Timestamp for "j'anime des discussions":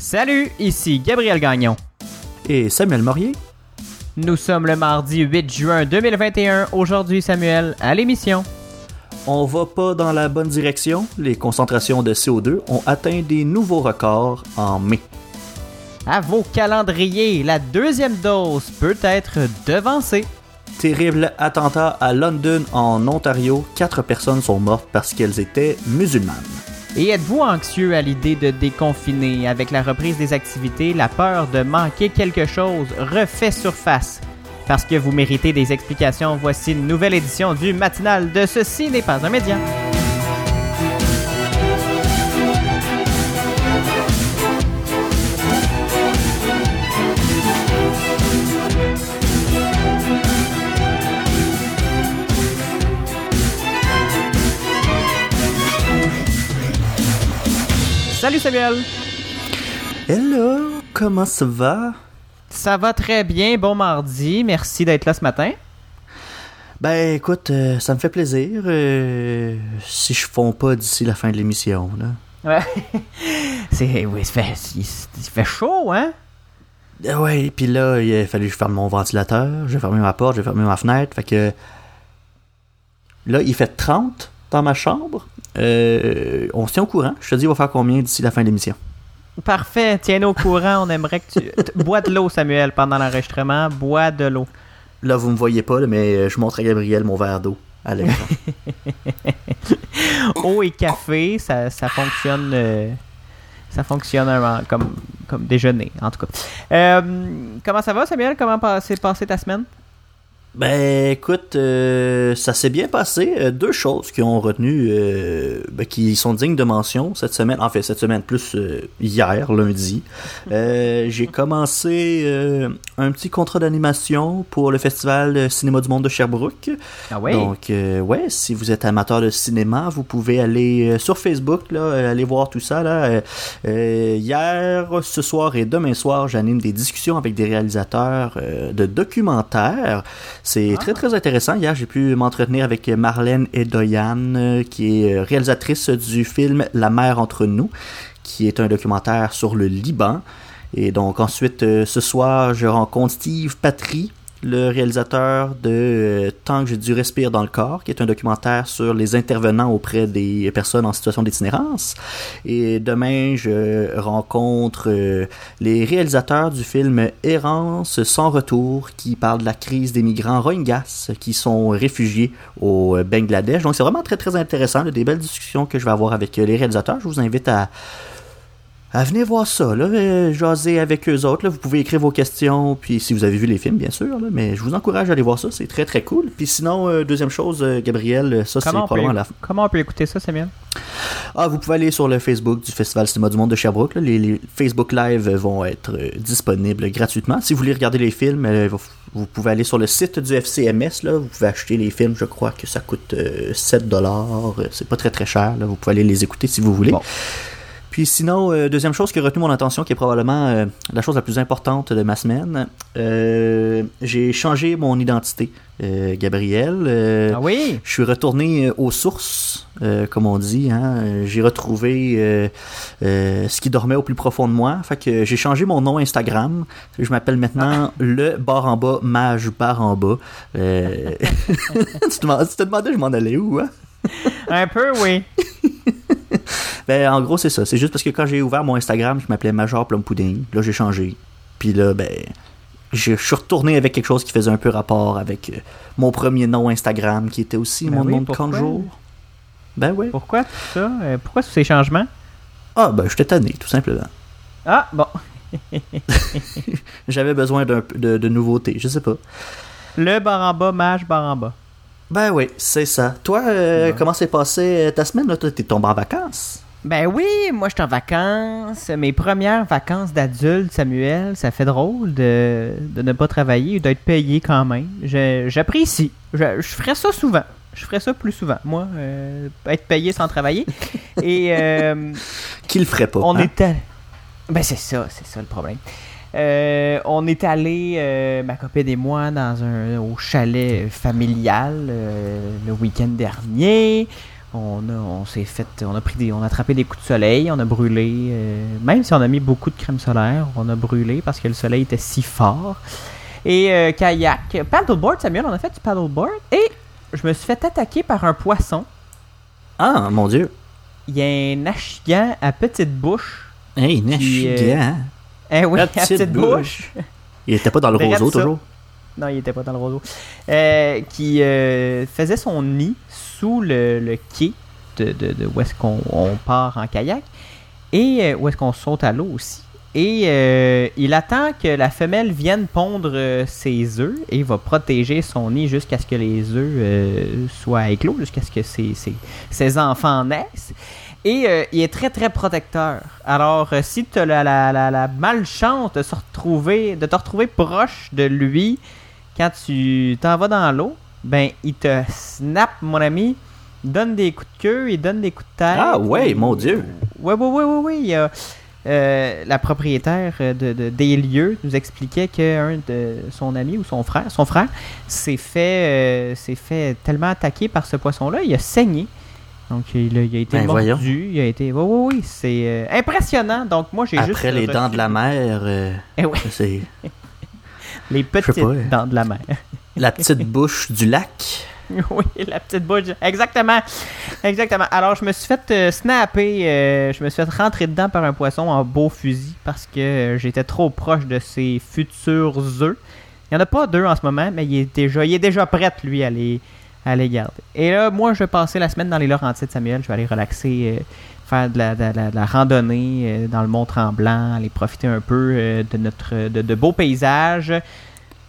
136.26-137.16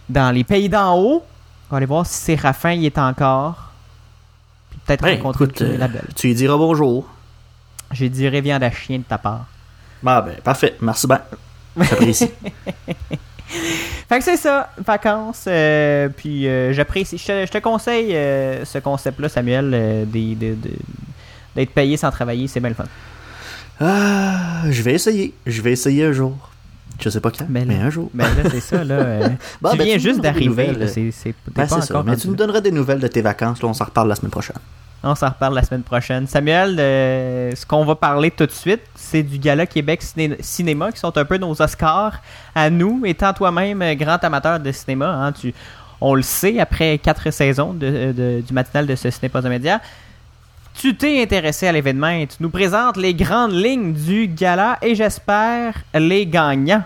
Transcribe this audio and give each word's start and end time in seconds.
dans 0.08 0.30
les 0.30 0.44
pays 0.44 0.68
d'en 0.68 0.96
haut. 0.96 1.24
On 1.72 1.74
va 1.74 1.78
aller 1.78 1.86
voir 1.86 2.04
si 2.04 2.12
Séraphin 2.12 2.72
y 2.74 2.84
est 2.84 2.98
encore. 2.98 3.70
Puis 4.68 4.78
peut-être 4.84 5.02
Ben, 5.04 5.16
rencontrer 5.16 5.44
écoute, 5.46 5.62
euh, 5.62 5.78
label. 5.78 6.04
tu 6.14 6.26
lui 6.26 6.34
diras 6.34 6.58
bonjour. 6.58 7.08
J'ai 7.92 8.10
dit 8.10 8.28
viande 8.28 8.62
à 8.62 8.70
chien 8.70 8.98
de 8.98 9.04
ta 9.04 9.16
part. 9.16 9.46
Ah 10.04 10.20
ben, 10.20 10.34
parfait. 10.44 10.76
Merci 10.82 11.06
bien. 11.06 11.22
J'apprécie. 11.78 12.30
Fait 14.06 14.18
que 14.18 14.22
c'est 14.22 14.36
ça, 14.36 14.70
vacances. 14.84 15.44
euh, 15.46 16.10
puis 16.10 16.46
euh, 16.46 16.74
j'apprécie. 16.74 17.16
Je 17.16 17.24
te, 17.26 17.46
je 17.46 17.50
te 17.50 17.56
conseille 17.56 18.14
euh, 18.14 18.66
ce 18.66 18.76
concept-là, 18.76 19.30
Samuel, 19.30 20.06
d'être 20.10 21.70
payé 21.72 21.96
sans 21.96 22.10
travailler. 22.10 22.48
C'est 22.48 22.60
bien 22.60 22.68
le 22.68 22.74
fun. 22.74 22.84
ah, 23.80 24.64
je 24.68 24.82
vais 24.82 24.92
essayer. 24.92 25.32
Je 25.46 25.62
vais 25.62 25.72
essayer 25.72 26.04
un 26.04 26.12
jour. 26.12 26.36
Je 27.02 27.08
sais 27.10 27.20
pas 27.20 27.30
quand, 27.30 27.46
Mais 27.48 27.64
mais, 27.64 27.76
un 27.76 27.90
jour. 27.90 28.10
Ben 28.14 28.24
là, 28.24 28.48
c'est 28.50 28.60
ça, 28.60 28.84
là. 28.84 28.94
euh, 28.94 29.28
Bon, 29.60 29.70
tu 29.72 29.78
ben, 29.78 29.84
viens 29.84 29.98
juste 29.98 30.20
d'arriver. 30.20 30.72
C'est, 30.86 31.34
Ben, 31.54 31.66
ça. 31.66 31.76
encore 31.78 32.04
Mais 32.04 32.16
tu 32.16 32.28
nous 32.28 32.34
donneras 32.36 32.60
des 32.60 32.70
nouvelles 32.70 33.00
de 33.00 33.08
tes 33.08 33.22
vacances. 33.22 33.60
Là, 33.62 33.68
on 33.68 33.74
s'en 33.74 33.84
reparle 33.86 34.08
la 34.08 34.14
semaine 34.14 34.30
prochaine. 34.30 34.56
On 35.04 35.16
s'en 35.16 35.30
reparle 35.30 35.54
la 35.56 35.64
semaine 35.64 35.82
prochaine. 35.82 36.28
Samuel, 36.28 36.76
euh, 36.78 37.52
ce 37.56 37.66
qu'on 37.66 37.84
va 37.84 37.96
parler 37.96 38.30
tout 38.30 38.46
de 38.46 38.52
suite, 38.52 38.82
c'est 38.94 39.24
du 39.24 39.36
Gala 39.38 39.66
Québec 39.66 40.00
Ciné- 40.00 40.36
Cinéma, 40.40 40.92
qui 40.92 41.00
sont 41.00 41.16
un 41.18 41.24
peu 41.24 41.38
nos 41.38 41.60
Oscars 41.60 42.22
à 42.54 42.70
nous, 42.70 43.02
étant 43.04 43.32
toi-même 43.32 43.82
euh, 43.82 43.94
grand 43.96 44.22
amateur 44.22 44.60
de 44.60 44.70
cinéma. 44.70 45.08
hein, 45.08 45.32
tu, 45.32 45.52
on 46.00 46.14
le 46.14 46.22
sait, 46.22 46.60
après 46.60 46.98
quatre 46.98 47.32
saisons 47.32 47.72
de- 47.72 48.12
de- 48.12 48.42
du 48.46 48.52
matinal 48.54 48.86
de 48.86 48.94
ce 48.94 49.10
Ciné 49.10 49.28
pas 49.28 49.44
un 49.44 49.48
média, 49.50 49.80
tu 50.74 50.96
t'es 50.96 51.20
intéressé 51.20 51.66
à 51.66 51.72
l'événement 51.72 52.08
et 52.08 52.26
tu 52.28 52.36
nous 52.40 52.50
présentes 52.50 52.96
les 52.96 53.12
grandes 53.12 53.52
lignes 53.54 53.92
du 53.92 54.28
gala 54.28 54.78
et 54.82 54.94
j'espère 54.94 55.74
les 55.94 56.26
gagnants. 56.26 56.84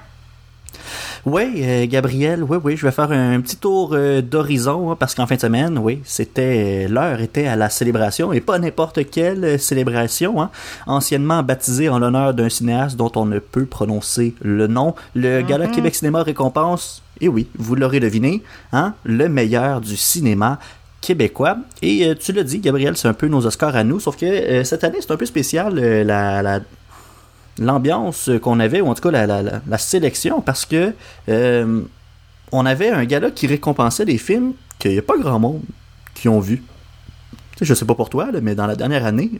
Oui, 1.25 1.55
euh, 1.59 1.87
Gabriel, 1.89 2.43
oui, 2.43 2.59
oui, 2.63 2.77
je 2.77 2.87
vais 2.87 2.93
faire 2.93 3.11
un 3.11 3.41
petit 3.41 3.57
tour 3.57 3.91
euh, 3.93 4.23
d'horizon 4.23 4.91
hein, 4.91 4.97
parce 4.99 5.15
qu'en 5.15 5.27
fin 5.27 5.35
de 5.35 5.41
semaine, 5.41 5.79
oui, 5.79 6.01
c'était 6.05 6.87
euh, 6.87 6.89
l'heure 6.89 7.21
était 7.21 7.47
à 7.47 7.57
la 7.57 7.69
célébration 7.69 8.33
et 8.33 8.41
pas 8.41 8.59
n'importe 8.59 9.11
quelle 9.11 9.59
célébration, 9.59 10.41
hein, 10.41 10.51
anciennement 10.87 11.43
baptisée 11.43 11.89
en 11.89 11.99
l'honneur 11.99 12.35
d'un 12.35 12.49
cinéaste 12.49 12.97
dont 12.97 13.11
on 13.17 13.27
ne 13.27 13.39
peut 13.39 13.67
prononcer 13.67 14.35
le 14.41 14.67
nom. 14.67 14.95
Le 15.15 15.43
Gala 15.43 15.67
Québec 15.67 15.95
Cinéma 15.95 16.23
récompense, 16.23 17.03
et 17.21 17.29
oui, 17.29 17.49
vous 17.59 17.75
l'aurez 17.75 18.01
deviné, 18.01 18.43
hein, 18.73 18.95
le 19.05 19.29
meilleur 19.29 19.81
du 19.81 19.97
cinéma 19.97 20.59
québécois. 21.01 21.57
Et 21.83 22.07
euh, 22.07 22.15
tu 22.15 22.33
l'as 22.33 22.45
dit, 22.45 22.59
Gabriel, 22.59 22.97
c'est 22.97 23.09
un 23.09 23.15
peu 23.15 23.29
nos 23.29 23.47
Oscars 23.47 23.77
à 23.77 23.85
nous, 23.85 24.01
sauf 24.01 24.17
que 24.17 24.63
cette 24.65 24.85
année, 24.85 24.99
c'est 25.01 25.11
un 25.11 25.17
peu 25.17 25.27
spécial, 25.27 25.75
la, 25.75 26.43
la 26.43 26.61
l'ambiance 27.59 28.31
qu'on 28.43 28.61
avait, 28.61 28.81
ou 28.81 28.89
en 28.89 28.95
tout 28.95 29.03
cas 29.03 29.11
la, 29.11 29.27
la, 29.27 29.43
la- 29.43 29.61
la 29.67 29.79
sélection, 29.79 30.41
parce 30.41 30.65
que 30.67 30.93
euh, 31.29 31.81
on 32.53 32.67
avait 32.67 32.91
un 32.91 33.05
gala 33.05 33.31
qui 33.31 33.47
récompensait 33.47 34.05
des 34.05 34.19
films 34.19 34.53
qu'il 34.79 34.93
n'y 34.93 34.99
a 34.99 35.03
pas 35.03 35.17
grand 35.19 35.39
monde 35.39 35.63
qui 36.15 36.29
ont 36.29 36.41
vu. 36.41 36.63
Tu 37.53 37.59
sais, 37.61 37.65
je 37.65 37.75
sais 37.75 37.85
pas 37.87 37.95
pour 37.95 38.11
toi, 38.11 38.31
là, 38.33 38.41
mais 38.43 38.55
dans 38.55 38.67
la 38.67 38.77
dernière 38.77 39.05
année, 39.07 39.31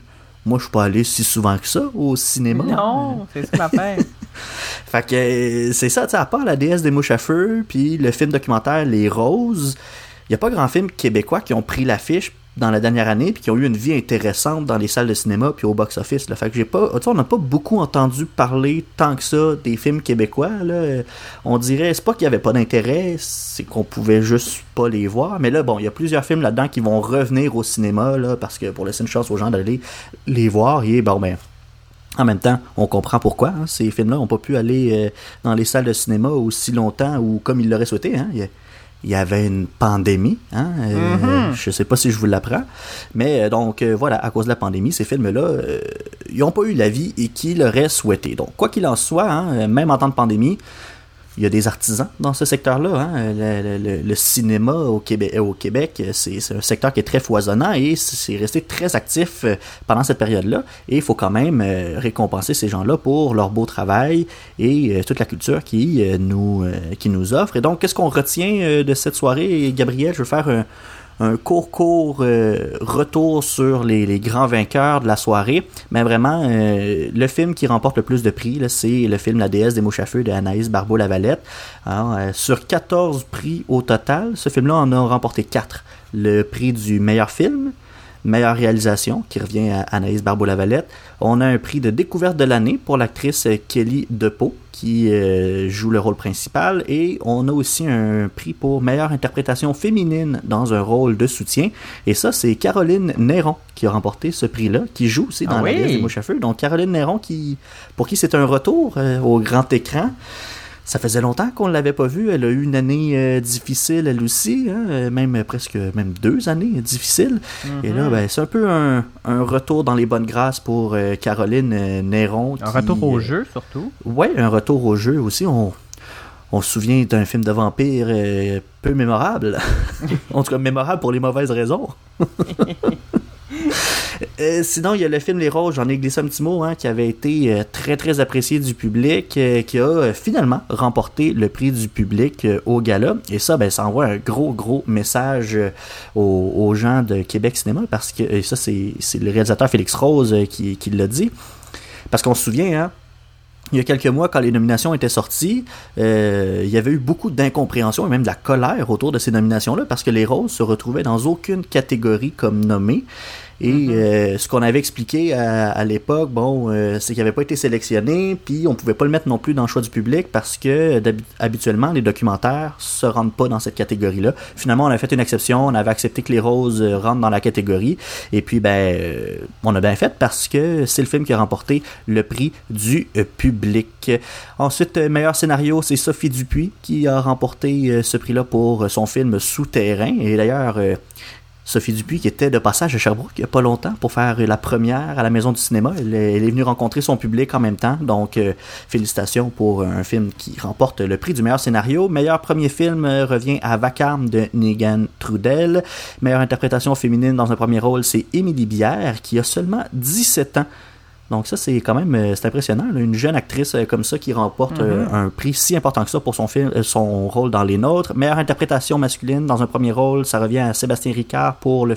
moi 0.47 0.59
je 0.59 0.65
suis 0.65 0.73
pas 0.73 0.85
allé 0.85 1.05
si 1.05 1.23
souvent 1.25 1.59
que 1.59 1.69
ça 1.69 1.83
au 1.95 2.17
cinéma. 2.17 2.65
Non, 2.65 3.27
c'est 3.33 3.45
ça 3.47 3.57
l'affaire. 3.59 3.99
Fait 4.87 5.07
que 5.07 5.73
c'est 5.73 5.89
ça, 5.89 6.05
tu 6.07 6.11
sais, 6.13 6.17
à 6.17 6.27
part 6.27 6.45
la 6.45 6.57
déesse 6.57 6.83
des 6.83 6.91
mouches 6.91 7.11
à 7.11 7.19
feu, 7.19 7.65
puis 7.69 7.97
le 7.99 8.11
film 8.11 8.31
documentaire 8.33 8.85
Les 8.85 9.09
Roses, 9.09 9.77
il 10.29 10.33
n'y 10.33 10.35
a 10.35 10.39
pas 10.39 10.51
grand 10.51 10.69
film 10.69 10.91
québécois 10.91 11.41
qui 11.41 11.53
ont 11.55 11.63
pris 11.63 11.85
l'affiche 11.85 12.33
dans 12.57 12.71
la 12.71 12.81
dernière 12.81 13.09
année, 13.09 13.33
puis 13.33 13.43
qui 13.43 13.51
ont 13.51 13.57
eu 13.57 13.67
une 13.67 13.77
vie 13.77 13.93
intéressante 13.93 14.65
dans 14.65 14.79
les 14.79 14.89
salles 14.89 15.07
de 15.09 15.15
cinéma, 15.15 15.53
puis 15.55 15.67
au 15.67 15.75
box-office. 15.75 16.27
Fait 16.35 16.49
que 16.49 16.57
j'ai 16.57 16.65
pas, 16.65 16.91
on 17.07 17.15
n'a 17.15 17.25
pas 17.25 17.37
beaucoup 17.37 17.79
entendu 17.81 18.25
parler 18.25 18.83
tant 18.97 19.15
que 19.15 19.23
ça 19.23 19.57
des 19.63 19.77
films 19.77 20.01
québécois. 20.01 20.49
Là. 20.63 20.75
Euh, 20.75 21.03
On 21.45 21.59
dirait, 21.59 21.93
c'est 21.93 22.03
pas 22.05 22.15
qu'il 22.15 22.23
y 22.25 22.27
avait 22.27 22.39
pas 22.39 22.55
d'intérêt, 22.55 23.17
c'est 23.19 23.65
qu'on 23.65 23.85
pouvait 23.85 24.23
juste 24.23 24.63
pas 24.75 24.89
les 24.89 25.07
voir. 25.07 25.39
Mais 25.39 25.51
là, 25.51 25.63
bon, 25.63 25.79
il 25.79 25.85
y 25.85 25.87
a 25.87 25.91
plusieurs 25.91 26.25
films 26.25 26.41
là-dedans 26.41 26.69
qui 26.69 26.81
vont 26.81 27.01
revenir 27.03 27.55
au 27.57 27.63
cinéma, 27.63 28.17
là, 28.17 28.37
parce 28.37 28.57
que 28.59 28.71
pour 28.71 28.87
laisser 28.87 29.03
une 29.03 29.09
chance 29.09 29.31
aux 29.31 29.37
gens 29.37 29.51
d'aller 29.51 29.81
les 30.27 30.49
voir, 30.49 30.83
et 30.85 31.03
bon, 31.03 31.21
ben, 31.21 31.37
en 32.17 32.25
même 32.25 32.39
temps, 32.39 32.59
on 32.79 32.87
comprend 32.87 33.19
pourquoi. 33.19 33.49
hein. 33.51 33.67
Ces 33.67 33.91
films-là 33.91 34.17
n'ont 34.17 34.27
pas 34.27 34.39
pu 34.39 34.57
aller 34.57 34.93
euh, 34.95 35.11
dans 35.45 35.53
les 35.53 35.67
salles 35.67 35.85
de 35.85 35.93
cinéma 35.93 36.31
aussi 36.31 36.73
longtemps 36.73 37.19
ou 37.19 37.39
comme 37.45 37.61
ils 37.61 37.69
l'auraient 37.69 37.85
souhaité. 37.85 38.17
hein. 38.17 38.29
Il 39.07 39.13
y 39.13 39.15
avait 39.15 39.47
une 39.47 39.67
pandémie. 39.69 40.37
Hein? 40.53 40.67
euh, 40.81 41.17
Mhm. 41.49 41.55
Je 41.55 41.71
sais 41.71 41.85
pas 41.85 41.95
si 41.95 42.11
je 42.11 42.19
vous 42.19 42.27
l'apprends. 42.27 42.65
Mais 43.15 43.45
euh, 43.45 43.49
donc, 43.49 43.81
euh, 43.83 43.95
voilà, 43.95 44.17
à 44.17 44.31
cause 44.31 44.47
de 44.47 44.49
la 44.51 44.57
pandémie, 44.57 44.93
ces 44.93 45.05
films-là, 45.05 45.41
euh, 45.41 45.81
ils 46.31 46.39
n'ont 46.41 46.51
pas 46.51 46.63
eu 46.63 46.75
la 46.75 46.89
vie 46.89 47.15
et 47.17 47.29
qu'ils 47.29 47.59
l'auraient 47.61 47.89
souhaité. 47.89 48.35
Donc, 48.35 48.51
quoi 48.57 48.69
qu'il 48.69 48.85
en 48.85 48.97
soit, 48.97 49.31
hein, 49.31 49.69
même 49.69 49.93
en 49.93 49.99
temps 49.99 50.09
de 50.09 50.15
pandémie, 50.15 50.59
il 51.37 51.43
y 51.43 51.47
a 51.47 51.51
des 51.51 51.69
artisans 51.69 52.09
dans 52.19 52.33
ce 52.33 52.45
secteur-là. 52.45 52.91
hein. 52.99 53.33
Le, 53.33 53.79
le- 53.79 54.03
le- 54.03 54.15
cinéma 54.15 54.73
au 54.73 54.99
Québec, 55.01 55.33
euh, 55.35 55.41
au 55.41 55.53
Québec 55.53 56.01
euh, 56.01 56.11
c'est 56.13 56.39
un 56.55 56.61
secteur 56.61 56.93
qui 56.93 57.01
est 57.01 57.03
très 57.03 57.21
foisonnant 57.21 57.73
et 57.73 57.95
c'est 57.97 58.37
resté 58.37 58.63
très 58.63 58.97
actif 58.97 59.45
euh, 59.45 59.57
pendant 59.87 60.03
cette 60.03 60.19
période-là. 60.19 60.65
Et 60.89 60.97
il 60.97 61.03
faut 61.03 61.15
quand 61.15 61.31
même 61.31 61.61
récompenser 61.97 62.55
ces 62.55 62.69
gens-là 62.69 62.97
pour 62.97 63.35
leur 63.35 63.51
beau 63.51 63.67
travail 63.67 64.27
et 64.59 65.01
toute 65.07 65.19
la 65.19 65.27
culture 65.27 65.63
qui, 65.63 66.03
nous, 66.19 66.65
qui 66.99 67.09
nous 67.09 67.35
offre. 67.35 67.57
Et 67.57 67.61
donc, 67.61 67.81
qu'est-ce 67.81 67.95
qu'on 67.95 68.09
retient 68.09 68.83
de 68.83 68.95
cette 68.95 69.15
soirée? 69.15 69.73
Gabriel, 69.77 70.13
je 70.15 70.19
veux 70.19 70.25
faire 70.25 70.49
un, 70.49 70.65
un 71.19 71.37
court, 71.37 71.71
court 71.71 72.19
euh, 72.21 72.77
retour 72.81 73.43
sur 73.43 73.85
les, 73.85 74.21
grands 74.21 74.47
vainqueurs 74.47 75.01
de 75.01 75.07
la 75.07 75.17
soirée. 75.17 75.67
Mais 75.91 76.03
vraiment, 76.03 76.43
euh, 76.45 77.09
le 77.15 77.27
film 77.27 77.55
qui 77.55 77.67
remporte 77.67 77.97
le 77.97 78.03
plus 78.03 78.23
de 78.23 78.31
prix, 78.31 78.61
c'est 78.69 79.07
le 79.07 79.17
film 79.17 79.39
La 79.39 79.49
déesse 79.49 79.75
des 79.75 79.81
mouches 79.81 80.01
à 80.01 80.07
feu 80.07 80.25
de 80.25 80.31
Anaïs 80.31 80.69
Barbeau-Lavalette. 80.69 81.43
Euh, 81.87 82.33
sur 82.33 82.67
14 82.67 83.25
prix 83.31 83.65
au 83.69 83.83
total, 83.83 84.33
ce 84.35 84.49
film-là 84.49 84.75
en 84.75 84.93
a 84.93 84.99
remporté 85.01 85.45
4. 85.45 85.85
Le 86.13 86.43
prix 86.43 86.73
du 86.73 87.01
meilleur 87.01 87.31
film, 87.31 87.73
Meilleure 88.27 88.57
réalisation, 88.57 89.23
qui 89.29 89.39
revient 89.39 89.71
à 89.71 89.83
Anaïs 89.83 90.23
Barbeau-Lavalette. 90.23 90.89
On 91.21 91.41
a 91.41 91.47
un 91.47 91.59
prix 91.59 91.81
de 91.81 91.91
découverte 91.91 92.37
de 92.37 92.45
l'année 92.45 92.79
pour 92.85 92.97
l'actrice 92.99 93.47
Kelly 93.69 94.07
Depeau, 94.11 94.55
qui 94.73 95.11
euh, 95.11 95.71
joue 95.71 95.91
le 95.91 95.99
rôle 96.01 96.17
principal. 96.17 96.85
Et 96.89 97.19
on 97.25 97.49
a 97.49 97.53
aussi 97.53 97.87
un 97.87 98.29
prix 98.35 98.53
pour 98.53 98.83
meilleure 98.83 99.13
interprétation 99.13 99.73
féminine 99.73 100.41
dans 100.45 100.75
un 100.75 100.83
rôle 100.83 101.17
de 101.17 101.27
soutien. 101.27 101.71
Et 102.07 102.13
ça, 102.15 102.33
c'est 102.33 102.55
Caroline 102.57 103.15
Néron 103.17 103.57
qui 103.75 103.87
a 103.87 103.91
remporté 103.91 104.33
ce 104.33 104.45
prix-là, 104.47 104.81
qui 104.93 105.09
joue 105.09 105.27
aussi 105.29 105.47
dans 105.47 105.53
Ah 105.53 105.63
la 105.63 105.63
oui? 105.63 105.75
pièce 105.77 105.93
des 105.93 105.99
mouches 105.99 106.19
à 106.19 106.23
feu. 106.23 106.39
Donc 106.41 106.57
Caroline 106.59 106.91
Néron, 106.93 107.19
qui, 107.19 107.57
pour 107.95 108.09
qui 108.09 108.17
c'est 108.17 108.35
un 108.35 108.45
retour 108.45 108.95
euh, 108.97 109.21
au 109.21 109.39
grand 109.41 109.73
écran. 109.73 110.11
Ça 110.89 111.01
faisait 111.01 111.21
longtemps 111.21 111.51
qu'on 111.53 111.67
ne 111.67 111.73
l'avait 111.73 111.93
pas 111.93 112.07
vue. 112.07 112.31
Elle 112.31 112.45
a 112.45 112.49
eu 112.49 112.63
une 112.63 112.77
année 112.77 113.11
euh, 113.19 113.41
difficile, 113.41 114.07
elle 114.07 114.23
aussi, 114.23 114.69
hein, 114.71 114.85
euh, 114.89 115.11
même 115.11 115.43
presque 115.43 115.75
même 115.75 116.15
deux 116.23 116.49
années 116.49 116.81
difficiles. 116.81 117.41
Et 117.83 117.91
Mhm. 117.91 117.97
là, 117.97 118.09
ben, 118.09 118.29
c'est 118.29 118.41
un 118.41 118.47
peu 118.47 118.71
un, 118.71 119.05
un 119.25 119.43
retour 119.43 119.83
dans 119.83 119.97
les 119.97 120.07
bonnes 120.07 120.27
grâces 120.27 120.61
pour 120.61 120.95
euh, 120.95 121.17
Caroline 121.17 122.03
Néron. 122.09 122.57
Un 122.63 122.71
retour 122.71 123.03
au 123.03 123.19
jeu, 123.19 123.45
surtout. 123.51 123.91
Ouais, 124.05 124.31
un 124.39 124.47
retour 124.49 124.85
au 124.85 124.95
jeu 124.95 125.21
aussi. 125.21 125.45
On, 125.45 125.73
on 126.53 126.63
se 126.63 126.71
souvient 126.71 127.03
d'un 127.05 127.25
film 127.25 127.43
de 127.43 127.51
vampire 127.51 128.07
peu 128.81 128.95
mémorable. 128.95 129.59
en 130.33 130.45
tout 130.45 130.51
cas, 130.53 130.59
mémorable 130.59 131.01
pour 131.01 131.11
les 131.11 131.19
mauvaises 131.19 131.51
raisons. 131.51 131.89
Euh, 134.41 134.63
sinon, 134.63 134.95
il 134.95 135.01
y 135.01 135.05
a 135.05 135.09
le 135.09 135.19
film 135.19 135.39
Les 135.39 135.49
Roses, 135.49 135.75
j'en 135.75 135.89
ai 135.89 135.99
glissé 135.99 136.21
un 136.21 136.25
petit 136.25 136.43
mot, 136.43 136.63
hein, 136.63 136.75
qui 136.75 136.87
avait 136.87 137.09
été 137.09 137.53
euh, 137.53 137.65
très 137.71 137.97
très 137.97 138.21
apprécié 138.21 138.59
du 138.59 138.75
public, 138.75 139.37
euh, 139.37 139.63
qui 139.63 139.79
a 139.79 140.13
finalement 140.13 140.63
remporté 140.69 141.33
le 141.33 141.49
prix 141.49 141.73
du 141.73 141.89
public 141.89 142.47
au 142.67 142.81
gala. 142.81 143.17
Et 143.31 143.39
ça, 143.39 143.57
ben, 143.57 143.71
ça 143.71 143.87
envoie 143.87 144.07
un 144.07 144.17
gros 144.17 144.53
gros 144.53 144.85
message 144.87 145.59
aux, 146.15 146.75
gens 146.75 147.03
de 147.03 147.23
Québec 147.23 147.57
Cinéma, 147.57 147.83
parce 147.91 148.13
que 148.13 148.23
et 148.23 148.43
ça, 148.43 148.57
c'est 148.57 148.95
le 149.19 149.31
réalisateur 149.31 149.69
Félix 149.69 149.95
Rose 149.95 150.35
qui, 150.49 150.91
l'a 150.91 151.07
dit. 151.07 151.31
Parce 152.11 152.23
qu'on 152.23 152.35
se 152.35 152.45
souvient, 152.45 152.85
hein, 152.85 152.91
il 153.73 153.79
y 153.79 153.81
a 153.81 153.85
quelques 153.85 154.07
mois, 154.07 154.29
quand 154.29 154.41
les 154.41 154.53
nominations 154.53 154.95
étaient 154.95 155.09
sorties, 155.09 155.65
il 155.97 156.69
y 156.69 156.77
avait 156.77 156.93
eu 156.93 156.99
beaucoup 156.99 157.31
d'incompréhension 157.31 158.07
et 158.07 158.11
même 158.11 158.23
de 158.23 158.27
la 158.27 158.35
colère 158.35 158.91
autour 158.91 159.13
de 159.13 159.19
ces 159.19 159.31
nominations-là 159.31 159.85
parce 159.87 160.03
que 160.03 160.11
les 160.11 160.25
roses 160.25 160.53
se 160.53 160.63
retrouvaient 160.63 161.03
dans 161.03 161.19
aucune 161.19 161.65
catégorie 161.65 162.31
comme 162.31 162.65
nommées. 162.65 163.05
Et 163.61 163.73
Mhm. 163.73 163.91
euh, 163.91 164.39
ce 164.39 164.49
qu'on 164.49 164.61
avait 164.61 164.79
expliqué 164.79 165.33
à, 165.33 165.71
à 165.71 165.85
l'époque, 165.85 166.31
bon, 166.31 166.69
euh, 166.69 166.99
c'est 167.01 167.15
qu'il 167.15 167.23
n'avait 167.23 167.33
pas 167.33 167.43
été 167.43 167.57
sélectionné, 167.57 168.37
puis 168.45 168.67
on 168.69 168.75
pouvait 168.75 168.93
pas 168.95 169.05
le 169.07 169.11
mettre 169.11 169.29
non 169.29 169.39
plus 169.39 169.55
dans 169.55 169.63
le 169.63 169.69
choix 169.69 169.81
du 169.81 169.89
public 169.89 170.27
parce 170.31 170.59
que 170.59 171.03
habituellement 171.39 171.93
les 171.93 172.03
documentaires 172.03 172.75
se 172.79 173.07
rendent 173.07 173.33
pas 173.33 173.49
dans 173.49 173.59
cette 173.59 173.75
catégorie-là. 173.75 174.35
Finalement, 174.57 174.85
on 174.85 174.89
a 174.89 174.99
fait 174.99 175.11
une 175.13 175.21
exception, 175.21 175.67
on 175.67 175.75
avait 175.75 175.91
accepté 175.91 176.21
que 176.23 176.33
les 176.33 176.41
roses 176.41 176.83
euh, 176.83 176.99
rentrent 176.99 177.21
dans 177.23 177.31
la 177.31 177.41
catégorie, 177.41 177.97
et 178.33 178.43
puis 178.43 178.61
ben, 178.61 178.95
euh, 178.95 179.37
on 179.65 179.75
a 179.75 179.81
bien 179.81 179.97
fait 179.97 180.13
parce 180.19 180.49
que 180.49 180.85
c'est 180.85 181.03
le 181.03 181.09
film 181.09 181.25
qui 181.25 181.33
a 181.33 181.39
remporté 181.39 181.83
le 182.07 182.23
prix 182.23 182.53
du 182.69 183.07
public. 183.39 184.11
Ensuite, 184.59 184.99
meilleur 184.99 185.35
scénario, 185.35 185.81
c'est 185.83 185.97
Sophie 185.97 186.29
Dupuis 186.31 186.73
qui 186.83 187.07
a 187.09 187.21
remporté 187.21 188.03
ce 188.03 188.17
prix-là 188.17 188.45
pour 188.45 188.91
son 188.91 189.07
film 189.07 189.39
Souterrain. 189.41 190.15
Et 190.21 190.37
d'ailleurs, 190.37 190.79
Sophie 191.67 191.93
Dupuis, 191.93 192.21
qui 192.21 192.29
était 192.29 192.49
de 192.49 192.59
passage 192.59 192.95
à 192.95 192.99
Sherbrooke 192.99 193.33
il 193.37 193.41
n'y 193.41 193.45
a 193.45 193.49
pas 193.49 193.61
longtemps 193.61 193.95
pour 194.01 194.13
faire 194.13 194.39
la 194.39 194.57
première 194.57 195.19
à 195.19 195.23
la 195.23 195.31
Maison 195.31 195.51
du 195.51 195.61
Cinéma. 195.61 195.93
Elle 195.99 196.15
est, 196.15 196.39
venue 196.39 196.63
rencontrer 196.63 197.01
son 197.01 197.17
public 197.17 197.53
en 197.55 197.61
même 197.61 197.77
temps. 197.77 197.99
Donc, 198.01 198.37
euh, 198.37 198.53
félicitations 198.89 199.51
pour 199.51 199.83
un 199.83 200.05
film 200.05 200.31
qui 200.39 200.59
remporte 200.61 201.01
le 201.01 201.17
prix 201.17 201.35
du 201.35 201.43
meilleur 201.43 201.59
scénario. 201.59 202.09
Meilleur 202.09 202.41
premier 202.41 202.69
film 202.69 203.05
euh, 203.05 203.27
revient 203.27 203.59
à 203.63 203.77
Vacarme 203.77 204.29
de 204.29 204.49
Negan 204.55 205.07
Trudel. 205.19 205.83
Meilleure 206.23 206.41
interprétation 206.41 206.95
féminine 206.95 207.35
dans 207.35 207.51
un 207.51 207.57
premier 207.57 207.81
rôle, 207.81 208.05
c'est 208.05 208.27
Émilie 208.33 208.67
Bière, 208.67 209.21
qui 209.21 209.37
a 209.39 209.43
seulement 209.43 209.85
17 209.93 210.59
ans. 210.59 210.67
Donc 211.31 211.47
ça, 211.47 211.57
c'est 211.57 211.81
quand 211.81 211.95
même 211.95 212.15
euh, 212.15 212.35
c'est 212.37 212.47
impressionnant. 212.47 212.87
là, 212.93 213.01
une 213.01 213.15
jeune 213.15 213.35
actrice 213.35 213.75
euh, 213.75 213.85
comme 213.85 214.05
ça 214.05 214.19
qui 214.19 214.33
remporte 214.33 214.79
euh, 214.79 215.07
un 215.13 215.29
prix 215.29 215.55
si 215.55 215.75
important 215.75 216.05
que 216.05 216.11
ça 216.11 216.21
pour 216.21 216.35
son 216.35 216.47
film, 216.47 216.71
son 216.83 217.29
rôle 217.29 217.51
dans 217.51 217.65
Les 217.65 217.79
Nôtres. 217.79 218.15
Meilleure 218.15 218.39
interprétation 218.39 218.97
masculine 218.99 219.45
dans 219.45 219.63
un 219.63 219.67
premier 219.67 219.91
rôle, 219.91 220.25
ça 220.25 220.39
revient 220.39 220.61
à 220.61 220.75
Sébastien 220.75 221.13
Ricard 221.13 221.57
pour 221.57 221.87
le 221.87 221.95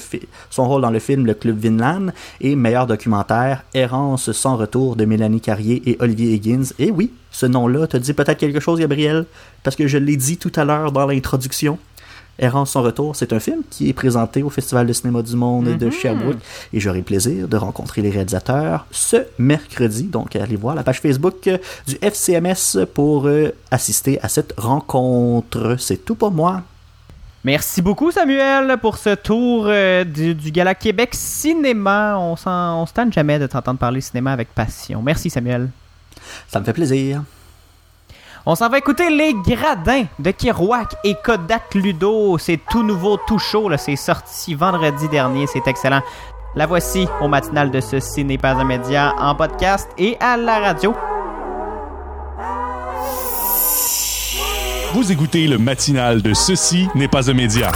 son 0.49 0.67
rôle 0.67 0.81
dans 0.81 0.89
le 0.89 0.99
film 0.99 1.25
Le 1.25 1.35
Club 1.35 1.59
Vinland. 1.59 2.11
Et 2.41 2.55
meilleur 2.55 2.87
documentaire, 2.87 3.63
Errance 3.73 4.31
sans 4.31 4.57
retour 4.57 4.95
de 4.95 5.05
Mélanie 5.05 5.41
Carrier 5.41 5.83
et 5.85 5.97
Olivier 5.99 6.33
Higgins. 6.33 6.73
Et 6.79 6.89
oui, 6.89 7.11
ce 7.31 7.45
nom-là 7.45 7.85
te 7.85 7.97
dit 7.97 8.13
peut-être 8.13 8.39
quelque 8.39 8.59
chose, 8.59 8.79
Gabriel, 8.79 9.25
parce 9.63 9.75
que 9.75 9.87
je 9.87 9.97
l'ai 9.97 10.17
dit 10.17 10.37
tout 10.37 10.51
à 10.55 10.65
l'heure 10.65 10.91
dans 10.91 11.05
l'introduction. 11.05 11.77
Errance 12.39 12.71
sans 12.71 12.81
retour, 12.81 13.15
c'est 13.15 13.33
un 13.33 13.39
film 13.39 13.61
qui 13.69 13.89
est 13.89 13.93
présenté 13.93 14.41
au 14.43 14.49
Festival 14.49 14.87
de 14.87 14.93
cinéma 14.93 15.21
du 15.21 15.35
monde 15.35 15.65
de 15.77 15.85
Mhm. 15.85 15.91
Sherbrooke 15.91 16.37
et 16.73 16.79
j'aurai 16.79 16.99
le 16.99 17.03
plaisir 17.03 17.47
de 17.47 17.57
rencontrer 17.57 18.01
les 18.01 18.09
réalisateurs 18.09 18.85
ce 18.91 19.17
mercredi. 19.37 20.03
Donc, 20.03 20.35
allez 20.35 20.55
voir 20.55 20.73
la 20.75 20.83
page 20.83 21.01
Facebook 21.01 21.49
du 21.87 21.97
FCMS 22.01 22.85
pour 22.93 23.27
euh, 23.27 23.49
assister 23.71 24.19
à 24.21 24.29
cette 24.29 24.53
rencontre. 24.57 25.75
C'est 25.79 26.03
tout 26.05 26.15
pour 26.15 26.31
moi. 26.31 26.61
Merci 27.43 27.81
beaucoup, 27.81 28.11
Samuel, 28.11 28.77
pour 28.81 28.97
ce 28.97 29.15
tour 29.15 29.65
euh, 29.67 30.03
du, 30.03 30.35
du 30.35 30.51
Gala 30.51 30.75
Québec 30.75 31.11
Cinéma. 31.13 32.17
On, 32.19 32.35
s'en- 32.35 32.81
on 32.81 32.85
se 32.85 32.91
tente 32.93 33.13
jamais 33.13 33.39
de 33.39 33.47
t'entendre 33.47 33.79
parler 33.79 34.01
cinéma 34.01 34.33
avec 34.33 34.49
passion. 34.53 35.01
Merci, 35.01 35.29
Samuel. 35.29 35.69
Ça 36.49 36.59
me 36.59 36.65
fait 36.65 36.73
plaisir. 36.73 37.23
On 38.51 38.55
s'en 38.55 38.67
va 38.67 38.79
écouter 38.79 39.11
Les 39.11 39.35
Gradins 39.35 40.05
de 40.17 40.31
Kerouac 40.31 40.95
et 41.03 41.13
Kodak 41.23 41.75
Ludo. 41.75 42.35
C'est 42.39 42.59
tout 42.67 42.81
nouveau, 42.81 43.15
tout 43.27 43.37
chaud. 43.37 43.69
C'est 43.77 43.95
sorti 43.95 44.55
vendredi 44.55 45.07
dernier. 45.07 45.45
C'est 45.45 45.67
excellent. 45.67 46.01
La 46.55 46.65
voici 46.65 47.07
au 47.21 47.27
matinal 47.27 47.69
de 47.69 47.79
Ceci 47.79 48.25
n'est 48.25 48.39
pas 48.39 48.53
un 48.53 48.63
média 48.63 49.13
en 49.19 49.35
podcast 49.35 49.87
et 49.99 50.17
à 50.19 50.35
la 50.35 50.57
radio. 50.57 50.95
Vous 54.95 55.11
écoutez 55.11 55.45
le 55.45 55.59
matinal 55.59 56.23
de 56.23 56.33
Ceci 56.33 56.87
n'est 56.95 57.07
pas 57.07 57.29
un 57.29 57.35
média. 57.35 57.71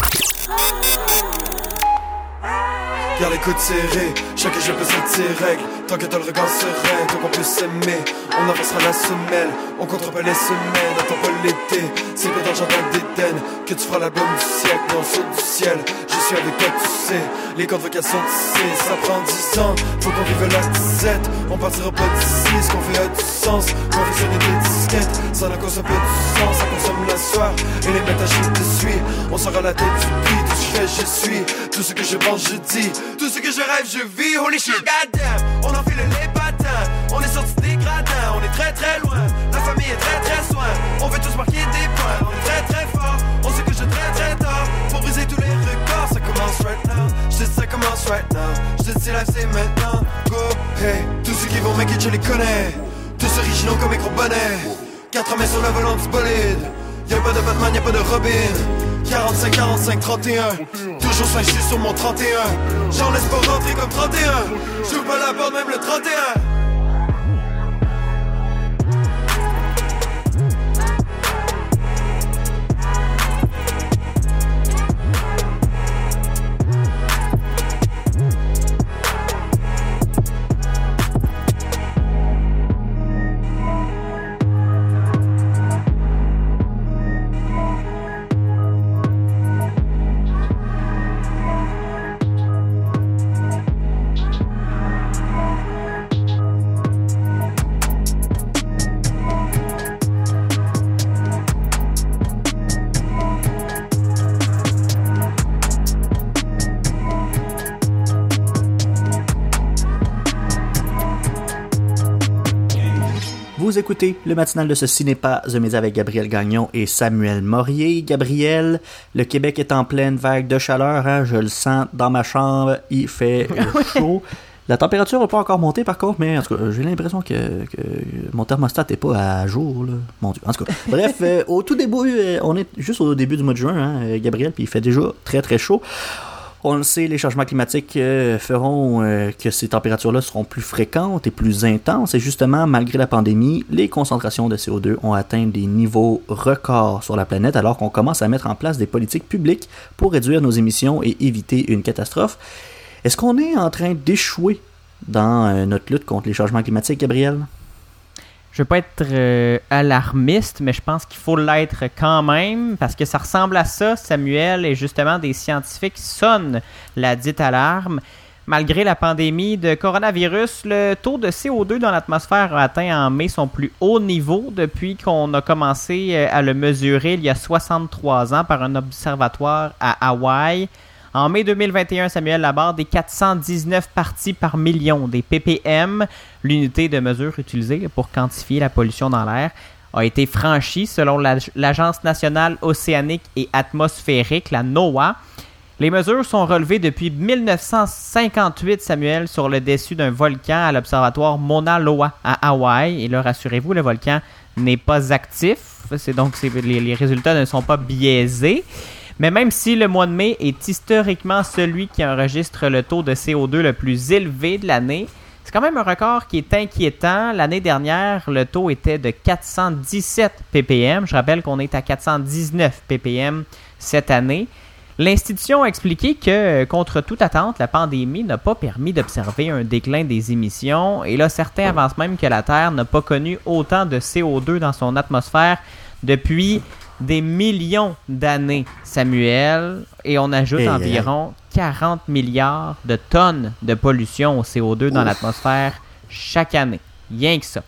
Garde 3.24 3.36
les 3.36 3.40
coudes 3.40 3.58
serrés, 3.58 4.14
chacun 4.36 4.60
je 4.60 4.72
peux 4.74 4.84
ses 4.84 5.46
règles. 5.46 5.64
Tant 5.88 5.96
que 5.96 6.06
t'as 6.08 6.18
le 6.18 6.26
regard 6.26 6.50
serein, 6.50 7.08
tant 7.08 7.20
qu'on 7.20 7.30
peut 7.30 7.42
s'aimer. 7.42 8.04
On 8.32 8.50
avancera 8.50 8.80
la 8.84 8.92
semelle, 8.92 9.48
on 9.80 9.86
comptera 9.86 10.12
pas 10.12 10.24
les 10.24 10.34
semaines. 10.34 10.96
Attends 11.00 11.16
pas 11.24 11.32
l'été, 11.42 11.86
c'est 12.16 12.28
pas 12.28 12.42
dans 12.42 12.50
le 12.50 12.56
jardin 12.56 12.84
d'Éden 12.92 13.36
Que 13.66 13.76
tu 13.76 13.80
feras 13.80 14.00
l'album 14.00 14.28
du 14.36 14.44
siècle, 14.44 14.84
non 14.90 15.04
saut 15.04 15.24
du 15.24 15.42
ciel. 15.42 15.80
Je 16.10 16.20
suis 16.20 16.36
avec 16.36 16.58
toi, 16.58 16.68
tu 16.68 16.90
sais, 17.08 17.24
les 17.56 17.66
vocales 17.66 18.04
sont 18.04 18.24
tissées. 18.28 18.76
Ça 18.84 18.96
prend 19.04 19.22
dix 19.24 19.60
ans, 19.60 19.76
faut 20.02 20.10
qu'on 20.10 20.24
vive 20.24 20.52
la 20.52 20.68
disette. 20.68 21.30
On 21.50 21.58
partira 21.58 21.92
pas 21.94 22.10
d'ici, 22.20 22.56
ce 22.60 22.72
qu'on 22.76 22.82
fait 22.82 23.00
a 23.00 23.08
du 23.08 23.24
sens. 23.24 23.66
Confectionner 23.88 24.40
des 24.44 24.68
disquettes, 24.68 25.16
ça 25.32 25.48
cause 25.48 25.80
un 25.80 25.84
peu 25.84 25.96
du 25.96 26.12
sens. 26.36 26.58
Ça 26.60 26.66
consomme 26.66 27.08
la 27.08 27.16
soir, 27.16 27.52
et 27.84 27.88
les 27.88 28.04
métages 28.04 28.36
de 28.52 28.64
suie 28.80 29.00
On 29.32 29.38
à 29.38 29.62
la 29.62 29.74
tête 29.74 29.96
du 29.96 30.08
prix, 30.28 30.44
je 30.82 31.06
suis. 31.06 31.44
Tout 31.72 31.84
ce 31.84 31.94
que 31.94 32.04
je 32.04 32.18
pense, 32.18 32.44
je 32.50 32.56
dis. 32.56 32.90
Tout 33.18 33.30
ce 33.30 33.40
que 33.40 33.52
je 33.52 33.62
rêve, 33.62 33.86
je 33.86 34.00
vis. 34.18 34.38
Holy 34.38 34.60
shit, 34.60 34.76
goddamn. 34.76 35.46
On 35.64 35.70
enfile 35.70 35.98
les 35.98 36.28
patins. 36.34 36.84
On 37.12 37.22
est 37.22 37.28
sorti 37.28 37.54
des 37.62 37.76
gradins. 37.76 38.34
On 38.36 38.44
est 38.44 38.52
très 38.52 38.74
très 38.74 39.00
loin. 39.00 39.18
La 39.52 39.60
famille 39.60 39.92
est 39.92 39.98
très 39.98 40.20
très 40.22 40.44
soin. 40.52 40.68
On 41.02 41.08
veut 41.08 41.20
tous 41.20 41.36
marquer 41.36 41.64
des 41.78 41.88
points. 41.96 42.20
On 42.22 42.32
est 42.32 42.46
très 42.50 42.74
très 42.74 42.88
fort. 42.88 43.18
On 43.44 43.50
sait 43.50 43.64
que 43.64 43.74
je 43.74 43.84
très 43.84 44.12
très 44.14 44.36
tard. 44.36 44.68
Pour 44.90 45.02
briser 45.02 45.26
tous 45.26 45.40
les 45.42 45.48
records 45.48 46.10
Ça 46.14 46.20
commence 46.20 46.58
right 46.66 46.86
now. 46.88 47.08
Je 47.30 47.46
ça 47.46 47.66
commence 47.68 48.06
right 48.10 48.34
now. 48.34 48.54
Je 48.80 48.92
dis 48.92 49.10
live 49.10 49.26
c'est 49.34 49.46
maintenant. 49.48 50.02
Go, 50.30 50.38
hey. 50.82 51.04
Tous 51.24 51.34
ceux 51.34 51.48
qui 51.48 51.60
vont 51.60 51.74
make 51.76 51.92
it, 51.92 52.02
je 52.02 52.10
les 52.10 52.20
connais. 52.20 52.74
Tous 53.20 53.38
originaux 53.38 53.76
comme 53.80 53.92
micro 53.92 54.10
bonnet 54.10 54.60
4 55.12 55.38
mains 55.38 55.46
sur 55.46 55.62
le 55.62 55.70
volant 55.70 55.96
du 55.96 56.08
bolide 56.10 56.66
Y'a 57.08 57.18
pas 57.18 57.32
de 57.32 57.42
Batman, 57.42 57.74
y'a 57.76 57.82
pas 57.82 57.92
de 57.92 58.00
Robin 58.00 58.83
45, 59.10 59.52
45, 59.52 60.00
31 60.00 60.44
Toujours 61.00 61.28
5 61.28 61.46
sur 61.68 61.80
mon 61.80 61.94
31 61.94 62.26
J'en 62.92 63.12
laisse 63.12 63.24
pas 63.26 63.52
rentrer 63.52 63.74
comme 63.74 63.90
31 63.90 64.20
J'ouvre 64.90 65.04
pas 65.06 65.20
la 65.20 65.34
porte 65.34 65.54
même 65.54 65.70
le 65.70 65.78
31 65.78 66.53
écoutez 113.84 114.16
le 114.26 114.34
matinal 114.34 114.70
de 114.70 114.76
Ceci 114.76 115.04
n'est 115.04 115.14
pas 115.14 115.42
The 115.46 115.56
Média 115.56 115.78
avec 115.78 115.94
Gabriel 115.94 116.30
Gagnon 116.30 116.70
et 116.74 116.86
Samuel 116.86 117.42
Morier. 117.42 118.02
Gabriel, 118.02 118.80
le 119.14 119.26
Québec 119.26 119.60
est 119.60 119.74
en 119.74 119.84
pleine 119.84 120.16
vague 120.16 120.48
de 120.48 120.58
chaleur, 120.58 121.06
hein, 121.06 121.26
je 121.26 121.36
le 121.36 121.50
sens 121.50 121.88
dans 121.92 122.10
ma 122.10 122.24
chambre, 122.24 122.78
il 122.90 123.10
fait 123.10 123.50
chaud. 123.94 124.24
La 124.70 124.78
température 124.78 125.20
n'a 125.20 125.28
pas 125.28 125.38
encore 125.38 125.60
monté 125.60 125.84
par 125.84 125.98
contre, 125.98 126.22
mais 126.22 126.38
en 126.38 126.42
tout 126.42 126.56
cas, 126.56 126.72
j'ai 126.72 126.82
l'impression 126.82 127.22
que, 127.22 127.66
que 127.66 127.82
mon 128.32 128.46
thermostat 128.46 128.86
n'est 128.90 128.96
pas 128.96 129.42
à 129.42 129.48
jour. 129.48 129.84
Là. 129.84 129.92
Mon 130.22 130.32
Dieu. 130.32 130.42
En 130.46 130.54
tout 130.54 130.64
cas, 130.64 130.72
bref, 130.88 131.18
euh, 131.22 131.44
au 131.48 131.62
tout 131.62 131.76
début, 131.76 132.08
euh, 132.08 132.40
on 132.42 132.56
est 132.56 132.68
juste 132.78 133.02
au 133.02 133.16
début 133.16 133.36
du 133.36 133.44
mois 133.44 133.52
de 133.52 133.58
juin, 133.58 133.76
hein, 133.76 134.18
Gabriel, 134.20 134.54
puis 134.54 134.64
il 134.64 134.68
fait 134.68 134.80
déjà 134.80 135.02
très 135.26 135.42
très 135.42 135.58
chaud. 135.58 135.82
On 136.66 136.76
le 136.76 136.84
sait, 136.84 137.08
les 137.08 137.18
changements 137.18 137.44
climatiques 137.44 137.98
euh, 137.98 138.40
feront 138.40 139.04
euh, 139.04 139.32
que 139.38 139.52
ces 139.52 139.68
températures-là 139.68 140.22
seront 140.22 140.46
plus 140.46 140.62
fréquentes 140.62 141.28
et 141.28 141.32
plus 141.32 141.66
intenses. 141.66 142.16
Et 142.16 142.22
justement, 142.22 142.66
malgré 142.68 142.98
la 142.98 143.06
pandémie, 143.06 143.66
les 143.70 143.90
concentrations 143.90 144.48
de 144.48 144.56
CO2 144.56 144.96
ont 145.04 145.12
atteint 145.12 145.46
des 145.46 145.66
niveaux 145.66 146.22
records 146.30 147.04
sur 147.04 147.18
la 147.18 147.26
planète 147.26 147.58
alors 147.58 147.76
qu'on 147.76 147.90
commence 147.90 148.22
à 148.22 148.30
mettre 148.30 148.48
en 148.48 148.56
place 148.56 148.78
des 148.78 148.86
politiques 148.86 149.28
publiques 149.28 149.68
pour 149.98 150.14
réduire 150.14 150.40
nos 150.40 150.52
émissions 150.52 151.04
et 151.04 151.18
éviter 151.20 151.70
une 151.70 151.84
catastrophe. 151.84 152.38
Est-ce 153.04 153.18
qu'on 153.18 153.38
est 153.38 153.58
en 153.58 153.70
train 153.70 153.94
d'échouer 153.94 154.62
dans 155.10 155.48
euh, 155.48 155.66
notre 155.66 155.92
lutte 155.92 156.06
contre 156.06 156.30
les 156.30 156.34
changements 156.34 156.64
climatiques, 156.64 157.02
Gabriel? 157.02 157.40
Je 158.54 158.62
veux 158.62 158.66
pas 158.66 158.78
être 158.78 159.04
euh, 159.12 159.58
alarmiste, 159.72 160.60
mais 160.62 160.74
je 160.74 160.82
pense 160.82 161.08
qu'il 161.08 161.20
faut 161.20 161.36
l'être 161.36 161.86
quand 161.98 162.22
même, 162.22 162.78
parce 162.78 162.96
que 162.96 163.04
ça 163.04 163.18
ressemble 163.18 163.58
à 163.58 163.66
ça, 163.66 163.96
Samuel, 163.96 164.64
et 164.64 164.76
justement 164.76 165.18
des 165.18 165.34
scientifiques 165.34 165.98
sonnent 165.98 166.62
la 166.96 167.16
dite 167.16 167.42
alarme. 167.42 168.00
Malgré 168.46 168.84
la 168.84 168.94
pandémie 168.94 169.58
de 169.58 169.74
coronavirus, 169.74 170.66
le 170.66 170.94
taux 170.94 171.18
de 171.18 171.30
CO2 171.30 171.80
dans 171.80 171.90
l'atmosphère 171.90 172.56
a 172.56 172.64
atteint 172.64 173.08
en 173.08 173.10
mai 173.10 173.28
son 173.28 173.48
plus 173.48 173.72
haut 173.82 174.00
niveau 174.00 174.50
depuis 174.52 174.98
qu'on 174.98 175.34
a 175.34 175.42
commencé 175.42 176.10
euh, 176.12 176.28
à 176.30 176.44
le 176.44 176.54
mesurer 176.54 177.16
il 177.16 177.22
y 177.22 177.30
a 177.30 177.36
63 177.36 178.36
ans 178.36 178.44
par 178.44 178.62
un 178.62 178.76
observatoire 178.76 179.72
à 179.80 180.10
Hawaï. 180.10 180.70
En 181.16 181.30
mai 181.30 181.44
2021, 181.44 182.10
Samuel 182.10 182.42
Labarre, 182.42 182.74
des 182.74 182.86
419 182.86 183.88
parties 183.90 184.34
par 184.34 184.58
million, 184.58 185.08
des 185.08 185.22
ppm, 185.22 186.08
l'unité 186.44 186.90
de 186.90 187.00
mesure 187.00 187.38
utilisée 187.38 187.88
pour 187.94 188.10
quantifier 188.10 188.60
la 188.60 188.72
pollution 188.72 189.12
dans 189.12 189.24
l'air, 189.24 189.52
a 189.94 190.04
été 190.04 190.26
franchi 190.26 190.88
selon 190.88 191.20
l'Agence 191.56 192.04
nationale 192.04 192.58
océanique 192.64 193.22
et 193.36 193.48
atmosphérique, 193.54 194.50
la 194.50 194.64
NOAA. 194.64 195.16
Les 195.80 195.92
mesures 195.92 196.26
sont 196.26 196.48
relevées 196.48 196.80
depuis 196.80 197.12
1958, 197.12 198.82
Samuel, 198.82 199.28
sur 199.28 199.50
le 199.50 199.62
dessus 199.62 199.94
d'un 199.94 200.10
volcan 200.10 200.66
à 200.66 200.72
l'observatoire 200.72 201.38
Mauna 201.38 201.78
Loa 201.78 202.14
à 202.24 202.50
Hawaï. 202.50 203.04
Et 203.04 203.08
là, 203.08 203.22
rassurez-vous, 203.22 203.74
le 203.74 203.82
volcan 203.82 204.20
n'est 204.58 204.78
pas 204.78 205.14
actif. 205.14 205.60
C'est 205.96 206.16
donc 206.16 206.42
les, 206.42 206.80
les 206.80 206.96
résultats 206.96 207.40
ne 207.40 207.46
sont 207.46 207.62
pas 207.62 207.78
biaisés. 207.78 208.64
Mais 209.20 209.32
même 209.32 209.52
si 209.52 209.76
le 209.76 209.88
mois 209.88 210.08
de 210.08 210.12
mai 210.12 210.36
est 210.40 210.68
historiquement 210.68 211.44
celui 211.44 211.88
qui 211.88 212.04
enregistre 212.06 212.68
le 212.68 212.84
taux 212.84 213.04
de 213.04 213.14
CO2 213.14 213.58
le 213.58 213.74
plus 213.74 214.12
élevé 214.12 214.58
de 214.58 214.68
l'année, 214.68 215.08
c'est 215.44 215.52
quand 215.52 215.62
même 215.62 215.78
un 215.78 215.84
record 215.84 216.28
qui 216.28 216.38
est 216.38 216.54
inquiétant. 216.54 217.34
L'année 217.34 217.60
dernière, 217.60 218.30
le 218.30 218.46
taux 218.46 218.70
était 218.70 218.98
de 218.98 219.12
417 219.12 220.32
ppm. 220.52 221.06
Je 221.06 221.16
rappelle 221.16 221.42
qu'on 221.42 221.60
est 221.60 221.76
à 221.76 221.82
419 221.82 222.82
ppm 222.88 223.44
cette 223.78 224.10
année. 224.10 224.48
L'institution 225.00 225.64
a 225.64 225.68
expliqué 225.68 226.16
que, 226.16 226.66
contre 226.66 227.02
toute 227.02 227.24
attente, 227.24 227.58
la 227.60 227.68
pandémie 227.68 228.24
n'a 228.24 228.38
pas 228.38 228.54
permis 228.54 228.94
d'observer 228.94 229.50
un 229.50 229.64
déclin 229.64 230.04
des 230.04 230.32
émissions. 230.32 231.04
Et 231.04 231.18
là, 231.18 231.30
certains 231.30 231.70
avancent 231.70 231.98
même 231.98 232.16
que 232.16 232.28
la 232.28 232.44
Terre 232.44 232.72
n'a 232.72 232.86
pas 232.86 233.02
connu 233.02 233.40
autant 233.46 233.86
de 233.86 234.00
CO2 234.00 234.60
dans 234.60 234.72
son 234.72 234.96
atmosphère 234.96 235.58
depuis 236.04 236.62
des 237.06 237.22
millions 237.22 237.96
d'années, 238.08 238.66
Samuel, 238.84 239.84
et 240.04 240.18
on 240.18 240.32
ajoute 240.32 240.62
Hey, 240.62 240.70
environ 240.70 241.34
40 241.54 242.08
milliards 242.08 242.76
de 242.86 242.96
tonnes 242.96 243.54
de 243.62 243.74
pollution 243.74 244.40
au 244.40 244.44
CO2 244.44 244.90
dans 244.90 245.04
l'atmosphère 245.04 245.74
chaque 246.10 246.56
année. 246.56 246.80
Rien 247.16 247.40
que 247.40 247.46
ça. 247.46 247.62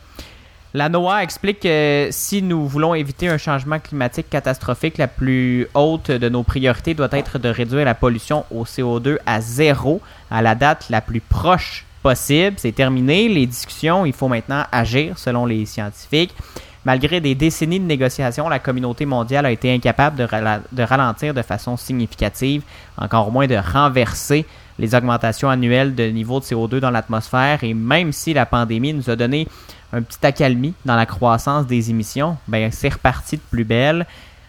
La 0.74 0.90
NOAA 0.90 1.24
explique 1.24 1.62
que 1.62 2.10
si 2.12 2.42
nous 2.42 2.68
voulons 2.68 2.96
éviter 2.96 3.30
un 3.30 3.38
changement 3.38 3.80
climatique 3.80 4.30
catastrophique, 4.30 4.98
la 4.98 5.08
plus 5.08 5.68
haute 5.74 6.12
de 6.12 6.28
nos 6.28 6.44
priorités 6.44 6.94
doit 6.94 7.08
être 7.12 7.40
de 7.40 7.48
réduire 7.48 7.86
la 7.86 7.96
pollution 7.96 8.44
au 8.52 8.66
CO2 8.66 9.18
à 9.26 9.40
zéro 9.40 10.02
à 10.30 10.42
la 10.42 10.54
date 10.54 10.88
la 10.90 11.00
plus 11.00 11.22
proche 11.22 11.86
possible. 12.04 12.58
C'est 12.60 12.74
terminé. 12.74 13.30
Les 13.30 13.46
discussions, 13.46 14.06
il 14.06 14.12
faut 14.12 14.28
maintenant 14.28 14.64
agir 14.72 15.18
selon 15.18 15.46
les 15.46 15.66
scientifiques. 15.66 16.36
Malgré 16.86 17.20
des 17.20 17.34
décennies 17.34 17.80
de 17.80 17.86
négociations, 17.86 18.48
la 18.48 18.60
communauté 18.60 19.08
mondiale 19.08 19.48
a 19.48 19.52
été 19.52 19.74
incapable 19.74 20.18
de, 20.18 20.84
ralentir 20.84 21.34
de 21.34 21.42
façon 21.42 21.78
significative, 21.78 22.62
encore 22.96 23.32
moins 23.32 23.48
de 23.48 23.56
renverser 23.56 24.46
les 24.78 24.94
augmentations 24.94 25.50
annuelles 25.50 25.96
de 25.96 26.04
niveau 26.04 26.40
de 26.40 26.46
CO2 26.46 26.78
dans 26.78 26.92
l'atmosphère. 26.92 27.64
Et 27.64 27.74
même 27.74 28.12
si 28.12 28.34
la 28.34 28.46
pandémie 28.46 28.94
nous 28.94 29.10
a 29.10 29.16
donné 29.16 29.48
un 29.94 30.04
petit 30.04 30.24
accalmie 30.24 30.76
dans 30.86 30.96
la 30.96 31.08
croissance 31.08 31.66
des 31.66 31.90
émissions, 31.90 32.38
ben 32.48 32.72
c'est 32.72 32.94
reparti 32.94 33.38
de 33.38 33.42
plus 33.50 33.64
belle. 33.64 34.06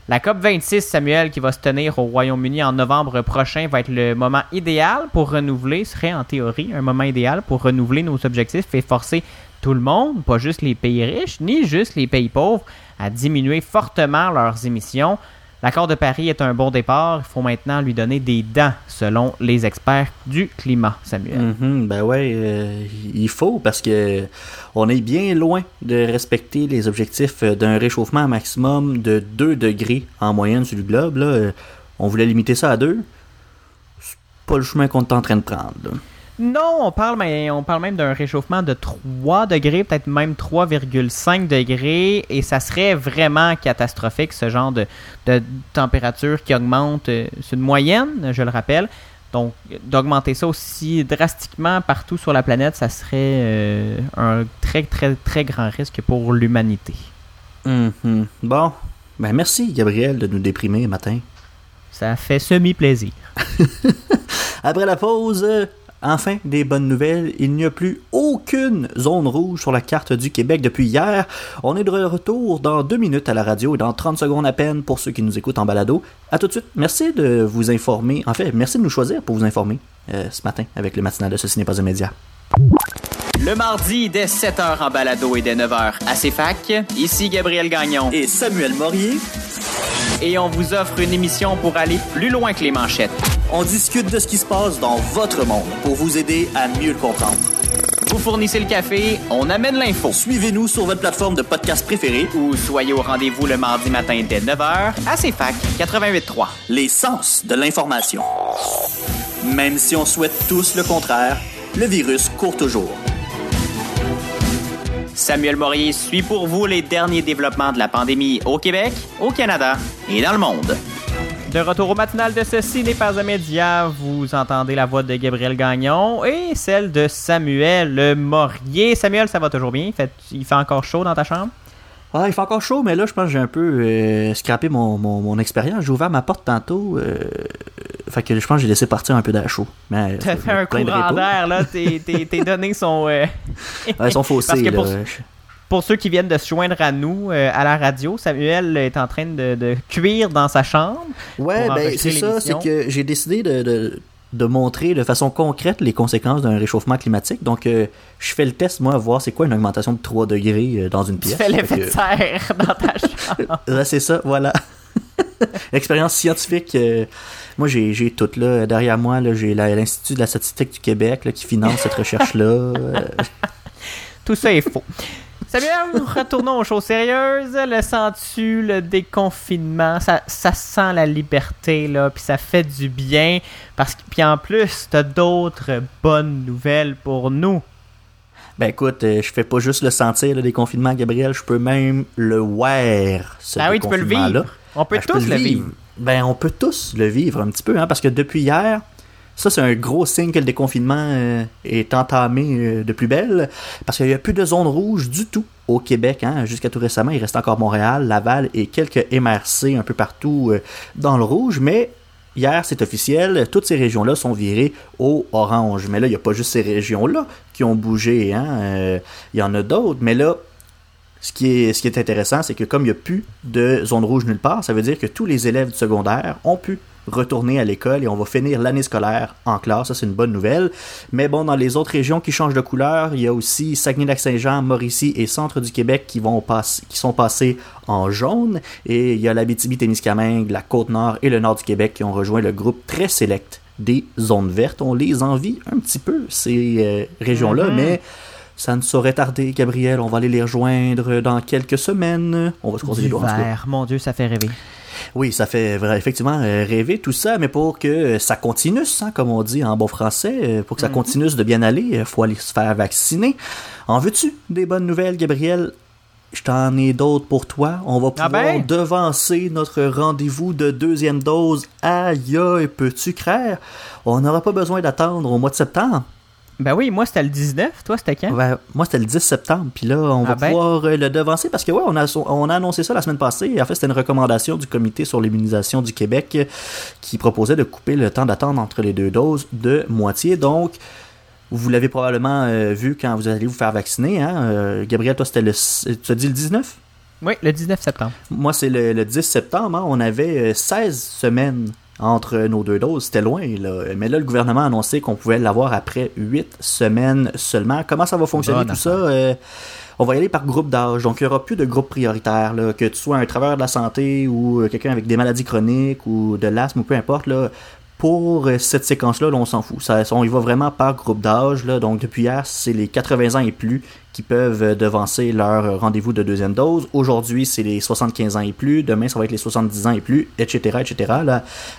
La 0.09 0.21
COP26, 0.21 0.83
Samuel, 0.83 1.31
qui 1.31 1.41
va 1.41 1.51
se 1.51 1.59
tenir 1.59 1.99
au 1.99 2.05
Royaume-Uni 2.05 2.63
en 2.63 2.73
novembre 2.73 3.23
prochain, 3.23 3.67
va 3.67 3.81
être 3.81 3.89
le 3.89 4.15
moment 4.15 4.43
idéal 4.53 5.07
pour 5.13 5.33
renouveler, 5.33 5.85
serait 5.85 6.15
en 6.15 6.23
théorie 6.23 6.71
un 6.73 6.83
moment 6.83 7.03
idéal 7.03 7.43
pour 7.43 7.63
renouveler 7.63 8.05
nos 8.05 8.25
objectifs 8.25 8.73
et 8.75 8.83
forcer 8.83 9.25
tout 9.67 9.75
le 9.75 9.81
monde, 9.81 10.23
pas 10.23 10.39
juste 10.39 10.63
les 10.63 10.77
pays 10.77 11.05
riches, 11.05 11.41
ni 11.41 11.67
juste 11.67 11.97
les 11.97 12.07
pays 12.07 12.29
pauvres, 12.29 12.65
à 13.01 13.11
diminuer 13.11 13.61
fortement 13.61 14.31
leurs 14.31 14.65
émissions. 14.65 15.19
L'accord 15.61 15.89
de 15.89 15.97
Paris 15.97 16.29
est 16.29 16.41
un 16.41 16.55
bon 16.55 16.71
départ. 16.71 17.23
Il 17.25 17.33
faut 17.33 17.43
maintenant 17.43 17.81
lui 17.81 17.93
donner 17.93 18.21
des 18.21 18.45
dents, 18.45 18.73
selon 18.87 19.35
les 19.41 19.67
experts 19.67 20.13
du 20.25 20.47
climat, 20.57 20.97
Samuel. 21.03 21.57
Mhm, 21.59 21.89
ben 21.89 22.03
ouais, 22.03 22.31
euh, 22.33 22.85
il 23.13 23.29
faut 23.29 23.59
parce 23.59 23.83
que 23.83 24.27
on 24.77 24.89
est 24.89 25.01
bien 25.01 25.35
loin 25.35 25.65
de 25.83 25.97
respecter 25.97 26.69
les 26.69 26.87
objectifs 26.87 27.43
euh, 27.43 27.57
d'un 27.57 27.77
réchauffement 27.77 28.29
maximum 28.29 28.99
de 28.99 29.19
2 29.19 29.57
degrés 29.57 30.07
en 30.21 30.33
moyenne 30.33 30.65
sur 30.65 30.77
le 30.77 30.85
globe. 30.85 31.19
Euh, 31.19 31.51
On 31.99 32.07
voulait 32.07 32.27
limiter 32.27 32.55
ça 32.55 32.71
à 32.71 32.77
2. 32.77 33.01
C'est 33.99 34.17
pas 34.47 34.59
le 34.59 34.63
chemin 34.63 34.87
qu'on 34.87 35.01
est 35.01 35.13
en 35.13 35.23
train 35.23 35.37
de 35.37 35.43
prendre. 35.43 35.91
Non, 36.39 36.81
on 36.83 36.93
parle, 36.93 37.19
mais 37.19 37.51
on 37.51 37.63
parle 37.63 37.81
même 37.81 37.97
d'un 37.97 38.13
réchauffement 38.13 38.63
de 38.63 38.75
3 38.75 39.47
degrés, 39.47 39.85
peut-être 39.85 40.07
même 40.07 40.35
3,5 40.35 41.49
degrés, 41.49 42.27
et 42.29 42.43
ça 42.43 42.61
serait 42.61 42.95
vraiment 42.95 43.57
catastrophique, 43.57 44.35
ce 44.35 44.51
genre 44.51 44.71
de, 44.71 44.87
de 45.25 45.43
température 45.73 46.43
qui 46.45 46.55
augmente. 46.55 47.09
euh, 47.09 47.27
C'est 47.43 47.57
une 47.57 47.63
moyenne, 47.63 48.33
je 48.33 48.43
le 48.43 48.51
rappelle. 48.51 48.89
Donc, 49.33 49.55
d'augmenter 49.85 50.35
ça 50.35 50.47
aussi 50.47 51.05
drastiquement 51.05 51.81
partout 51.81 52.17
sur 52.19 52.33
la 52.33 52.43
planète, 52.43 52.77
ça 52.77 52.89
serait 52.89 53.09
euh, 53.15 53.99
un 54.17 54.45
très, 54.61 54.83
très, 54.83 55.15
très 55.15 55.45
grand 55.45 55.71
risque 55.71 56.01
pour 56.03 56.33
l'humanité. 56.33 56.95
Mhm. 57.65 58.27
Bon, 58.43 58.73
ben 59.19 59.33
merci 59.33 59.73
Gabriel 59.73 60.19
de 60.19 60.27
nous 60.27 60.39
déprimer 60.39 60.87
matin. 60.87 61.19
Ça 61.91 62.15
fait 62.15 62.39
semi-plaisir. 62.39 63.11
Après 64.63 64.87
la 64.87 64.97
pause, 64.97 65.43
euh, 65.45 65.67
enfin 66.03 66.39
des 66.45 66.65
bonnes 66.65 66.89
nouvelles. 66.89 67.35
Il 67.39 67.53
n'y 67.53 67.65
a 67.65 67.71
plus 67.71 68.01
aucune 68.13 68.89
zone 68.99 69.27
rouge 69.27 69.61
sur 69.61 69.73
la 69.73 69.81
carte 69.81 70.13
du 70.13 70.31
Québec 70.31 70.61
depuis 70.61 70.87
hier. 70.87 71.27
On 71.63 71.77
est 71.77 71.85
de 71.85 71.91
retour 71.91 72.61
dans 72.61 72.83
deux 72.83 72.97
minutes 72.97 73.29
à 73.29 73.35
la 73.35 73.43
radio 73.43 73.75
et 73.75 73.79
dans 73.79 73.93
30 73.93 74.19
secondes 74.19 74.47
à 74.47 74.53
peine 74.53 74.83
pour 74.83 74.99
ceux 74.99 75.11
qui 75.11 75.23
nous 75.23 75.39
écoutent 75.39 75.59
en 75.59 75.67
balado. 75.67 76.03
À 76.31 76.39
tout 76.39 76.47
de 76.47 76.53
suite. 76.53 76.67
Merci 76.75 77.13
de 77.13 77.43
vous 77.43 77.71
informer. 77.71 78.23
En 78.27 78.35
fait, 78.35 78.53
merci 78.53 78.79
de 78.79 78.83
nous 78.83 78.91
choisir 78.91 79.23
pour 79.23 79.37
vous 79.37 79.45
informer 79.45 79.79
euh, 80.13 80.27
ce 80.31 80.43
matin 80.45 80.65
avec 80.77 80.97
le 80.97 81.03
matinal 81.03 81.31
de 81.31 81.37
Ceci 81.37 81.59
n'est 81.59 81.65
pas 81.65 81.81
un 81.81 81.85
média. 81.85 82.13
Le 83.45 83.55
mardi, 83.55 84.09
dès 84.09 84.27
7h 84.27 84.83
en 84.83 84.91
balado 84.91 85.37
et 85.37 85.43
dès 85.43 85.55
9h 85.55 85.95
à 86.07 86.15
CFAC, 86.15 86.87
ici 86.97 87.29
Gabriel 87.29 87.69
Gagnon. 87.69 88.11
Et 88.13 88.27
Samuel 88.27 88.73
Morier, 88.75 89.19
Et 90.23 90.39
on 90.39 90.49
vous 90.49 90.73
offre 90.73 90.99
une 91.01 91.13
émission 91.13 91.57
pour 91.57 91.77
aller 91.77 91.99
plus 92.15 92.31
loin 92.31 92.55
que 92.55 92.65
les 92.65 92.71
manchettes. 92.71 93.36
On 93.53 93.63
discute 93.65 94.11
de 94.11 94.19
ce 94.19 94.27
qui 94.27 94.39
se 94.39 94.47
passe 94.47 94.79
dans 94.81 94.97
votre 94.97 95.45
monde 95.47 95.67
pour 95.83 95.95
vous 95.95 96.19
aider 96.19 96.49
à 96.55 96.69
mieux 96.69 96.93
le 96.93 96.99
comprendre. 96.99 97.37
Vous 98.11 98.19
fournissez 98.19 98.61
le 98.61 98.67
café, 98.67 99.19
on 99.31 99.51
amène 99.51 99.77
l'info. 99.77 100.13
Suivez-nous 100.13 100.69
sur 100.69 100.87
votre 100.87 101.01
plateforme 101.01 101.35
de 101.35 101.43
podcast 101.43 101.85
préférée, 101.85 102.29
Ou 102.35 102.57
soyez 102.57 102.93
au 102.93 103.03
rendez-vous 103.03 103.47
le 103.47 103.57
mardi 103.57 103.91
matin 103.91 104.23
dès 104.29 104.41
9h 104.41 104.93
à 105.07 105.17
CFAC 105.17 105.55
88.3. 105.79 106.47
les 106.69 106.89
sens 106.89 107.45
de 107.45 107.55
l'information. 107.55 108.23
Même 109.45 109.79
si 109.79 109.97
on 109.97 110.05
souhaite 110.05 110.33
tous 110.49 110.77
le 110.77 110.83
contraire, 110.83 111.37
le 111.77 111.87
virus 111.87 112.29
court 112.31 112.57
toujours. 112.57 112.91
Samuel 115.15 115.57
Morier 115.57 115.93
suit 115.93 116.23
pour 116.23 116.47
vous 116.47 116.67
les 116.67 116.83
derniers 116.83 117.23
développements 117.23 117.73
de 117.73 117.79
la 117.79 117.89
pandémie 117.89 118.41
au 118.45 118.59
Québec, 118.59 118.93
au 119.21 119.31
Canada 119.31 119.77
et 120.11 120.23
dans 120.23 120.33
le 120.33 120.39
monde. 120.39 120.77
De 121.57 121.63
retour 121.63 121.89
au 121.89 121.95
matinal 121.95 122.35
de 122.35 122.45
ceci 122.45 122.83
n'est 122.85 122.93
pas 122.93 123.19
un 123.19 123.23
média, 123.23 123.87
vous 123.89 124.35
entendez 124.35 124.75
la 124.75 124.85
voix 124.85 125.03
de 125.03 125.17
Gabriel 125.17 125.57
Gagnon 125.57 126.23
et 126.23 126.55
celle 126.55 126.93
de 126.93 127.09
Samuel 127.09 128.15
Morier. 128.15 128.95
Samuel, 128.95 129.27
ça 129.27 129.39
va 129.39 129.49
toujours 129.49 129.73
bien? 129.73 129.85
Il 129.87 129.95
fait, 129.95 130.11
il 130.33 130.45
fait 130.45 130.55
encore 130.55 130.85
chaud 130.85 131.03
dans 131.03 131.15
ta 131.15 131.25
chambre? 131.25 131.49
Ah, 132.13 132.25
il 132.27 132.35
fait 132.35 132.43
encore 132.43 132.61
chaud, 132.61 132.83
mais 132.83 132.95
là, 132.95 133.07
je 133.07 133.15
pense 133.15 133.25
que 133.29 133.31
j'ai 133.31 133.39
un 133.39 133.47
peu 133.47 133.81
euh, 133.83 134.35
scrappé 134.35 134.69
mon, 134.69 134.99
mon, 134.99 135.23
mon 135.23 135.39
expérience. 135.39 135.83
J'ai 135.83 135.93
ouvert 135.93 136.11
ma 136.11 136.21
porte 136.21 136.45
tantôt. 136.45 136.99
Euh, 136.99 137.15
fait 138.11 138.23
que 138.23 138.39
je 138.39 138.47
pense 138.47 138.57
que 138.57 138.63
j'ai 138.63 138.69
laissé 138.69 138.87
partir 138.87 139.17
un 139.17 139.23
peu 139.23 139.33
d'air 139.33 139.49
chaud. 139.49 139.67
Mais, 139.89 140.19
T'as 140.19 140.35
euh, 140.35 140.37
fait 140.37 140.51
un 140.53 140.67
courant 140.67 141.13
d'air, 141.13 141.47
là. 141.47 141.65
Tes, 141.65 142.01
tes- 142.01 142.27
tes 142.27 142.41
données 142.45 142.75
sont... 142.75 143.07
euh, 143.09 143.25
Ouais, 143.99 144.09
ils 144.09 144.13
sont 144.13 144.23
faussés. 144.23 144.49
Parce 144.49 144.61
que 144.61 144.69
pour- 144.75 144.85
là. 144.85 144.91
Pour 145.69 145.83
ceux 145.83 145.97
qui 145.97 146.09
viennent 146.11 146.29
de 146.29 146.39
se 146.39 146.47
joindre 146.47 146.77
à 146.79 146.93
nous 146.93 147.31
euh, 147.33 147.51
à 147.53 147.65
la 147.65 147.77
radio, 147.77 148.17
Samuel 148.19 148.77
est 148.77 148.97
en 148.97 149.07
train 149.09 149.27
de, 149.27 149.55
de 149.57 149.77
cuire 149.89 150.29
dans 150.29 150.47
sa 150.49 150.63
chambre. 150.63 151.01
Ouais, 151.39 151.67
ben 151.69 151.93
c'est 151.99 152.13
ça, 152.13 152.41
c'est 152.41 152.59
que 152.63 152.89
j'ai 152.89 153.03
décidé 153.03 153.43
de, 153.43 153.63
de, 153.65 154.01
de 154.33 154.45
montrer 154.47 154.95
de 154.95 155.03
façon 155.03 155.29
concrète 155.29 155.81
les 155.81 155.93
conséquences 155.93 156.43
d'un 156.43 156.57
réchauffement 156.59 156.97
climatique. 156.97 157.43
Donc, 157.43 157.67
euh, 157.67 157.87
je 158.21 158.33
fais 158.35 158.45
le 158.45 158.53
test, 158.53 158.79
moi, 158.79 158.95
à 158.95 158.99
voir 158.99 159.21
c'est 159.21 159.33
quoi 159.33 159.47
une 159.47 159.55
augmentation 159.55 159.93
de 159.93 159.99
3 159.99 160.27
degrés 160.27 160.75
euh, 160.79 160.89
dans 160.89 161.03
une 161.03 161.19
Tu 161.19 161.29
pièce. 161.29 161.39
fais 161.39 161.49
l'effet 161.49 161.79
de 161.79 161.91
serre 161.91 162.53
dans 162.59 162.75
ta 162.75 162.95
chambre. 162.99 163.61
C'est 163.85 164.01
ça, 164.01 164.21
voilà. 164.25 164.53
Expérience 165.73 166.15
scientifique. 166.15 166.75
euh, 166.77 167.05
moi, 167.59 167.67
j'ai, 167.69 168.11
tout 168.17 168.31
là. 168.37 168.67
Derrière 168.67 168.99
moi, 168.99 169.21
j'ai 169.35 169.55
l'Institut 169.55 170.15
de 170.15 170.21
la 170.21 170.27
statistique 170.27 170.75
du 170.75 170.79
Québec 170.81 171.25
là, 171.25 171.33
qui 171.33 171.45
finance 171.45 171.81
cette 171.81 171.95
recherche-là. 171.95 172.73
Tout 174.25 174.35
ça 174.35 174.53
est 174.53 174.61
faux. 174.61 174.83
Samuel, 175.61 176.03
retournons 176.15 176.59
aux 176.59 176.65
choses 176.65 176.85
sérieuses. 176.85 177.57
Le 177.57 177.81
sens-tu, 177.81 178.61
le 178.63 178.83
déconfinement, 178.83 180.01
ça, 180.01 180.23
ça 180.27 180.53
sent 180.53 180.93
la 180.93 181.07
liberté, 181.07 181.89
là, 181.89 182.11
puis 182.11 182.23
ça 182.23 182.37
fait 182.37 182.63
du 182.63 182.91
bien. 182.91 183.39
Parce 183.75 183.95
que, 183.95 184.03
puis 184.11 184.23
en 184.23 184.37
plus, 184.37 184.89
t'as 184.91 185.03
d'autres 185.03 185.83
bonnes 186.03 186.45
nouvelles 186.45 186.95
pour 186.97 187.31
nous. 187.31 187.63
ben 188.59 188.67
écoute, 188.67 189.03
euh, 189.05 189.23
je 189.23 189.33
fais 189.33 189.45
pas 189.45 189.59
juste 189.59 189.83
le 189.83 189.91
sentir, 189.91 190.37
le 190.37 190.43
déconfinement, 190.43 190.93
Gabriel, 190.93 191.33
je 191.33 191.43
peux 191.43 191.59
même 191.59 192.05
le 192.17 192.37
voir. 192.37 193.37
Ce 193.41 193.59
Ah 193.59 193.71
oui, 193.71 193.81
tu 193.81 193.89
peux 193.89 193.97
le 193.97 194.05
vivre. 194.05 194.45
On 194.75 194.85
peut 194.85 194.97
Ben, 194.97 195.05
tous 195.07 195.27
le 195.27 195.37
vivre. 195.37 195.69
Ben, 195.97 196.23
on 196.23 196.35
peut 196.35 196.51
tous 196.51 196.93
le 196.99 197.07
vivre 197.07 197.41
un 197.41 197.49
petit 197.51 197.63
peu, 197.63 197.79
hein, 197.79 197.87
parce 197.87 198.03
que 198.03 198.09
depuis 198.09 198.43
hier, 198.43 198.83
ça, 199.37 199.51
c'est 199.51 199.61
un 199.61 199.75
gros 199.75 200.07
signe 200.07 200.33
que 200.33 200.39
le 200.39 200.47
déconfinement 200.47 200.97
euh, 200.99 201.45
est 201.65 201.93
entamé 201.93 202.47
euh, 202.59 202.85
de 202.85 202.93
plus 202.95 203.07
belle, 203.07 203.51
parce 203.85 203.99
qu'il 203.99 204.07
n'y 204.07 204.15
a 204.15 204.19
plus 204.19 204.33
de 204.33 204.45
zone 204.45 204.67
rouge 204.67 205.11
du 205.11 205.27
tout 205.27 205.45
au 205.69 205.79
Québec. 205.79 206.25
Hein, 206.25 206.47
Jusqu'à 206.47 206.71
tout 206.71 206.79
récemment, 206.79 207.11
il 207.11 207.19
reste 207.19 207.37
encore 207.37 207.59
Montréal, 207.59 208.09
Laval 208.09 208.49
et 208.55 208.67
quelques 208.67 209.07
MRC 209.13 209.77
un 209.77 209.83
peu 209.83 209.93
partout 209.93 210.53
euh, 210.53 210.63
dans 210.95 211.19
le 211.19 211.25
rouge, 211.25 211.61
mais 211.61 211.91
hier, 212.35 212.65
c'est 212.65 212.81
officiel, 212.81 213.47
toutes 213.51 213.67
ces 213.67 213.77
régions-là 213.77 214.15
sont 214.17 214.33
virées 214.33 214.73
au 214.99 215.27
orange. 215.33 215.87
Mais 215.89 216.01
là, 216.01 216.07
il 216.07 216.11
n'y 216.11 216.17
a 216.17 216.21
pas 216.21 216.33
juste 216.33 216.53
ces 216.53 216.63
régions-là 216.63 217.27
qui 217.53 217.63
ont 217.63 217.75
bougé, 217.75 218.33
hein, 218.33 218.99
il 219.35 219.41
y 219.41 219.43
en 219.43 219.55
a 219.55 219.63
d'autres, 219.63 220.01
mais 220.01 220.15
là, 220.15 220.37
ce 221.21 221.33
qui 221.33 221.49
est, 221.49 221.73
ce 221.73 221.83
qui 221.83 221.89
est 221.89 221.99
intéressant, 221.99 222.43
c'est 222.43 222.55
que 222.55 222.65
comme 222.65 222.83
il 222.83 222.87
n'y 222.87 222.91
a 222.91 222.95
plus 222.95 223.25
de 223.45 223.85
zone 223.85 224.05
rouge 224.05 224.25
nulle 224.27 224.39
part, 224.39 224.63
ça 224.65 224.73
veut 224.73 224.83
dire 224.83 224.99
que 224.99 225.07
tous 225.07 225.27
les 225.27 225.49
élèves 225.49 225.71
du 225.71 225.77
secondaire 225.77 226.37
ont 226.45 226.57
pu 226.57 226.79
retourner 227.07 227.61
à 227.61 227.65
l'école 227.65 228.03
et 228.05 228.09
on 228.09 228.17
va 228.17 228.25
finir 228.25 228.61
l'année 228.61 228.83
scolaire 228.83 229.35
en 229.45 229.59
classe. 229.59 229.89
Ça, 229.89 229.95
c'est 229.95 230.07
une 230.07 230.13
bonne 230.13 230.33
nouvelle. 230.33 230.71
Mais 231.13 231.29
bon, 231.29 231.45
dans 231.45 231.57
les 231.57 231.77
autres 231.77 231.93
régions 231.93 232.21
qui 232.21 232.33
changent 232.33 232.55
de 232.55 232.61
couleur, 232.61 233.15
il 233.15 233.21
y 233.21 233.27
a 233.27 233.33
aussi 233.33 233.77
Saguenay-Lac-Saint-Jean, 233.77 234.63
Mauricie 234.63 235.13
et 235.17 235.27
Centre 235.27 235.61
du 235.61 235.71
Québec 235.73 236.05
qui, 236.07 236.21
vont 236.21 236.41
passer, 236.41 236.83
qui 236.89 236.99
sont 236.99 237.13
passés 237.13 237.59
en 237.87 238.11
jaune. 238.11 238.61
Et 238.87 239.15
il 239.15 239.21
y 239.21 239.29
a 239.29 239.35
l'Abitibi-Témiscamingue, 239.35 240.51
la 240.51 240.63
Côte-Nord 240.63 241.19
et 241.23 241.31
le 241.31 241.39
Nord 241.41 241.57
du 241.57 241.65
Québec 241.65 241.95
qui 241.95 242.05
ont 242.05 242.13
rejoint 242.13 242.41
le 242.41 242.53
groupe 242.53 242.87
très 242.87 243.09
sélect 243.09 243.61
des 243.79 244.05
zones 244.19 244.49
vertes. 244.51 244.81
On 244.83 244.95
les 244.95 245.23
envie 245.23 245.59
un 245.71 245.79
petit 245.79 245.99
peu, 245.99 246.25
ces 246.29 246.77
euh, 246.79 247.05
régions-là, 247.25 247.65
Mhm. 247.69 247.75
mais 247.77 248.01
ça 248.57 248.75
ne 248.75 248.81
saurait 248.81 249.13
tarder, 249.13 249.53
Gabriel. 249.53 250.01
On 250.01 250.07
va 250.07 250.17
aller 250.19 250.31
les 250.31 250.41
rejoindre 250.41 251.21
dans 251.21 251.41
quelques 251.43 251.77
semaines. 251.77 252.53
On 252.63 252.71
va 252.73 252.79
se 252.79 252.85
croiser 252.85 253.03
les 253.03 253.09
doigts. 253.11 253.27
Mon 253.67 253.85
Dieu, 253.85 253.99
ça 253.99 254.15
fait 254.15 254.27
rêver. 254.27 254.49
Oui, 255.15 255.33
ça 255.33 255.47
fait 255.47 255.79
effectivement 255.97 256.39
euh, 256.43 256.65
rêver 256.69 256.99
tout 256.99 257.13
ça, 257.13 257.39
mais 257.39 257.49
pour 257.49 257.79
que 257.79 257.89
euh, 257.89 258.19
ça 258.19 258.37
continue, 258.37 258.83
hein, 259.03 259.11
comme 259.15 259.31
on 259.31 259.43
dit 259.43 259.65
en 259.65 259.77
bon 259.77 259.87
français, 259.87 260.39
euh, 260.43 260.63
pour 260.63 260.77
que 260.77 260.81
ça 260.83 260.89
continue 260.89 261.29
de 261.35 261.43
bien 261.43 261.63
aller, 261.63 261.83
il 261.93 262.05
faut 262.05 262.23
aller 262.23 262.35
se 262.35 262.53
faire 262.53 262.75
vacciner. 262.75 263.37
En 263.89 263.99
veux-tu 263.99 264.35
des 264.51 264.67
bonnes 264.67 264.87
nouvelles, 264.87 265.17
Gabriel? 265.17 265.73
Je 266.33 266.43
t'en 266.43 266.77
ai 266.77 266.93
d'autres 266.93 267.27
pour 267.27 267.47
toi. 267.47 267.81
On 267.87 268.01
va 268.01 268.09
Ah 268.19 268.25
pouvoir 268.29 268.31
ben? 268.55 268.67
devancer 268.67 269.49
notre 269.51 269.85
rendez-vous 269.85 270.53
de 270.53 270.71
deuxième 270.71 271.23
dose. 271.23 271.67
Aïe, 271.83 272.37
aïe, 272.37 272.67
peux-tu 272.67 273.13
craire? 273.13 273.59
On 274.05 274.21
n'aura 274.21 274.41
pas 274.43 274.53
besoin 274.53 274.81
d'attendre 274.81 275.31
au 275.31 275.39
mois 275.39 275.51
de 275.51 275.55
septembre. 275.55 276.03
Ben 276.59 276.75
oui, 276.75 276.91
moi 276.91 277.05
c'était 277.05 277.23
le 277.23 277.29
19, 277.29 277.85
toi 277.85 277.99
c'était 277.99 278.17
quand? 278.17 278.33
Ben, 278.33 278.59
moi, 278.75 278.87
c'était 278.87 278.99
le 278.99 279.05
10 279.05 279.19
septembre. 279.19 279.67
Puis 279.75 279.87
là, 279.87 279.99
on 279.99 280.25
Ah 280.25 280.29
va 280.29 280.35
ben? 280.37 280.49
pouvoir 280.49 280.85
euh, 280.87 280.97
le 280.97 281.11
devancer 281.11 281.51
parce 281.51 281.65
que, 281.65 281.73
ouais, 281.73 281.83
on 281.85 281.95
a, 281.97 282.07
on 282.17 282.49
a 282.49 282.55
annoncé 282.55 282.83
ça 282.83 282.95
la 282.95 283.03
semaine 283.03 283.19
passée. 283.19 283.61
En 283.61 283.67
fait, 283.67 283.75
c'était 283.75 283.87
une 283.89 283.93
recommandation 283.93 284.57
du 284.57 284.67
Comité 284.67 285.05
sur 285.05 285.21
l'immunisation 285.21 285.83
du 285.83 285.93
Québec 285.93 286.33
euh, 286.35 286.45
qui 287.03 287.19
proposait 287.19 287.57
de 287.57 287.63
couper 287.63 287.95
le 287.95 288.11
temps 288.11 288.25
d'attente 288.25 288.59
entre 288.59 288.81
les 288.81 288.95
deux 288.95 289.11
doses 289.11 289.47
de 289.53 289.85
moitié. 289.91 290.39
Donc, 290.39 290.73
vous 291.51 291.69
l'avez 291.69 291.91
probablement 291.91 292.45
euh, 292.45 292.73
vu 292.73 292.97
quand 292.99 293.15
vous 293.17 293.29
allez 293.29 293.47
vous 293.47 293.53
faire 293.53 293.73
vacciner. 293.73 294.23
Hein? 294.23 294.35
Euh, 294.45 294.85
Gabriel, 294.89 295.15
toi, 295.15 295.27
c'était 295.27 295.43
le. 295.43 295.53
Tu 295.53 296.11
as 296.13 296.15
dit 296.15 296.27
le 296.29 296.33
19 296.33 296.75
Oui, 297.21 297.35
le 297.43 297.53
19 297.53 297.81
septembre. 297.83 298.13
Moi, 298.31 298.55
c'est 298.55 298.71
le, 298.71 298.95
le 298.95 299.05
10 299.05 299.21
septembre. 299.23 299.77
hein. 299.79 299.85
On 299.87 300.01
avait 300.01 300.53
euh, 300.53 300.55
16 300.55 300.99
semaines 301.03 301.71
entre 301.99 302.39
nos 302.39 302.63
deux 302.63 302.79
doses. 302.79 303.05
C'était 303.05 303.23
loin, 303.23 303.47
là. 303.59 303.85
Mais 303.97 304.09
là, 304.09 304.19
le 304.19 304.25
gouvernement 304.25 304.63
a 304.63 304.67
annoncé 304.67 305.01
qu'on 305.01 305.15
pouvait 305.15 305.39
l'avoir 305.39 305.73
après 305.73 306.11
8 306.17 306.59
semaines 306.61 307.31
seulement. 307.35 307.83
Comment 307.87 308.07
ça 308.07 308.17
va 308.17 308.27
fonctionner 308.27 308.59
Bonne 308.61 308.69
tout 308.69 308.77
ça? 308.77 308.91
Euh, 308.91 309.35
on 309.99 310.05
va 310.05 310.15
y 310.15 310.19
aller 310.19 310.29
par 310.29 310.45
groupe 310.45 310.69
d'âge. 310.69 311.03
Donc, 311.05 311.21
il 311.21 311.25
n'y 311.25 311.29
aura 311.29 311.45
plus 311.45 311.57
de 311.57 311.65
groupe 311.65 311.89
prioritaire. 311.89 312.53
Là, 312.53 312.73
que 312.73 312.85
tu 312.85 312.97
sois 312.97 313.17
un 313.17 313.27
travailleur 313.27 313.57
de 313.57 313.63
la 313.63 313.69
santé 313.69 314.29
ou 314.29 314.61
euh, 314.61 314.69
quelqu'un 314.69 314.93
avec 314.93 315.07
des 315.07 315.17
maladies 315.17 315.45
chroniques 315.45 316.07
ou 316.07 316.37
de 316.37 316.49
l'asthme 316.49 316.81
ou 316.81 316.83
peu 316.83 316.95
importe. 316.95 317.27
Là, 317.27 317.51
pour 317.99 318.47
euh, 318.47 318.59
cette 318.59 318.85
séquence-là, 318.85 319.31
là, 319.31 319.37
on 319.37 319.45
s'en 319.45 319.63
fout. 319.63 319.81
Ça, 319.81 320.03
on 320.13 320.25
y 320.25 320.29
va 320.29 320.41
vraiment 320.41 320.71
par 320.71 320.95
groupe 320.95 321.21
d'âge. 321.21 321.65
Donc, 321.65 322.01
depuis 322.01 322.23
hier, 322.23 322.47
c'est 322.47 322.73
les 322.73 322.89
80 322.89 323.41
ans 323.41 323.45
et 323.45 323.53
plus 323.53 323.83
qui 324.17 324.23
peuvent 324.23 324.63
euh, 324.63 324.75
devancer 324.75 325.31
leur 325.31 325.67
euh, 325.67 325.77
rendez-vous 325.77 326.15
de 326.15 326.23
deuxième 326.23 326.55
dose. 326.55 326.89
Aujourd'hui, 326.95 327.45
c'est 327.45 327.63
les 327.63 327.81
75 327.81 328.39
ans 328.39 328.41
et 328.41 328.55
plus. 328.55 328.83
Demain, 328.83 329.09
ça 329.09 329.19
va 329.19 329.27
être 329.27 329.31
les 329.31 329.37
70 329.37 329.87
ans 329.87 329.91
et 329.91 330.01
plus, 330.01 330.31
etc., 330.39 330.79
etc. 330.81 331.13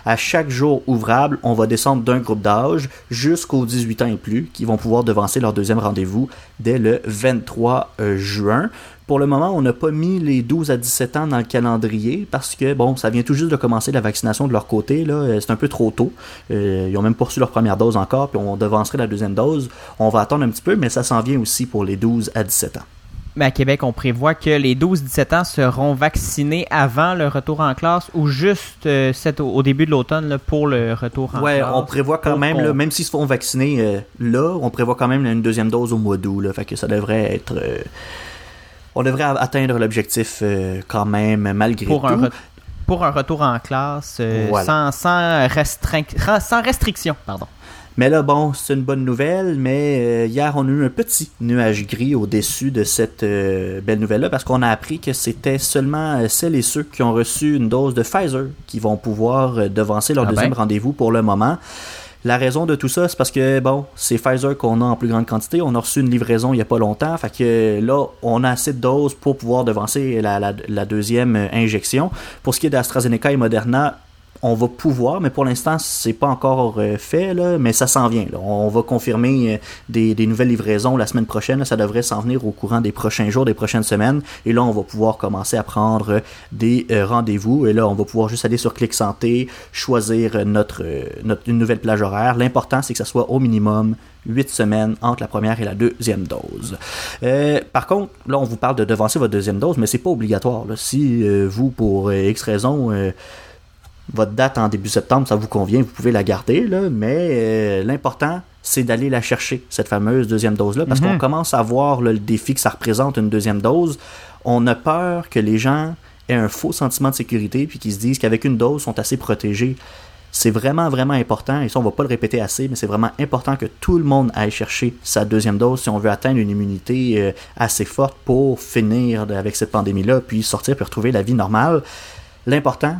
À 0.05 0.15
chaque 0.17 0.51
jour 0.51 0.83
ouvrable, 0.85 1.39
on 1.41 1.55
va 1.55 1.65
descendre 1.65 2.03
d'un 2.03 2.19
groupe 2.19 2.43
d'âge 2.43 2.89
jusqu'aux 3.09 3.65
18 3.65 4.01
ans 4.03 4.05
et 4.05 4.17
plus 4.17 4.51
qui 4.53 4.65
vont 4.65 4.77
pouvoir 4.77 5.03
devancer 5.03 5.39
leur 5.39 5.51
deuxième 5.51 5.79
rendez-vous 5.79 6.29
dès 6.59 6.77
le 6.77 7.01
23 7.05 7.95
euh, 7.99 8.17
juin. 8.17 8.69
Pour 9.07 9.19
le 9.19 9.25
moment, 9.25 9.51
on 9.55 9.61
n'a 9.61 9.71
pas 9.71 9.89
mis 9.89 10.19
les 10.19 10.41
12 10.41 10.69
à 10.69 10.75
17 10.75 11.15
ans 11.15 11.27
dans 11.27 11.37
le 11.37 11.43
calendrier 11.45 12.27
parce 12.29 12.55
que, 12.55 12.73
bon, 12.73 12.97
ça 12.97 13.09
vient 13.09 13.23
tout 13.23 13.33
juste 13.33 13.49
de 13.49 13.55
commencer 13.55 13.93
la 13.93 14.01
vaccination 14.01 14.47
de 14.49 14.51
leur 14.53 14.67
côté. 14.67 15.05
là. 15.05 15.13
Euh, 15.13 15.39
C'est 15.39 15.51
un 15.51 15.55
peu 15.55 15.69
trop 15.69 15.91
tôt. 15.91 16.11
Euh, 16.51 16.89
ils 16.91 16.97
ont 16.97 17.01
même 17.01 17.15
pas 17.15 17.23
reçu 17.25 17.39
leur 17.39 17.49
première 17.51 17.77
dose 17.77 17.95
encore, 17.95 18.27
puis 18.29 18.37
on 18.37 18.57
devancerait 18.57 18.97
la 18.97 19.07
deuxième 19.07 19.33
dose. 19.33 19.69
On 19.97 20.09
va 20.09 20.19
attendre 20.19 20.43
un 20.43 20.49
petit 20.49 20.61
peu, 20.61 20.75
mais 20.75 20.89
ça 20.89 21.03
s'en 21.03 21.21
vient 21.21 21.39
aussi 21.39 21.65
pour 21.65 21.85
les 21.85 21.95
12 21.95 22.31
à 22.35 22.43
17 22.43 22.77
ans. 22.77 22.83
Mais 23.37 23.45
à 23.45 23.51
Québec, 23.51 23.83
on 23.83 23.93
prévoit 23.93 24.33
que 24.33 24.49
les 24.49 24.73
12-17 24.75 25.35
ans 25.39 25.43
seront 25.43 25.93
vaccinés 25.93 26.65
avant 26.71 27.13
le 27.13 27.27
retour 27.27 27.59
en 27.61 27.73
classe 27.75 28.09
ou 28.15 28.27
juste 28.27 28.87
euh, 28.87 29.13
au 29.39 29.61
début 29.63 29.85
de 29.85 29.91
l'automne 29.91 30.37
pour 30.47 30.65
le 30.67 30.93
retour 30.95 31.33
en 31.35 31.41
Ouais, 31.43 31.59
classe. 31.59 31.69
on 31.73 31.83
prévoit 31.83 32.17
quand 32.17 32.37
même, 32.37 32.57
là, 32.59 32.73
même 32.73 32.89
s'ils 32.91 33.05
se 33.05 33.11
font 33.11 33.25
vacciner 33.25 33.77
euh, 33.79 33.99
là, 34.19 34.57
on 34.59 34.69
prévoit 34.71 34.95
quand 34.95 35.07
même 35.07 35.25
une 35.25 35.43
deuxième 35.43 35.69
dose 35.69 35.93
au 35.93 35.97
mois 35.97 36.17
d'août. 36.17 36.51
Fait 36.51 36.65
que 36.65 36.75
ça 36.75 36.87
devrait 36.87 37.35
être. 37.35 37.53
euh, 37.55 37.77
on 38.97 39.03
devrait 39.03 39.23
atteindre 39.23 39.77
l'objectif 39.77 40.39
euh, 40.41 40.81
quand 40.87 41.05
même, 41.05 41.51
malgré 41.53 41.85
pour 41.85 42.01
tout. 42.01 42.07
un, 42.07 42.29
pour 42.87 43.03
un 43.05 43.11
retour 43.11 43.41
en 43.41 43.59
classe 43.59 44.17
euh, 44.19 44.47
Voilà. 44.49 44.91
sans, 44.91 44.91
sans, 46.39 46.61
restriction. 46.63 47.15
Pardon. 47.25 47.47
Mais 47.97 48.09
là, 48.09 48.21
bon, 48.21 48.53
c'est 48.53 48.73
une 48.75 48.83
bonne 48.83 49.03
nouvelle, 49.03 49.55
mais 49.57 49.97
euh, 49.99 50.25
hier, 50.27 50.53
on 50.55 50.67
a 50.67 50.69
eu 50.71 50.85
un 50.85 50.89
petit 50.89 51.31
nuage 51.41 51.85
gris 51.87 52.13
au-dessus 52.13 52.69
de 52.69 52.83
cette 52.83 53.23
euh, 53.23 53.81
belle 53.81 53.99
nouvelle-là, 53.99 54.29
parce 54.29 54.43
qu'on 54.43 54.61
a 54.61 54.69
appris 54.69 54.99
que 54.99 55.13
c'était 55.13 55.57
seulement 55.57 56.19
euh, 56.19 56.27
celles 56.27 56.55
et 56.55 56.61
ceux 56.61 56.83
qui 56.83 57.01
ont 57.01 57.11
reçu 57.13 57.55
une 57.55 57.69
dose 57.69 57.95
de 57.95 58.03
Pfizer 58.03 58.45
qui 58.67 58.79
vont 58.79 58.97
pouvoir 58.97 59.69
devancer 59.69 60.13
leur 60.13 60.25
Ah 60.27 60.29
deuxième 60.29 60.51
ben. 60.51 60.57
rendez-vous 60.57 60.91
pour 60.93 61.11
le 61.11 61.23
moment. 61.23 61.57
La 62.25 62.37
raison 62.37 62.65
de 62.65 62.75
tout 62.75 62.89
ça, 62.89 63.07
c'est 63.07 63.15
parce 63.17 63.31
que, 63.31 63.59
bon, 63.59 63.85
c'est 63.95 64.17
Pfizer 64.17 64.57
qu'on 64.57 64.81
a 64.81 64.85
en 64.85 64.95
plus 64.95 65.07
grande 65.07 65.25
quantité. 65.27 65.61
On 65.61 65.73
a 65.75 65.79
reçu 65.79 66.01
une 66.01 66.09
livraison 66.09 66.51
il 66.51 66.57
n'y 66.57 66.61
a 66.61 66.65
pas 66.65 66.79
longtemps. 66.79 67.15
Fait 67.17 67.29
que 67.35 67.79
là, 67.81 68.05
on 68.21 68.43
a 68.43 68.49
assez 68.49 68.73
de 68.73 68.79
doses 68.79 69.13
pour 69.13 69.37
pouvoir 69.37 69.63
devancer 69.63 70.21
la, 70.21 70.39
la- 70.39 70.85
deuxième 70.85 71.35
euh, 71.35 71.47
injection. 71.53 72.09
Pour 72.43 72.53
ce 72.55 72.59
qui 72.59 72.67
est 72.67 72.69
d'AstraZeneca 72.71 73.31
et 73.31 73.37
Moderna, 73.37 73.99
on 74.41 74.53
va 74.53 74.67
pouvoir, 74.67 75.19
mais 75.21 75.29
pour 75.29 75.45
l'instant, 75.45 75.77
c'est 75.79 76.13
pas 76.13 76.27
encore 76.27 76.75
euh, 76.77 76.97
fait, 76.97 77.33
là, 77.33 77.57
mais 77.57 77.73
ça 77.73 77.87
s'en 77.87 78.07
vient. 78.07 78.25
On 78.33 78.67
va 78.69 78.83
confirmer 78.83 79.55
euh, 79.55 79.57
des, 79.89 80.27
nouvelles 80.27 80.49
livraisons 80.49 80.97
la 80.97 81.07
semaine 81.07 81.25
prochaine. 81.25 81.63
ça 81.65 81.75
devrait 81.75 82.03
s'en 82.03 82.21
venir 82.21 82.45
au 82.45 82.51
courant 82.51 82.81
des 82.81 82.91
prochains 82.91 83.29
jours, 83.29 83.45
des 83.45 83.53
prochaines 83.53 83.83
semaines. 83.83 84.21
Et 84.45 84.53
là, 84.53 84.63
on 84.63 84.71
va 84.71 84.83
pouvoir 84.83 85.17
commencer 85.17 85.57
à 85.57 85.63
prendre 85.63 86.13
euh, 86.13 86.19
des 86.51 86.85
rendez-vous. 86.91 87.67
Et 87.67 87.73
là, 87.73 87.87
on 87.87 87.95
va 87.95 88.03
pouvoir 88.03 88.29
juste 88.29 88.45
aller 88.45 88.57
sur 88.57 88.73
Clic 88.73 88.93
Santé, 88.93 89.47
choisir 89.71 90.45
notre, 90.45 90.83
notre, 91.23 91.41
une 91.47 91.57
nouvelle 91.57 91.79
plage 91.79 92.01
horaire. 92.01 92.35
L'important, 92.35 92.81
c'est 92.81 92.93
que 92.93 92.97
ça 92.97 93.05
soit 93.05 93.29
au 93.29 93.39
minimum 93.39 93.95
8 94.27 94.49
semaines 94.49 94.95
entre 95.01 95.21
la 95.21 95.27
première 95.27 95.59
et 95.61 95.65
la 95.65 95.75
deuxième 95.75 96.27
dose. 96.27 96.77
Euh, 97.23 97.59
par 97.71 97.87
contre, 97.87 98.11
là, 98.27 98.37
on 98.37 98.43
vous 98.43 98.57
parle 98.57 98.75
de 98.75 98.85
devancer 98.85 99.19
votre 99.19 99.31
deuxième 99.31 99.59
dose, 99.59 99.77
mais 99.77 99.87
c'est 99.87 99.97
pas 99.97 100.09
obligatoire. 100.09 100.65
Si 100.75 101.23
vous, 101.47 101.69
pour 101.69 102.11
X 102.11 102.41
raison, 102.43 102.91
votre 104.13 104.31
date 104.31 104.57
en 104.57 104.69
début 104.69 104.89
septembre, 104.89 105.27
ça 105.27 105.35
vous 105.35 105.47
convient, 105.47 105.79
vous 105.79 105.85
pouvez 105.85 106.11
la 106.11 106.23
garder, 106.23 106.65
là, 106.65 106.89
mais 106.89 107.29
euh, 107.31 107.83
l'important, 107.83 108.41
c'est 108.61 108.83
d'aller 108.83 109.09
la 109.09 109.21
chercher, 109.21 109.63
cette 109.69 109.87
fameuse 109.87 110.27
deuxième 110.27 110.55
dose-là, 110.55 110.85
parce 110.85 110.99
qu'on 110.99 111.17
commence 111.17 111.53
à 111.53 111.61
voir 111.61 112.01
là, 112.01 112.11
le 112.11 112.19
défi 112.19 112.53
que 112.53 112.59
ça 112.59 112.69
représente 112.69 113.17
une 113.17 113.29
deuxième 113.29 113.61
dose. 113.61 113.97
On 114.45 114.65
a 114.67 114.75
peur 114.75 115.29
que 115.29 115.39
les 115.39 115.57
gens 115.57 115.95
aient 116.29 116.35
un 116.35 116.49
faux 116.49 116.71
sentiment 116.73 117.09
de 117.09 117.15
sécurité, 117.15 117.67
puis 117.67 117.79
qu'ils 117.79 117.93
se 117.93 117.99
disent 117.99 118.19
qu'avec 118.19 118.45
une 118.45 118.57
dose, 118.57 118.81
ils 118.81 118.85
sont 118.85 118.99
assez 118.99 119.17
protégés. 119.17 119.75
C'est 120.31 120.51
vraiment, 120.51 120.89
vraiment 120.89 121.13
important, 121.13 121.61
et 121.61 121.69
ça, 121.69 121.79
on 121.79 121.83
va 121.83 121.91
pas 121.91 122.03
le 122.03 122.09
répéter 122.09 122.41
assez, 122.41 122.67
mais 122.67 122.75
c'est 122.75 122.87
vraiment 122.87 123.11
important 123.19 123.55
que 123.55 123.65
tout 123.65 123.97
le 123.97 124.03
monde 124.03 124.31
aille 124.35 124.51
chercher 124.51 124.93
sa 125.01 125.25
deuxième 125.25 125.57
dose 125.57 125.81
si 125.81 125.89
on 125.89 125.97
veut 125.97 126.09
atteindre 126.09 126.37
une 126.37 126.49
immunité 126.49 127.21
euh, 127.21 127.31
assez 127.55 127.85
forte 127.85 128.15
pour 128.25 128.59
finir 128.59 129.25
avec 129.33 129.55
cette 129.55 129.71
pandémie-là, 129.71 130.21
puis 130.21 130.43
sortir, 130.43 130.75
puis 130.75 130.85
retrouver 130.85 131.11
la 131.11 131.23
vie 131.23 131.33
normale. 131.33 131.81
L'important, 132.45 132.97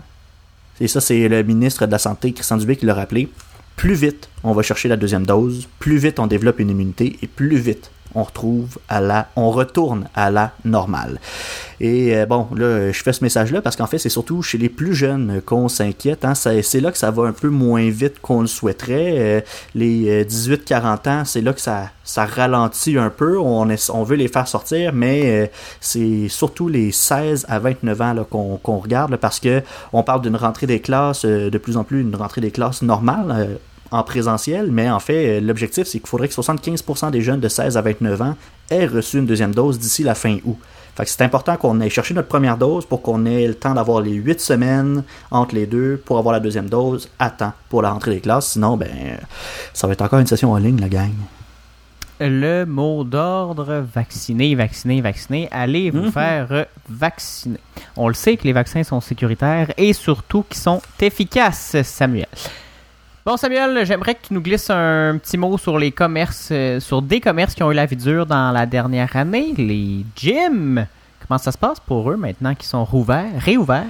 et 0.79 0.87
ça, 0.87 1.01
c'est 1.01 1.27
le 1.27 1.43
ministre 1.43 1.85
de 1.85 1.91
la 1.91 1.97
Santé, 1.97 2.33
Christian 2.33 2.57
Dubé, 2.57 2.75
qui 2.75 2.85
l'a 2.85 2.93
rappelé. 2.93 3.29
Plus 3.75 3.93
vite 3.93 4.29
on 4.43 4.53
va 4.53 4.63
chercher 4.63 4.87
la 4.87 4.97
deuxième 4.97 5.25
dose, 5.25 5.67
plus 5.79 5.97
vite 5.97 6.19
on 6.19 6.27
développe 6.27 6.59
une 6.59 6.69
immunité 6.69 7.17
et 7.21 7.27
plus 7.27 7.57
vite 7.57 7.91
on 8.17 8.23
retrouve 8.23 8.77
à 8.89 8.99
la, 8.99 9.30
on 9.36 9.51
retourne 9.51 10.10
à 10.15 10.32
la 10.32 10.51
normale. 10.65 11.19
Et 11.80 12.17
euh, 12.17 12.25
bon, 12.25 12.47
là, 12.56 12.91
je 12.91 13.03
fais 13.03 13.13
ce 13.13 13.23
message-là 13.23 13.62
parce 13.62 13.75
qu'en 13.75 13.86
fait, 13.86 13.99
c'est 13.99 14.10
surtout 14.10 14.41
chez 14.41 14.58
les 14.58 14.69
plus 14.69 14.95
jeunes 14.95 15.41
qu'on 15.45 15.69
s'inquiète. 15.69 16.25
Hein. 16.25 16.34
C'est 16.34 16.82
là 16.82 16.91
que 16.91 16.97
ça 16.97 17.12
va 17.12 17.23
un 17.23 17.32
peu 17.32 17.49
moins 17.49 17.89
vite 17.89 18.19
qu'on 18.19 18.41
le 18.41 18.47
souhaiterait. 18.47 19.15
Euh, 19.17 19.41
les 19.75 20.10
euh, 20.10 20.23
18-40 20.23 21.10
ans, 21.10 21.25
c'est 21.25 21.41
là 21.41 21.53
que 21.53 21.62
ça, 21.62 21.91
ralentit 22.15 22.97
un 22.97 23.10
peu. 23.10 23.38
On, 23.38 23.65
veut 24.03 24.15
les 24.15 24.27
faire 24.27 24.47
sortir, 24.47 24.93
mais 24.93 25.23
euh, 25.25 25.47
c'est 25.80 26.27
surtout 26.30 26.67
les 26.67 26.91
16 26.91 27.45
à 27.47 27.60
29 27.60 28.01
ans 28.01 28.25
qu'on 28.62 28.77
regarde 28.77 29.15
parce 29.17 29.39
que 29.39 29.62
on 29.93 30.03
parle 30.03 30.21
d'une 30.21 30.36
rentrée 30.36 30.67
des 30.67 30.80
classes, 30.80 31.25
euh, 31.25 31.49
de 31.49 31.58
plus 31.58 31.77
en 31.77 31.84
plus 31.84 32.01
une 32.01 32.15
rentrée 32.15 32.41
des 32.41 32.51
classes 32.51 32.82
normale. 32.82 33.60
En 33.91 34.04
présentiel, 34.04 34.69
mais 34.71 34.89
en 34.89 35.00
fait, 35.00 35.38
euh, 35.38 35.41
l'objectif, 35.41 35.86
c'est 35.88 36.00
qu'il 36.00 36.08
faudrait 36.08 36.28
que 36.28 36.34
75% 36.34 37.12
des 37.12 37.21
jeunes 37.21 37.39
de 37.39 37.47
16 37.50 37.78
à 37.78 37.82
29 37.82 38.21
ans 38.21 38.36
aient 38.69 38.86
reçu 38.86 39.17
une 39.19 39.26
deuxième 39.26 39.54
dose 39.54 39.80
d'ici 39.80 40.04
la 40.04 40.15
fin 40.15 40.38
août. 40.45 40.58
Fait 40.95 41.04
que 41.06 41.10
c'est 41.12 41.21
important 41.23 41.56
qu'on 41.58 41.80
aille 41.80 41.91
chercher 41.91 42.15
notre 42.15 42.28
première 42.28 42.58
dose 42.58 42.86
pour 42.86 43.04
qu'on 43.04 43.26
ait 43.28 43.45
le 43.47 43.54
temps 43.54 43.73
d'avoir 43.76 44.02
les 44.02 44.13
8 44.13 44.41
semaines 44.41 45.04
entre 45.30 45.54
les 45.54 45.67
deux 45.67 46.02
pour 46.04 46.17
avoir 46.17 46.34
la 46.34 46.39
deuxième 46.39 46.69
dose 46.69 47.08
à 47.19 47.30
temps 47.30 47.54
pour 47.69 47.84
la 47.84 47.91
rentrée 47.91 48.15
des 48.15 48.19
classes. 48.19 48.47
Sinon, 48.54 48.78
ben, 48.78 48.89
ça 49.73 49.86
va 49.86 49.93
être 49.93 50.02
encore 50.02 50.17
une 50.19 50.26
session 50.28 50.52
en 50.54 50.58
ligne, 50.58 50.82
la 50.82 50.89
gang. 50.89 51.12
Le 52.19 52.65
mot 52.65 53.04
d'ordre 53.04 53.86
vacciner, 53.93 54.56
vacciner, 54.56 55.02
vacciner. 55.02 55.47
Allez 55.52 55.91
vous 55.91 56.06
Mhm. 56.06 56.12
faire 56.12 56.65
vacciner. 56.89 57.60
On 57.95 58.08
le 58.08 58.15
sait 58.15 58.36
que 58.38 58.43
les 58.45 58.54
vaccins 58.54 58.84
sont 58.84 59.00
sécuritaires 59.02 59.71
et 59.78 59.93
surtout 59.93 60.43
qu'ils 60.50 60.58
sont 60.60 60.82
efficaces, 61.00 61.76
Samuel. 61.84 62.26
Bon, 63.27 63.35
Samuel, 63.35 63.85
j'aimerais 63.85 64.15
que 64.15 64.25
tu 64.25 64.33
nous 64.33 64.39
glisses 64.39 64.69
un 64.69 65.19
petit 65.21 65.37
mot 65.37 65.57
sur 65.57 65.77
les 65.77 65.91
commerces, 65.91 66.47
euh, 66.49 66.79
sur 66.79 67.01
des 67.01 67.19
commerces 67.19 67.55
qui 67.55 67.61
ont 67.61 67.69
eu 67.69 67.75
la 67.75 67.85
vie 67.85 67.97
dure 67.97 68.25
dans 68.25 68.53
la 68.53 68.65
dernière 68.65 69.13
année, 69.17 69.53
les 69.57 70.05
gyms. 70.15 70.87
Comment 71.27 71.37
ça 71.37 71.51
se 71.51 71.57
passe 71.57 71.81
pour 71.81 72.09
eux 72.09 72.15
maintenant 72.15 72.55
qu'ils 72.55 72.69
sont 72.69 72.85
rouverts, 72.85 73.33
réouverts? 73.37 73.83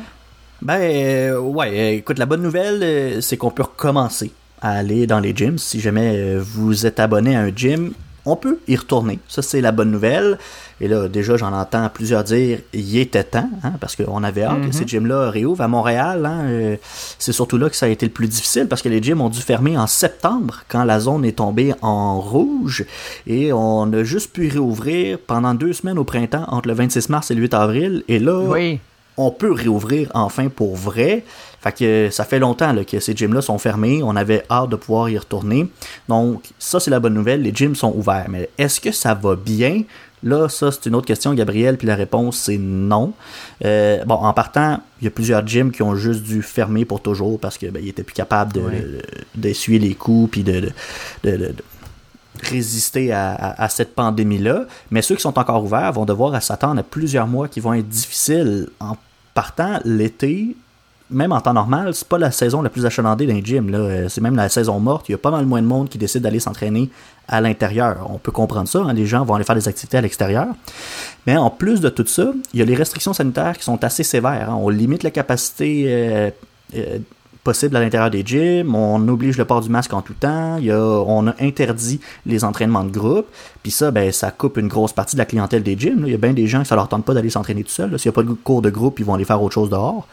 Ben, 0.64 0.80
euh, 0.82 1.38
ouais, 1.38 1.70
euh, 1.70 1.98
écoute, 1.98 2.18
la 2.18 2.26
bonne 2.26 2.42
nouvelle, 2.42 3.22
c'est 3.22 3.38
qu'on 3.38 3.52
peut 3.52 3.62
recommencer 3.62 4.32
à 4.60 4.72
aller 4.72 5.06
dans 5.06 5.20
les 5.20 5.36
gyms. 5.36 5.60
Si 5.60 5.82
jamais 5.82 6.38
vous 6.38 6.88
êtes 6.88 7.00
abonné 7.00 7.36
à 7.36 7.42
un 7.42 7.56
gym, 7.56 7.94
on 8.26 8.38
peut 8.38 8.58
y 8.68 8.76
retourner. 8.76 9.20
Ça, 9.28 9.44
c'est 9.44 9.62
la 9.62 9.72
bonne 9.72 9.92
nouvelle. 9.92 10.40
Et 10.80 10.88
là, 10.88 11.08
déjà, 11.08 11.38
j'en 11.38 11.54
entends 11.54 11.90
plusieurs 11.92 12.24
dire, 12.24 12.60
il 12.74 12.98
était 13.00 13.24
temps, 13.24 13.50
hein, 13.64 13.74
parce 13.80 13.96
qu'on 13.96 14.24
avait 14.24 14.44
hâte 14.44 14.62
que 14.62 14.66
Mhm. 14.68 14.72
ces 14.74 14.88
gyms-là 14.88 15.32
réouvrent 15.32 15.62
à 15.64 15.68
Montréal. 15.68 16.26
hein, 16.26 16.42
euh, 16.46 16.76
c'est 17.18 17.32
surtout 17.32 17.58
là 17.58 17.70
que 17.70 17.76
ça 17.76 17.88
a 17.88 17.90
été 17.90 18.06
le 18.06 18.12
plus 18.12 18.28
difficile, 18.28 18.68
parce 18.68 18.82
que 18.84 18.90
les 18.90 19.02
gyms 19.02 19.22
ont 19.22 19.30
dû 19.30 19.40
fermer 19.42 19.78
en 19.78 19.88
septembre, 19.88 20.62
quand 20.68 20.84
la 20.84 21.00
zone 21.00 21.26
est 21.26 21.38
tombée 21.38 21.74
en 21.82 22.20
rouge. 22.20 22.86
Et 23.26 23.52
on 23.54 23.92
a 23.94 24.04
juste 24.04 24.34
pu 24.34 24.50
réouvrir 24.50 25.18
pendant 25.26 25.54
deux 25.56 25.74
semaines 25.74 25.98
au 25.98 26.04
printemps, 26.04 26.46
entre 26.50 26.68
le 26.68 26.76
26 26.76 27.10
mars 27.10 27.32
et 27.32 27.36
le 27.36 27.42
8 27.42 27.54
avril. 27.56 28.04
Et 28.08 28.20
là, 28.20 28.40
Oui. 28.48 28.80
on 29.18 29.32
peut 29.32 29.52
réouvrir 29.52 30.12
enfin 30.14 30.48
pour 30.50 30.76
vrai. 30.76 31.24
Fait 31.60 31.72
que 31.72 32.10
ça 32.12 32.24
fait 32.24 32.38
longtemps 32.38 32.72
là, 32.72 32.84
que 32.86 33.00
ces 33.00 33.16
gyms-là 33.16 33.42
sont 33.42 33.58
fermés. 33.58 34.02
On 34.04 34.16
avait 34.16 34.44
hâte 34.50 34.70
de 34.70 34.76
pouvoir 34.76 35.10
y 35.10 35.18
retourner. 35.18 35.68
Donc, 36.08 36.44
ça, 36.60 36.80
c'est 36.80 36.92
la 36.92 37.00
bonne 37.00 37.16
nouvelle. 37.16 37.42
Les 37.42 37.52
gyms 37.54 37.76
sont 37.76 37.92
ouverts. 37.96 38.28
Mais 38.30 38.48
est-ce 38.60 38.80
que 38.80 38.92
ça 38.92 39.16
va 39.16 39.36
bien? 39.36 39.82
Là, 40.24 40.50
ça, 40.50 40.72
c'est 40.72 40.88
une 40.88 40.96
autre 40.96 41.06
question, 41.06 41.34
Gabriel, 41.36 41.78
puis 41.78 41.86
la 41.88 41.96
réponse, 41.96 42.38
c'est 42.38 42.58
non. 42.58 43.14
Euh, 43.64 44.04
bon, 44.06 44.16
en 44.16 44.34
partant, 44.34 44.80
il 45.00 45.06
y 45.06 45.08
a 45.08 45.12
plusieurs 45.12 45.46
gyms 45.46 45.72
qui 45.72 45.84
ont 45.84 45.96
juste 45.96 46.24
dû 46.24 46.42
fermer 46.42 46.86
pour 46.86 47.02
toujours 47.02 47.40
parce 47.40 47.58
qu'ils 47.58 47.70
ben, 47.72 47.86
étaient 47.86 48.04
plus 48.04 48.16
capables 48.16 48.52
de- 48.54 48.60
Ouais. 48.62 48.82
de- 48.82 49.02
d'essuyer 49.36 49.78
les 49.80 49.94
coups, 49.94 50.32
puis 50.32 50.44
de, 50.44 50.60
de- 50.60 50.72
de- 51.24 51.32
de- 51.32 51.38
de 51.38 51.56
résister 52.44 53.12
à, 53.12 53.32
à- 53.34 53.64
à 53.64 53.70
cette 53.70 53.94
pandémie-là. 53.96 54.66
Mais 54.92 55.02
ceux 55.02 55.16
qui 55.16 55.22
sont 55.22 55.38
encore 55.38 55.64
ouverts 55.64 55.92
vont 55.94 56.06
devoir 56.06 56.42
s'attendre 56.42 56.80
à 56.80 56.84
plusieurs 56.84 57.28
mois 57.28 57.48
qui 57.48 57.60
vont 57.60 57.74
être 57.74 57.88
difficiles. 57.88 58.70
En 58.80 58.96
partant, 59.34 59.80
l'été, 59.86 60.56
même 61.10 61.32
en 61.32 61.40
temps 61.42 61.54
normal, 61.54 61.94
c'est 61.94 62.08
pas 62.08 62.18
la 62.18 62.32
saison 62.32 62.62
la 62.62 62.70
plus 62.70 62.86
achalandée 62.86 63.26
d'un 63.28 63.42
gym. 63.44 63.70
Là. 63.70 63.78
Euh, 63.80 64.10
C'est 64.10 64.22
même 64.22 64.36
la 64.36 64.50
saison 64.50 64.80
morte. 64.80 65.08
Il 65.10 65.14
y 65.14 65.16
a 65.16 65.18
pas 65.18 65.32
mal 65.32 65.46
moins 65.46 65.62
de 65.62 65.68
monde 65.68 65.90
qui 65.90 65.98
décide 65.98 66.22
d'aller 66.24 66.40
s'entraîner 66.40 66.90
à 67.28 67.40
l'intérieur. 67.42 68.08
On 68.10 68.18
peut 68.18 68.32
comprendre 68.32 68.68
ça. 68.68 68.80
hein. 68.80 68.94
Les 68.94 69.06
gens 69.06 69.24
vont 69.26 69.36
aller 69.36 69.44
faire 69.44 69.56
des 69.56 69.68
activités 69.68 69.98
à 69.98 70.02
l'extérieur. 70.02 70.48
Mais 71.26 71.38
en 71.38 71.50
plus 71.50 71.82
de 71.82 71.90
tout 71.90 72.06
ça, 72.08 72.32
il 72.54 72.60
y 72.60 72.62
a 72.62 72.66
les 72.66 72.76
restrictions 72.76 73.14
sanitaires 73.14 73.58
qui 73.58 73.64
sont 73.64 73.84
assez 73.84 74.04
sévères. 74.04 74.50
hein. 74.52 74.58
On 74.60 74.70
limite 74.70 75.04
la 75.04 75.12
capacité 75.12 75.86
euh, 75.88 76.30
euh, 76.76 77.00
possible 77.48 77.78
à 77.78 77.80
l'intérieur 77.80 78.10
des 78.10 78.26
gyms, 78.26 78.76
on 78.76 79.08
oblige 79.08 79.38
le 79.38 79.46
port 79.46 79.62
du 79.62 79.70
masque 79.70 79.94
en 79.94 80.02
tout 80.02 80.14
temps, 80.14 80.58
on 80.60 81.28
a 81.28 81.34
interdit 81.40 82.02
les 82.26 82.44
entraînements 82.44 82.84
de 82.84 82.92
groupe, 82.92 83.26
puis 83.64 83.72
ça, 83.72 83.90
ben, 83.90 84.12
ça 84.12 84.32
coupe 84.32 84.58
une 84.58 84.68
grosse 84.68 84.92
partie 84.92 85.16
de 85.16 85.20
la 85.20 85.26
clientèle 85.26 85.64
des 85.64 85.80
gyms. 85.80 86.04
Il 86.06 86.12
y 86.12 86.14
a 86.14 86.18
bien 86.18 86.34
des 86.34 86.46
gens 86.46 86.64
que 86.64 86.68
ça 86.68 86.76
leur 86.76 86.90
tente 86.90 87.06
pas 87.06 87.14
d'aller 87.14 87.30
s'entraîner 87.30 87.64
tout 87.64 87.72
seul. 87.72 87.98
S'il 87.98 88.10
n'y 88.10 88.14
a 88.14 88.16
pas 88.16 88.24
de 88.24 88.34
cours 88.34 88.62
de 88.62 88.70
groupe, 88.70 89.00
ils 89.00 89.06
vont 89.06 89.14
aller 89.14 89.24
faire 89.24 89.42
autre 89.42 89.54
chose 89.54 89.70
dehors. 89.70 90.10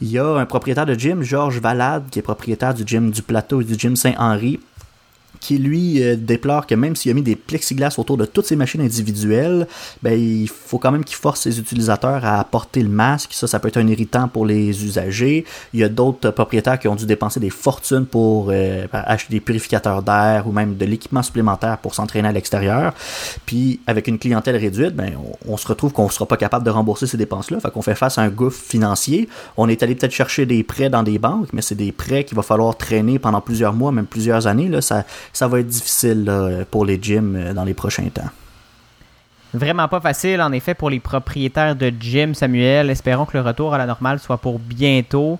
Il 0.00 0.08
y 0.08 0.16
a 0.16 0.36
un 0.36 0.46
propriétaire 0.46 0.86
de 0.86 0.94
gym, 0.94 1.24
Georges 1.24 1.58
Valade, 1.58 2.04
qui 2.08 2.20
est 2.20 2.22
propriétaire 2.22 2.72
du 2.72 2.84
gym 2.86 3.10
du 3.10 3.20
Plateau 3.20 3.60
et 3.62 3.64
du 3.64 3.74
gym 3.74 3.96
Saint-Henri, 3.96 4.60
qui 5.46 5.58
lui 5.58 6.02
euh, 6.02 6.16
déplore 6.16 6.66
que 6.66 6.74
même 6.74 6.96
s'il 6.96 7.12
a 7.12 7.14
mis 7.14 7.22
des 7.22 7.36
plexiglas 7.36 7.94
autour 7.98 8.16
de 8.16 8.26
toutes 8.26 8.46
ces 8.46 8.56
machines 8.56 8.80
individuelles, 8.80 9.68
ben 10.02 10.18
il 10.18 10.48
faut 10.48 10.78
quand 10.78 10.90
même 10.90 11.04
qu'il 11.04 11.14
force 11.16 11.42
ses 11.42 11.60
utilisateurs 11.60 12.24
à 12.24 12.42
porter 12.42 12.82
le 12.82 12.88
masque. 12.88 13.30
Ça, 13.32 13.46
ça 13.46 13.60
peut 13.60 13.68
être 13.68 13.76
un 13.76 13.86
irritant 13.86 14.26
pour 14.26 14.44
les 14.44 14.84
usagers. 14.84 15.44
Il 15.72 15.78
y 15.78 15.84
a 15.84 15.88
d'autres 15.88 16.30
propriétaires 16.30 16.80
qui 16.80 16.88
ont 16.88 16.96
dû 16.96 17.06
dépenser 17.06 17.38
des 17.38 17.50
fortunes 17.50 18.06
pour 18.06 18.48
euh, 18.50 18.88
acheter 18.92 19.34
des 19.34 19.40
purificateurs 19.40 20.02
d'air 20.02 20.48
ou 20.48 20.52
même 20.52 20.76
de 20.76 20.84
l'équipement 20.84 21.22
supplémentaire 21.22 21.78
pour 21.78 21.94
s'entraîner 21.94 22.26
à 22.26 22.32
l'extérieur. 22.32 22.92
Puis 23.46 23.78
avec 23.86 24.08
une 24.08 24.18
clientèle 24.18 24.56
réduite, 24.56 24.96
ben 24.96 25.12
on, 25.46 25.52
on 25.52 25.56
se 25.56 25.68
retrouve 25.68 25.92
qu'on 25.92 26.06
ne 26.06 26.10
sera 26.10 26.26
pas 26.26 26.36
capable 26.36 26.64
de 26.64 26.70
rembourser 26.70 27.06
ces 27.06 27.16
dépenses-là. 27.16 27.60
Fait 27.60 27.70
qu'on 27.70 27.82
fait 27.82 27.94
face 27.94 28.18
à 28.18 28.22
un 28.22 28.30
gouffre 28.30 28.60
financier. 28.60 29.28
On 29.56 29.68
est 29.68 29.84
allé 29.84 29.94
peut-être 29.94 30.12
chercher 30.12 30.44
des 30.44 30.64
prêts 30.64 30.90
dans 30.90 31.04
des 31.04 31.20
banques, 31.20 31.50
mais 31.52 31.62
c'est 31.62 31.76
des 31.76 31.92
prêts 31.92 32.24
qu'il 32.24 32.36
va 32.36 32.42
falloir 32.42 32.76
traîner 32.76 33.20
pendant 33.20 33.40
plusieurs 33.40 33.74
mois, 33.74 33.92
même 33.92 34.06
plusieurs 34.06 34.48
années. 34.48 34.68
Là. 34.68 34.80
Ça, 34.80 35.04
ça 35.36 35.48
va 35.48 35.60
être 35.60 35.66
difficile 35.66 36.24
là, 36.24 36.64
pour 36.70 36.86
les 36.86 36.98
gyms 37.00 37.36
euh, 37.36 37.52
dans 37.52 37.64
les 37.64 37.74
prochains 37.74 38.08
temps. 38.08 38.30
Vraiment 39.52 39.86
pas 39.86 40.00
facile, 40.00 40.40
en 40.40 40.50
effet, 40.52 40.74
pour 40.74 40.88
les 40.88 40.98
propriétaires 40.98 41.76
de 41.76 41.92
gym, 42.00 42.34
Samuel. 42.34 42.90
Espérons 42.90 43.26
que 43.26 43.36
le 43.36 43.42
retour 43.42 43.74
à 43.74 43.78
la 43.78 43.86
normale 43.86 44.18
soit 44.18 44.38
pour 44.38 44.58
bientôt. 44.58 45.38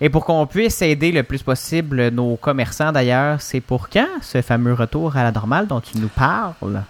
Et 0.00 0.08
pour 0.08 0.24
qu'on 0.24 0.46
puisse 0.46 0.80
aider 0.82 1.10
le 1.10 1.22
plus 1.22 1.42
possible 1.42 2.08
nos 2.08 2.36
commerçants, 2.36 2.92
d'ailleurs, 2.92 3.40
c'est 3.40 3.60
pour 3.60 3.88
quand 3.88 4.08
ce 4.22 4.40
fameux 4.40 4.74
retour 4.74 5.16
à 5.16 5.22
la 5.22 5.32
normale 5.32 5.66
dont 5.66 5.80
tu 5.80 5.98
nous 5.98 6.08
parles? 6.08 6.82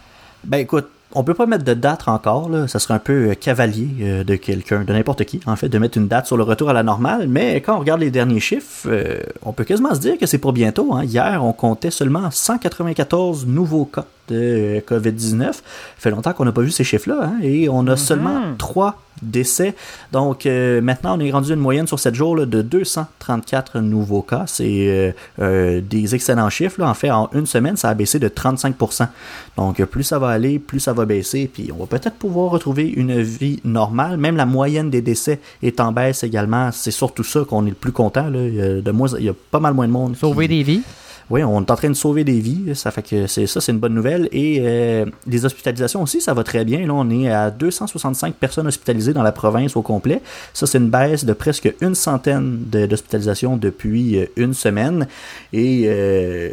Ben 0.44 0.58
écoute, 0.58 0.88
on 1.12 1.24
peut 1.24 1.34
pas 1.34 1.46
mettre 1.46 1.64
de 1.64 1.74
date 1.74 2.06
encore, 2.06 2.48
là. 2.48 2.68
ça 2.68 2.78
serait 2.78 2.94
un 2.94 3.00
peu 3.00 3.30
euh, 3.30 3.34
cavalier 3.34 3.88
euh, 4.00 4.24
de 4.24 4.36
quelqu'un, 4.36 4.84
de 4.84 4.92
n'importe 4.92 5.24
qui, 5.24 5.40
en 5.46 5.56
fait, 5.56 5.68
de 5.68 5.78
mettre 5.78 5.98
une 5.98 6.08
date 6.08 6.26
sur 6.26 6.36
le 6.36 6.44
retour 6.44 6.70
à 6.70 6.72
la 6.72 6.82
normale, 6.82 7.26
mais 7.28 7.60
quand 7.60 7.76
on 7.76 7.80
regarde 7.80 8.00
les 8.00 8.10
derniers 8.10 8.40
chiffres, 8.40 8.86
euh, 8.86 9.18
on 9.42 9.52
peut 9.52 9.64
quasiment 9.64 9.94
se 9.94 10.00
dire 10.00 10.18
que 10.18 10.26
c'est 10.26 10.38
pour 10.38 10.52
bientôt. 10.52 10.94
Hein. 10.94 11.04
Hier, 11.04 11.44
on 11.44 11.52
comptait 11.52 11.90
seulement 11.90 12.30
194 12.30 13.46
nouveaux 13.46 13.86
cas 13.86 14.04
de 14.28 14.36
euh, 14.36 14.80
COVID-19. 14.80 15.52
Ça 15.52 15.62
fait 15.98 16.10
longtemps 16.10 16.32
qu'on 16.32 16.44
n'a 16.44 16.52
pas 16.52 16.62
vu 16.62 16.70
ces 16.70 16.84
chiffres-là, 16.84 17.20
hein, 17.24 17.38
et 17.42 17.68
on 17.68 17.86
a 17.86 17.96
seulement 17.96 18.40
3 18.56 18.96
décès. 19.22 19.74
Donc 20.12 20.46
euh, 20.46 20.80
maintenant, 20.80 21.16
on 21.16 21.20
est 21.20 21.30
rendu 21.30 21.52
une 21.52 21.60
moyenne 21.60 21.86
sur 21.86 21.98
7 21.98 22.14
jours 22.14 22.36
là, 22.36 22.46
de 22.46 22.62
234 22.62 23.80
nouveaux 23.80 24.22
cas. 24.22 24.44
C'est 24.46 24.88
euh, 24.88 25.12
euh, 25.40 25.80
des 25.80 26.14
excellents 26.14 26.50
chiffres. 26.50 26.80
Là. 26.80 26.88
En 26.88 26.94
fait, 26.94 27.10
en 27.10 27.28
une 27.32 27.46
semaine, 27.46 27.76
ça 27.76 27.90
a 27.90 27.94
baissé 27.94 28.18
de 28.18 28.28
35%. 28.28 29.08
Donc 29.56 29.82
plus 29.84 30.04
ça 30.04 30.18
va 30.18 30.28
aller, 30.28 30.58
plus 30.58 30.80
ça 30.80 30.92
va 30.92 31.04
baisser. 31.04 31.50
Puis 31.52 31.70
on 31.72 31.84
va 31.84 31.86
peut-être 31.86 32.16
pouvoir 32.16 32.50
retrouver 32.50 32.88
une 32.88 33.20
vie 33.20 33.60
normale. 33.64 34.16
Même 34.16 34.36
la 34.36 34.46
moyenne 34.46 34.90
des 34.90 35.02
décès 35.02 35.40
est 35.62 35.80
en 35.80 35.92
baisse 35.92 36.24
également. 36.24 36.70
C'est 36.72 36.90
surtout 36.90 37.24
ça 37.24 37.44
qu'on 37.48 37.66
est 37.66 37.70
le 37.70 37.74
plus 37.74 37.92
content. 37.92 38.28
Là. 38.28 38.40
Il, 38.40 38.54
y 38.54 38.62
a 38.62 38.80
de 38.80 38.90
moins, 38.90 39.08
il 39.18 39.24
y 39.24 39.28
a 39.28 39.34
pas 39.50 39.60
mal 39.60 39.74
moins 39.74 39.86
de 39.86 39.92
monde. 39.92 40.16
Sauver 40.16 40.48
qui- 40.48 40.56
des 40.56 40.62
vies. 40.62 40.82
Oui, 41.30 41.44
on 41.44 41.60
est 41.60 41.70
en 41.70 41.76
train 41.76 41.88
de 41.88 41.94
sauver 41.94 42.24
des 42.24 42.40
vies, 42.40 42.74
ça 42.74 42.90
fait 42.90 43.02
que 43.02 43.26
c'est 43.28 43.46
ça, 43.46 43.60
c'est 43.60 43.70
une 43.70 43.78
bonne 43.78 43.94
nouvelle. 43.94 44.28
Et 44.32 44.58
euh, 44.60 45.06
les 45.28 45.44
hospitalisations 45.44 46.02
aussi, 46.02 46.20
ça 46.20 46.34
va 46.34 46.42
très 46.42 46.64
bien. 46.64 46.84
Là, 46.84 46.92
on 46.92 47.08
est 47.08 47.30
à 47.30 47.52
265 47.52 48.34
personnes 48.34 48.66
hospitalisées 48.66 49.12
dans 49.12 49.22
la 49.22 49.30
province 49.30 49.76
au 49.76 49.82
complet. 49.82 50.22
Ça, 50.52 50.66
c'est 50.66 50.78
une 50.78 50.90
baisse 50.90 51.24
de 51.24 51.32
presque 51.32 51.72
une 51.80 51.94
centaine 51.94 52.64
d'hospitalisations 52.66 53.56
depuis 53.56 54.18
euh, 54.18 54.26
une 54.36 54.54
semaine. 54.54 55.06
Et 55.52 55.84
euh, 55.86 56.50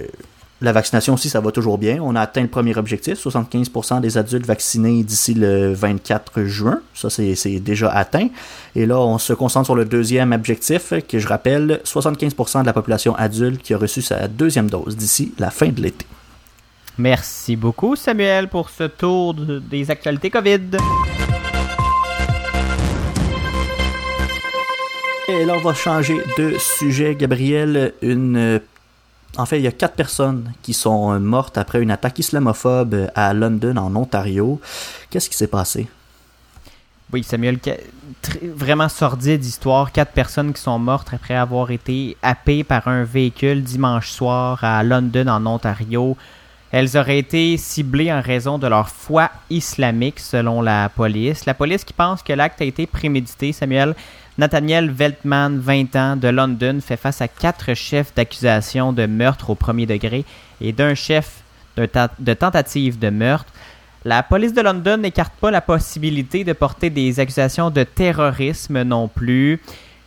la 0.60 0.72
vaccination 0.72 1.14
aussi, 1.14 1.30
ça 1.30 1.40
va 1.40 1.52
toujours 1.52 1.78
bien. 1.78 2.00
On 2.02 2.16
a 2.16 2.22
atteint 2.22 2.42
le 2.42 2.48
premier 2.48 2.76
objectif, 2.78 3.16
75% 3.24 4.02
des 4.02 4.18
adultes 4.18 4.46
vaccinés 4.48 5.04
d'ici 5.04 5.36
le 5.36 5.72
24 5.74 6.44
juin. 6.46 6.80
Ça, 6.96 7.10
c'est 7.12 7.60
déjà 7.60 7.90
atteint. 7.92 8.30
Et 8.76 8.88
là, 8.88 9.00
on 9.00 9.20
se 9.20 9.34
concentre 9.34 9.66
sur 9.68 9.76
le 9.76 9.86
deuxième 9.86 10.32
objectif, 10.32 10.94
que 11.08 11.20
je 11.20 11.28
rappelle, 11.28 11.80
75% 11.84 12.62
de 12.62 12.66
la 12.66 12.74
population 12.74 13.16
adulte 13.16 13.62
qui 13.62 13.74
a 13.76 13.78
reçu 13.78 14.02
sa 14.02 14.28
deuxième 14.28 14.68
dose 14.70 14.98
d'ici 14.98 15.32
la 15.38 15.52
fin 15.52 15.68
de 15.70 15.80
l'été. 15.82 16.06
Merci 16.98 17.56
beaucoup, 17.56 17.96
Samuel, 17.96 18.48
pour 18.48 18.72
ce 18.72 18.86
tour 18.86 19.36
de- 19.36 19.60
des 19.60 19.92
actualités 19.92 20.32
COVID. 20.32 20.60
Et 25.30 25.46
là, 25.46 25.54
on 25.58 25.62
va 25.62 25.74
changer 25.74 26.18
de 26.38 26.56
sujet, 26.58 27.14
Gabriel. 27.14 27.94
Une, 28.02 28.60
en 29.38 29.46
fait, 29.46 29.58
il 29.58 29.64
y 29.64 29.68
a 29.68 29.72
quatre 29.72 29.96
personnes 29.96 30.52
qui 30.62 30.74
sont 30.74 31.14
euh, 31.14 31.20
mortes 31.20 31.58
après 31.58 31.82
une 31.82 31.92
attaque 31.92 32.20
islamophobe 32.20 32.94
euh, 32.94 33.08
à 33.16 33.34
London, 33.34 33.78
en 33.78 33.96
Ontario. 33.96 34.60
Qu'est-ce 35.10 35.30
qui 35.30 35.38
s'est 35.38 35.48
passé? 35.48 35.88
Oui, 37.14 37.24
Samuel, 37.24 37.60
vraiment 38.44 38.90
sordide 38.90 39.46
histoire. 39.46 39.92
Quatre 39.94 40.12
personnes 40.12 40.52
qui 40.52 40.62
sont 40.62 40.78
mortes 40.78 41.10
après 41.14 41.36
avoir 41.36 41.72
été 41.72 42.18
happées 42.22 42.66
par 42.66 42.88
un 42.90 43.04
véhicule 43.06 43.64
dimanche 43.64 44.10
soir 44.10 44.62
à 44.64 44.84
London, 44.84 45.28
en 45.28 45.46
Ontario. 45.46 46.18
Elles 46.70 46.98
auraient 46.98 47.20
été 47.20 47.56
ciblées 47.56 48.12
en 48.12 48.20
raison 48.20 48.58
de 48.58 48.68
leur 48.68 48.90
foi 48.90 49.32
islamique, 49.50 50.20
selon 50.20 50.62
la 50.62 50.90
police. 50.90 51.46
La 51.46 51.54
police 51.54 51.86
qui 51.86 51.94
pense 51.94 52.22
que 52.22 52.34
l'acte 52.34 52.62
a 52.62 52.66
été 52.66 52.86
prémédité, 52.86 53.54
Samuel. 53.54 53.96
Nathaniel 54.38 54.90
Veltman, 54.92 55.58
20 55.60 55.96
ans, 55.96 56.16
de 56.16 56.28
London, 56.28 56.80
fait 56.82 56.98
face 56.98 57.22
à 57.22 57.28
quatre 57.28 57.74
chefs 57.74 58.14
d'accusation 58.14 58.94
de 58.94 59.06
meurtre 59.08 59.50
au 59.50 59.56
premier 59.56 59.86
degré 59.86 60.26
et 60.62 60.72
d'un 60.72 60.94
chef 60.94 61.42
de, 61.76 61.86
ta- 61.86 62.12
de 62.20 62.34
tentative 62.34 63.00
de 63.00 63.10
meurtre. 63.10 63.52
La 64.06 64.22
police 64.24 64.54
de 64.54 64.62
London 64.62 64.98
n'écarte 64.98 65.34
pas 65.42 65.50
la 65.52 65.62
possibilité 65.62 66.44
de 66.44 66.54
porter 66.54 66.90
des 66.90 67.20
accusations 67.20 67.70
de 67.72 67.84
terrorisme 67.84 68.84
non 68.84 69.08
plus. 69.08 69.60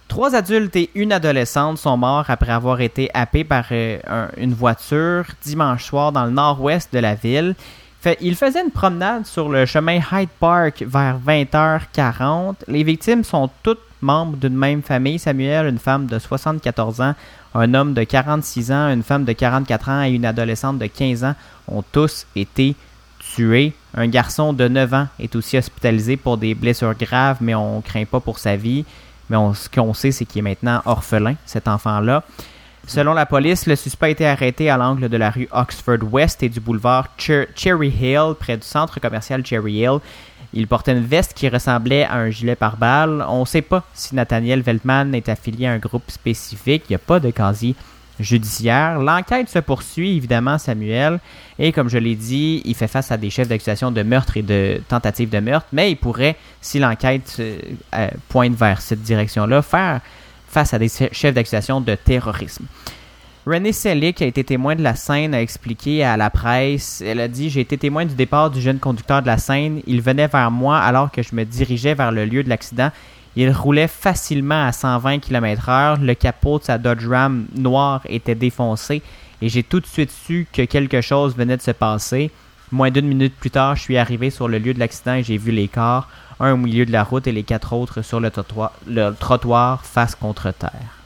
Trois 0.06 0.34
adultes 0.34 0.74
et 0.76 0.90
une 0.94 1.12
adolescente 1.12 1.78
sont 1.78 1.96
morts 1.96 2.24
après 2.28 2.50
avoir 2.52 2.80
été 2.80 3.10
happés 3.14 3.44
par 3.44 3.66
euh, 3.72 3.98
un- 4.08 4.28
une 4.36 4.54
voiture 4.54 5.24
dimanche 5.42 5.84
soir 5.84 6.12
dans 6.12 6.24
le 6.24 6.30
nord-ouest 6.30 6.92
de 6.92 6.98
la 7.00 7.14
ville. 7.14 7.54
Fait, 8.00 8.16
ils 8.22 8.34
faisaient 8.34 8.62
une 8.62 8.70
promenade 8.70 9.26
sur 9.26 9.48
le 9.50 9.66
chemin 9.66 10.00
Hyde 10.12 10.30
Park 10.38 10.82
vers 10.86 11.18
20h40. 11.18 12.54
Les 12.66 12.82
victimes 12.82 13.24
sont 13.24 13.50
toutes 13.62 13.80
membres 14.00 14.38
d'une 14.38 14.56
même 14.56 14.82
famille. 14.82 15.18
Samuel, 15.18 15.66
une 15.66 15.78
femme 15.78 16.06
de 16.06 16.18
74 16.18 17.02
ans, 17.02 17.14
un 17.54 17.74
homme 17.74 17.92
de 17.92 18.02
46 18.04 18.72
ans, 18.72 18.88
une 18.90 19.02
femme 19.02 19.24
de 19.26 19.32
44 19.32 19.88
ans 19.90 20.02
et 20.02 20.10
une 20.12 20.24
adolescente 20.24 20.78
de 20.78 20.86
15 20.86 21.24
ans 21.24 21.34
ont 21.68 21.82
tous 21.92 22.26
été 22.34 22.74
tués. 23.18 23.74
Un 23.94 24.06
garçon 24.08 24.54
de 24.54 24.66
9 24.66 24.94
ans 24.94 25.06
est 25.18 25.36
aussi 25.36 25.58
hospitalisé 25.58 26.16
pour 26.16 26.38
des 26.38 26.54
blessures 26.54 26.94
graves, 26.94 27.36
mais 27.42 27.54
on 27.54 27.82
craint 27.82 28.06
pas 28.06 28.20
pour 28.20 28.38
sa 28.38 28.56
vie. 28.56 28.86
Mais 29.28 29.36
on- 29.36 29.52
ce 29.52 29.68
qu'on 29.68 29.92
sait, 29.92 30.10
c'est 30.10 30.24
qu'il 30.24 30.38
est 30.38 30.42
maintenant 30.42 30.80
orphelin, 30.86 31.34
cet 31.44 31.68
enfant-là. 31.68 32.22
Selon 32.86 33.12
la 33.14 33.24
police, 33.26 33.66
le 33.66 33.76
suspect 33.76 34.06
a 34.06 34.10
été 34.10 34.26
arrêté 34.26 34.68
à 34.68 34.76
l'angle 34.76 35.08
de 35.08 35.16
la 35.16 35.30
rue 35.30 35.48
Oxford 35.52 35.98
West 36.10 36.42
et 36.42 36.48
du 36.48 36.58
boulevard 36.60 37.08
Cher- 37.18 37.46
Cherry 37.54 37.88
Hill, 37.88 38.34
près 38.38 38.56
du 38.56 38.66
centre 38.66 38.98
commercial 39.00 39.46
Cherry 39.46 39.74
Hill. 39.74 39.98
Il 40.52 40.66
portait 40.66 40.92
une 40.92 41.04
veste 41.04 41.34
qui 41.34 41.48
ressemblait 41.48 42.04
à 42.04 42.14
un 42.14 42.30
gilet 42.30 42.56
pare-balles. 42.56 43.24
On 43.28 43.40
ne 43.40 43.44
sait 43.44 43.62
pas 43.62 43.84
si 43.94 44.16
Nathaniel 44.16 44.62
Veltman 44.62 45.14
est 45.14 45.28
affilié 45.28 45.66
à 45.66 45.72
un 45.72 45.78
groupe 45.78 46.10
spécifique. 46.10 46.84
Il 46.88 46.92
n'y 46.92 46.96
a 46.96 46.98
pas 46.98 47.20
de 47.20 47.30
casier 47.30 47.76
judiciaire. 48.18 48.98
L'enquête 48.98 49.48
se 49.48 49.60
poursuit, 49.60 50.16
évidemment, 50.16 50.58
Samuel. 50.58 51.20
Et 51.60 51.70
comme 51.70 51.88
je 51.88 51.98
l'ai 51.98 52.16
dit, 52.16 52.60
il 52.64 52.74
fait 52.74 52.88
face 52.88 53.12
à 53.12 53.16
des 53.16 53.30
chefs 53.30 53.46
d'accusation 53.46 53.92
de 53.92 54.02
meurtre 54.02 54.36
et 54.36 54.42
de 54.42 54.80
tentative 54.88 55.28
de 55.30 55.38
meurtre. 55.38 55.68
Mais 55.72 55.92
il 55.92 55.96
pourrait, 55.96 56.36
si 56.60 56.80
l'enquête 56.80 57.36
euh, 57.38 57.56
euh, 57.94 58.08
pointe 58.28 58.54
vers 58.54 58.80
cette 58.80 59.02
direction-là, 59.02 59.62
faire 59.62 60.00
face 60.50 60.74
à 60.74 60.78
des 60.78 60.88
chefs 60.88 61.34
d'accusation 61.34 61.80
de 61.80 61.94
terrorisme. 61.94 62.66
René 63.46 63.72
Selick 63.72 64.16
qui 64.16 64.24
a 64.24 64.26
été 64.26 64.44
témoin 64.44 64.76
de 64.76 64.82
la 64.82 64.94
scène, 64.94 65.32
a 65.32 65.40
expliqué 65.40 66.04
à 66.04 66.16
la 66.18 66.28
presse. 66.28 67.02
Elle 67.04 67.20
a 67.20 67.28
dit 67.28 67.48
J'ai 67.48 67.60
été 67.60 67.78
témoin 67.78 68.04
du 68.04 68.14
départ 68.14 68.50
du 68.50 68.60
jeune 68.60 68.78
conducteur 68.78 69.22
de 69.22 69.26
la 69.26 69.38
scène. 69.38 69.80
Il 69.86 70.02
venait 70.02 70.26
vers 70.26 70.50
moi 70.50 70.78
alors 70.78 71.10
que 71.10 71.22
je 71.22 71.34
me 71.34 71.44
dirigeais 71.44 71.94
vers 71.94 72.12
le 72.12 72.26
lieu 72.26 72.42
de 72.42 72.50
l'accident. 72.50 72.90
Il 73.36 73.50
roulait 73.50 73.88
facilement 73.88 74.66
à 74.66 74.72
120 74.72 75.20
km/h. 75.20 76.02
Le 76.02 76.14
capot 76.14 76.58
de 76.58 76.64
sa 76.64 76.76
Dodge 76.76 77.06
Ram 77.06 77.46
noire 77.54 78.02
était 78.08 78.34
défoncé 78.34 79.02
et 79.40 79.48
j'ai 79.48 79.62
tout 79.62 79.80
de 79.80 79.86
suite 79.86 80.10
su 80.10 80.46
que 80.52 80.62
quelque 80.62 81.00
chose 81.00 81.34
venait 81.36 81.56
de 81.56 81.62
se 81.62 81.70
passer. 81.70 82.30
Moins 82.72 82.90
d'une 82.90 83.06
minute 83.06 83.34
plus 83.34 83.50
tard, 83.50 83.74
je 83.74 83.82
suis 83.82 83.96
arrivé 83.96 84.30
sur 84.30 84.48
le 84.48 84.58
lieu 84.58 84.74
de 84.74 84.78
l'accident 84.78 85.14
et 85.14 85.22
j'ai 85.22 85.38
vu 85.38 85.50
les 85.50 85.66
corps, 85.66 86.08
un 86.40 86.54
au 86.54 86.56
milieu 86.56 86.84
de 86.86 86.92
la 86.92 87.04
route 87.04 87.26
et 87.26 87.32
les 87.32 87.42
quatre 87.44 87.72
autres 87.72 88.02
sur 88.02 88.18
le 88.20 88.30
trottoir, 88.30 88.72
le 88.86 89.12
trottoir 89.12 89.84
face 89.84 90.14
contre 90.14 90.52
terre. 90.52 90.96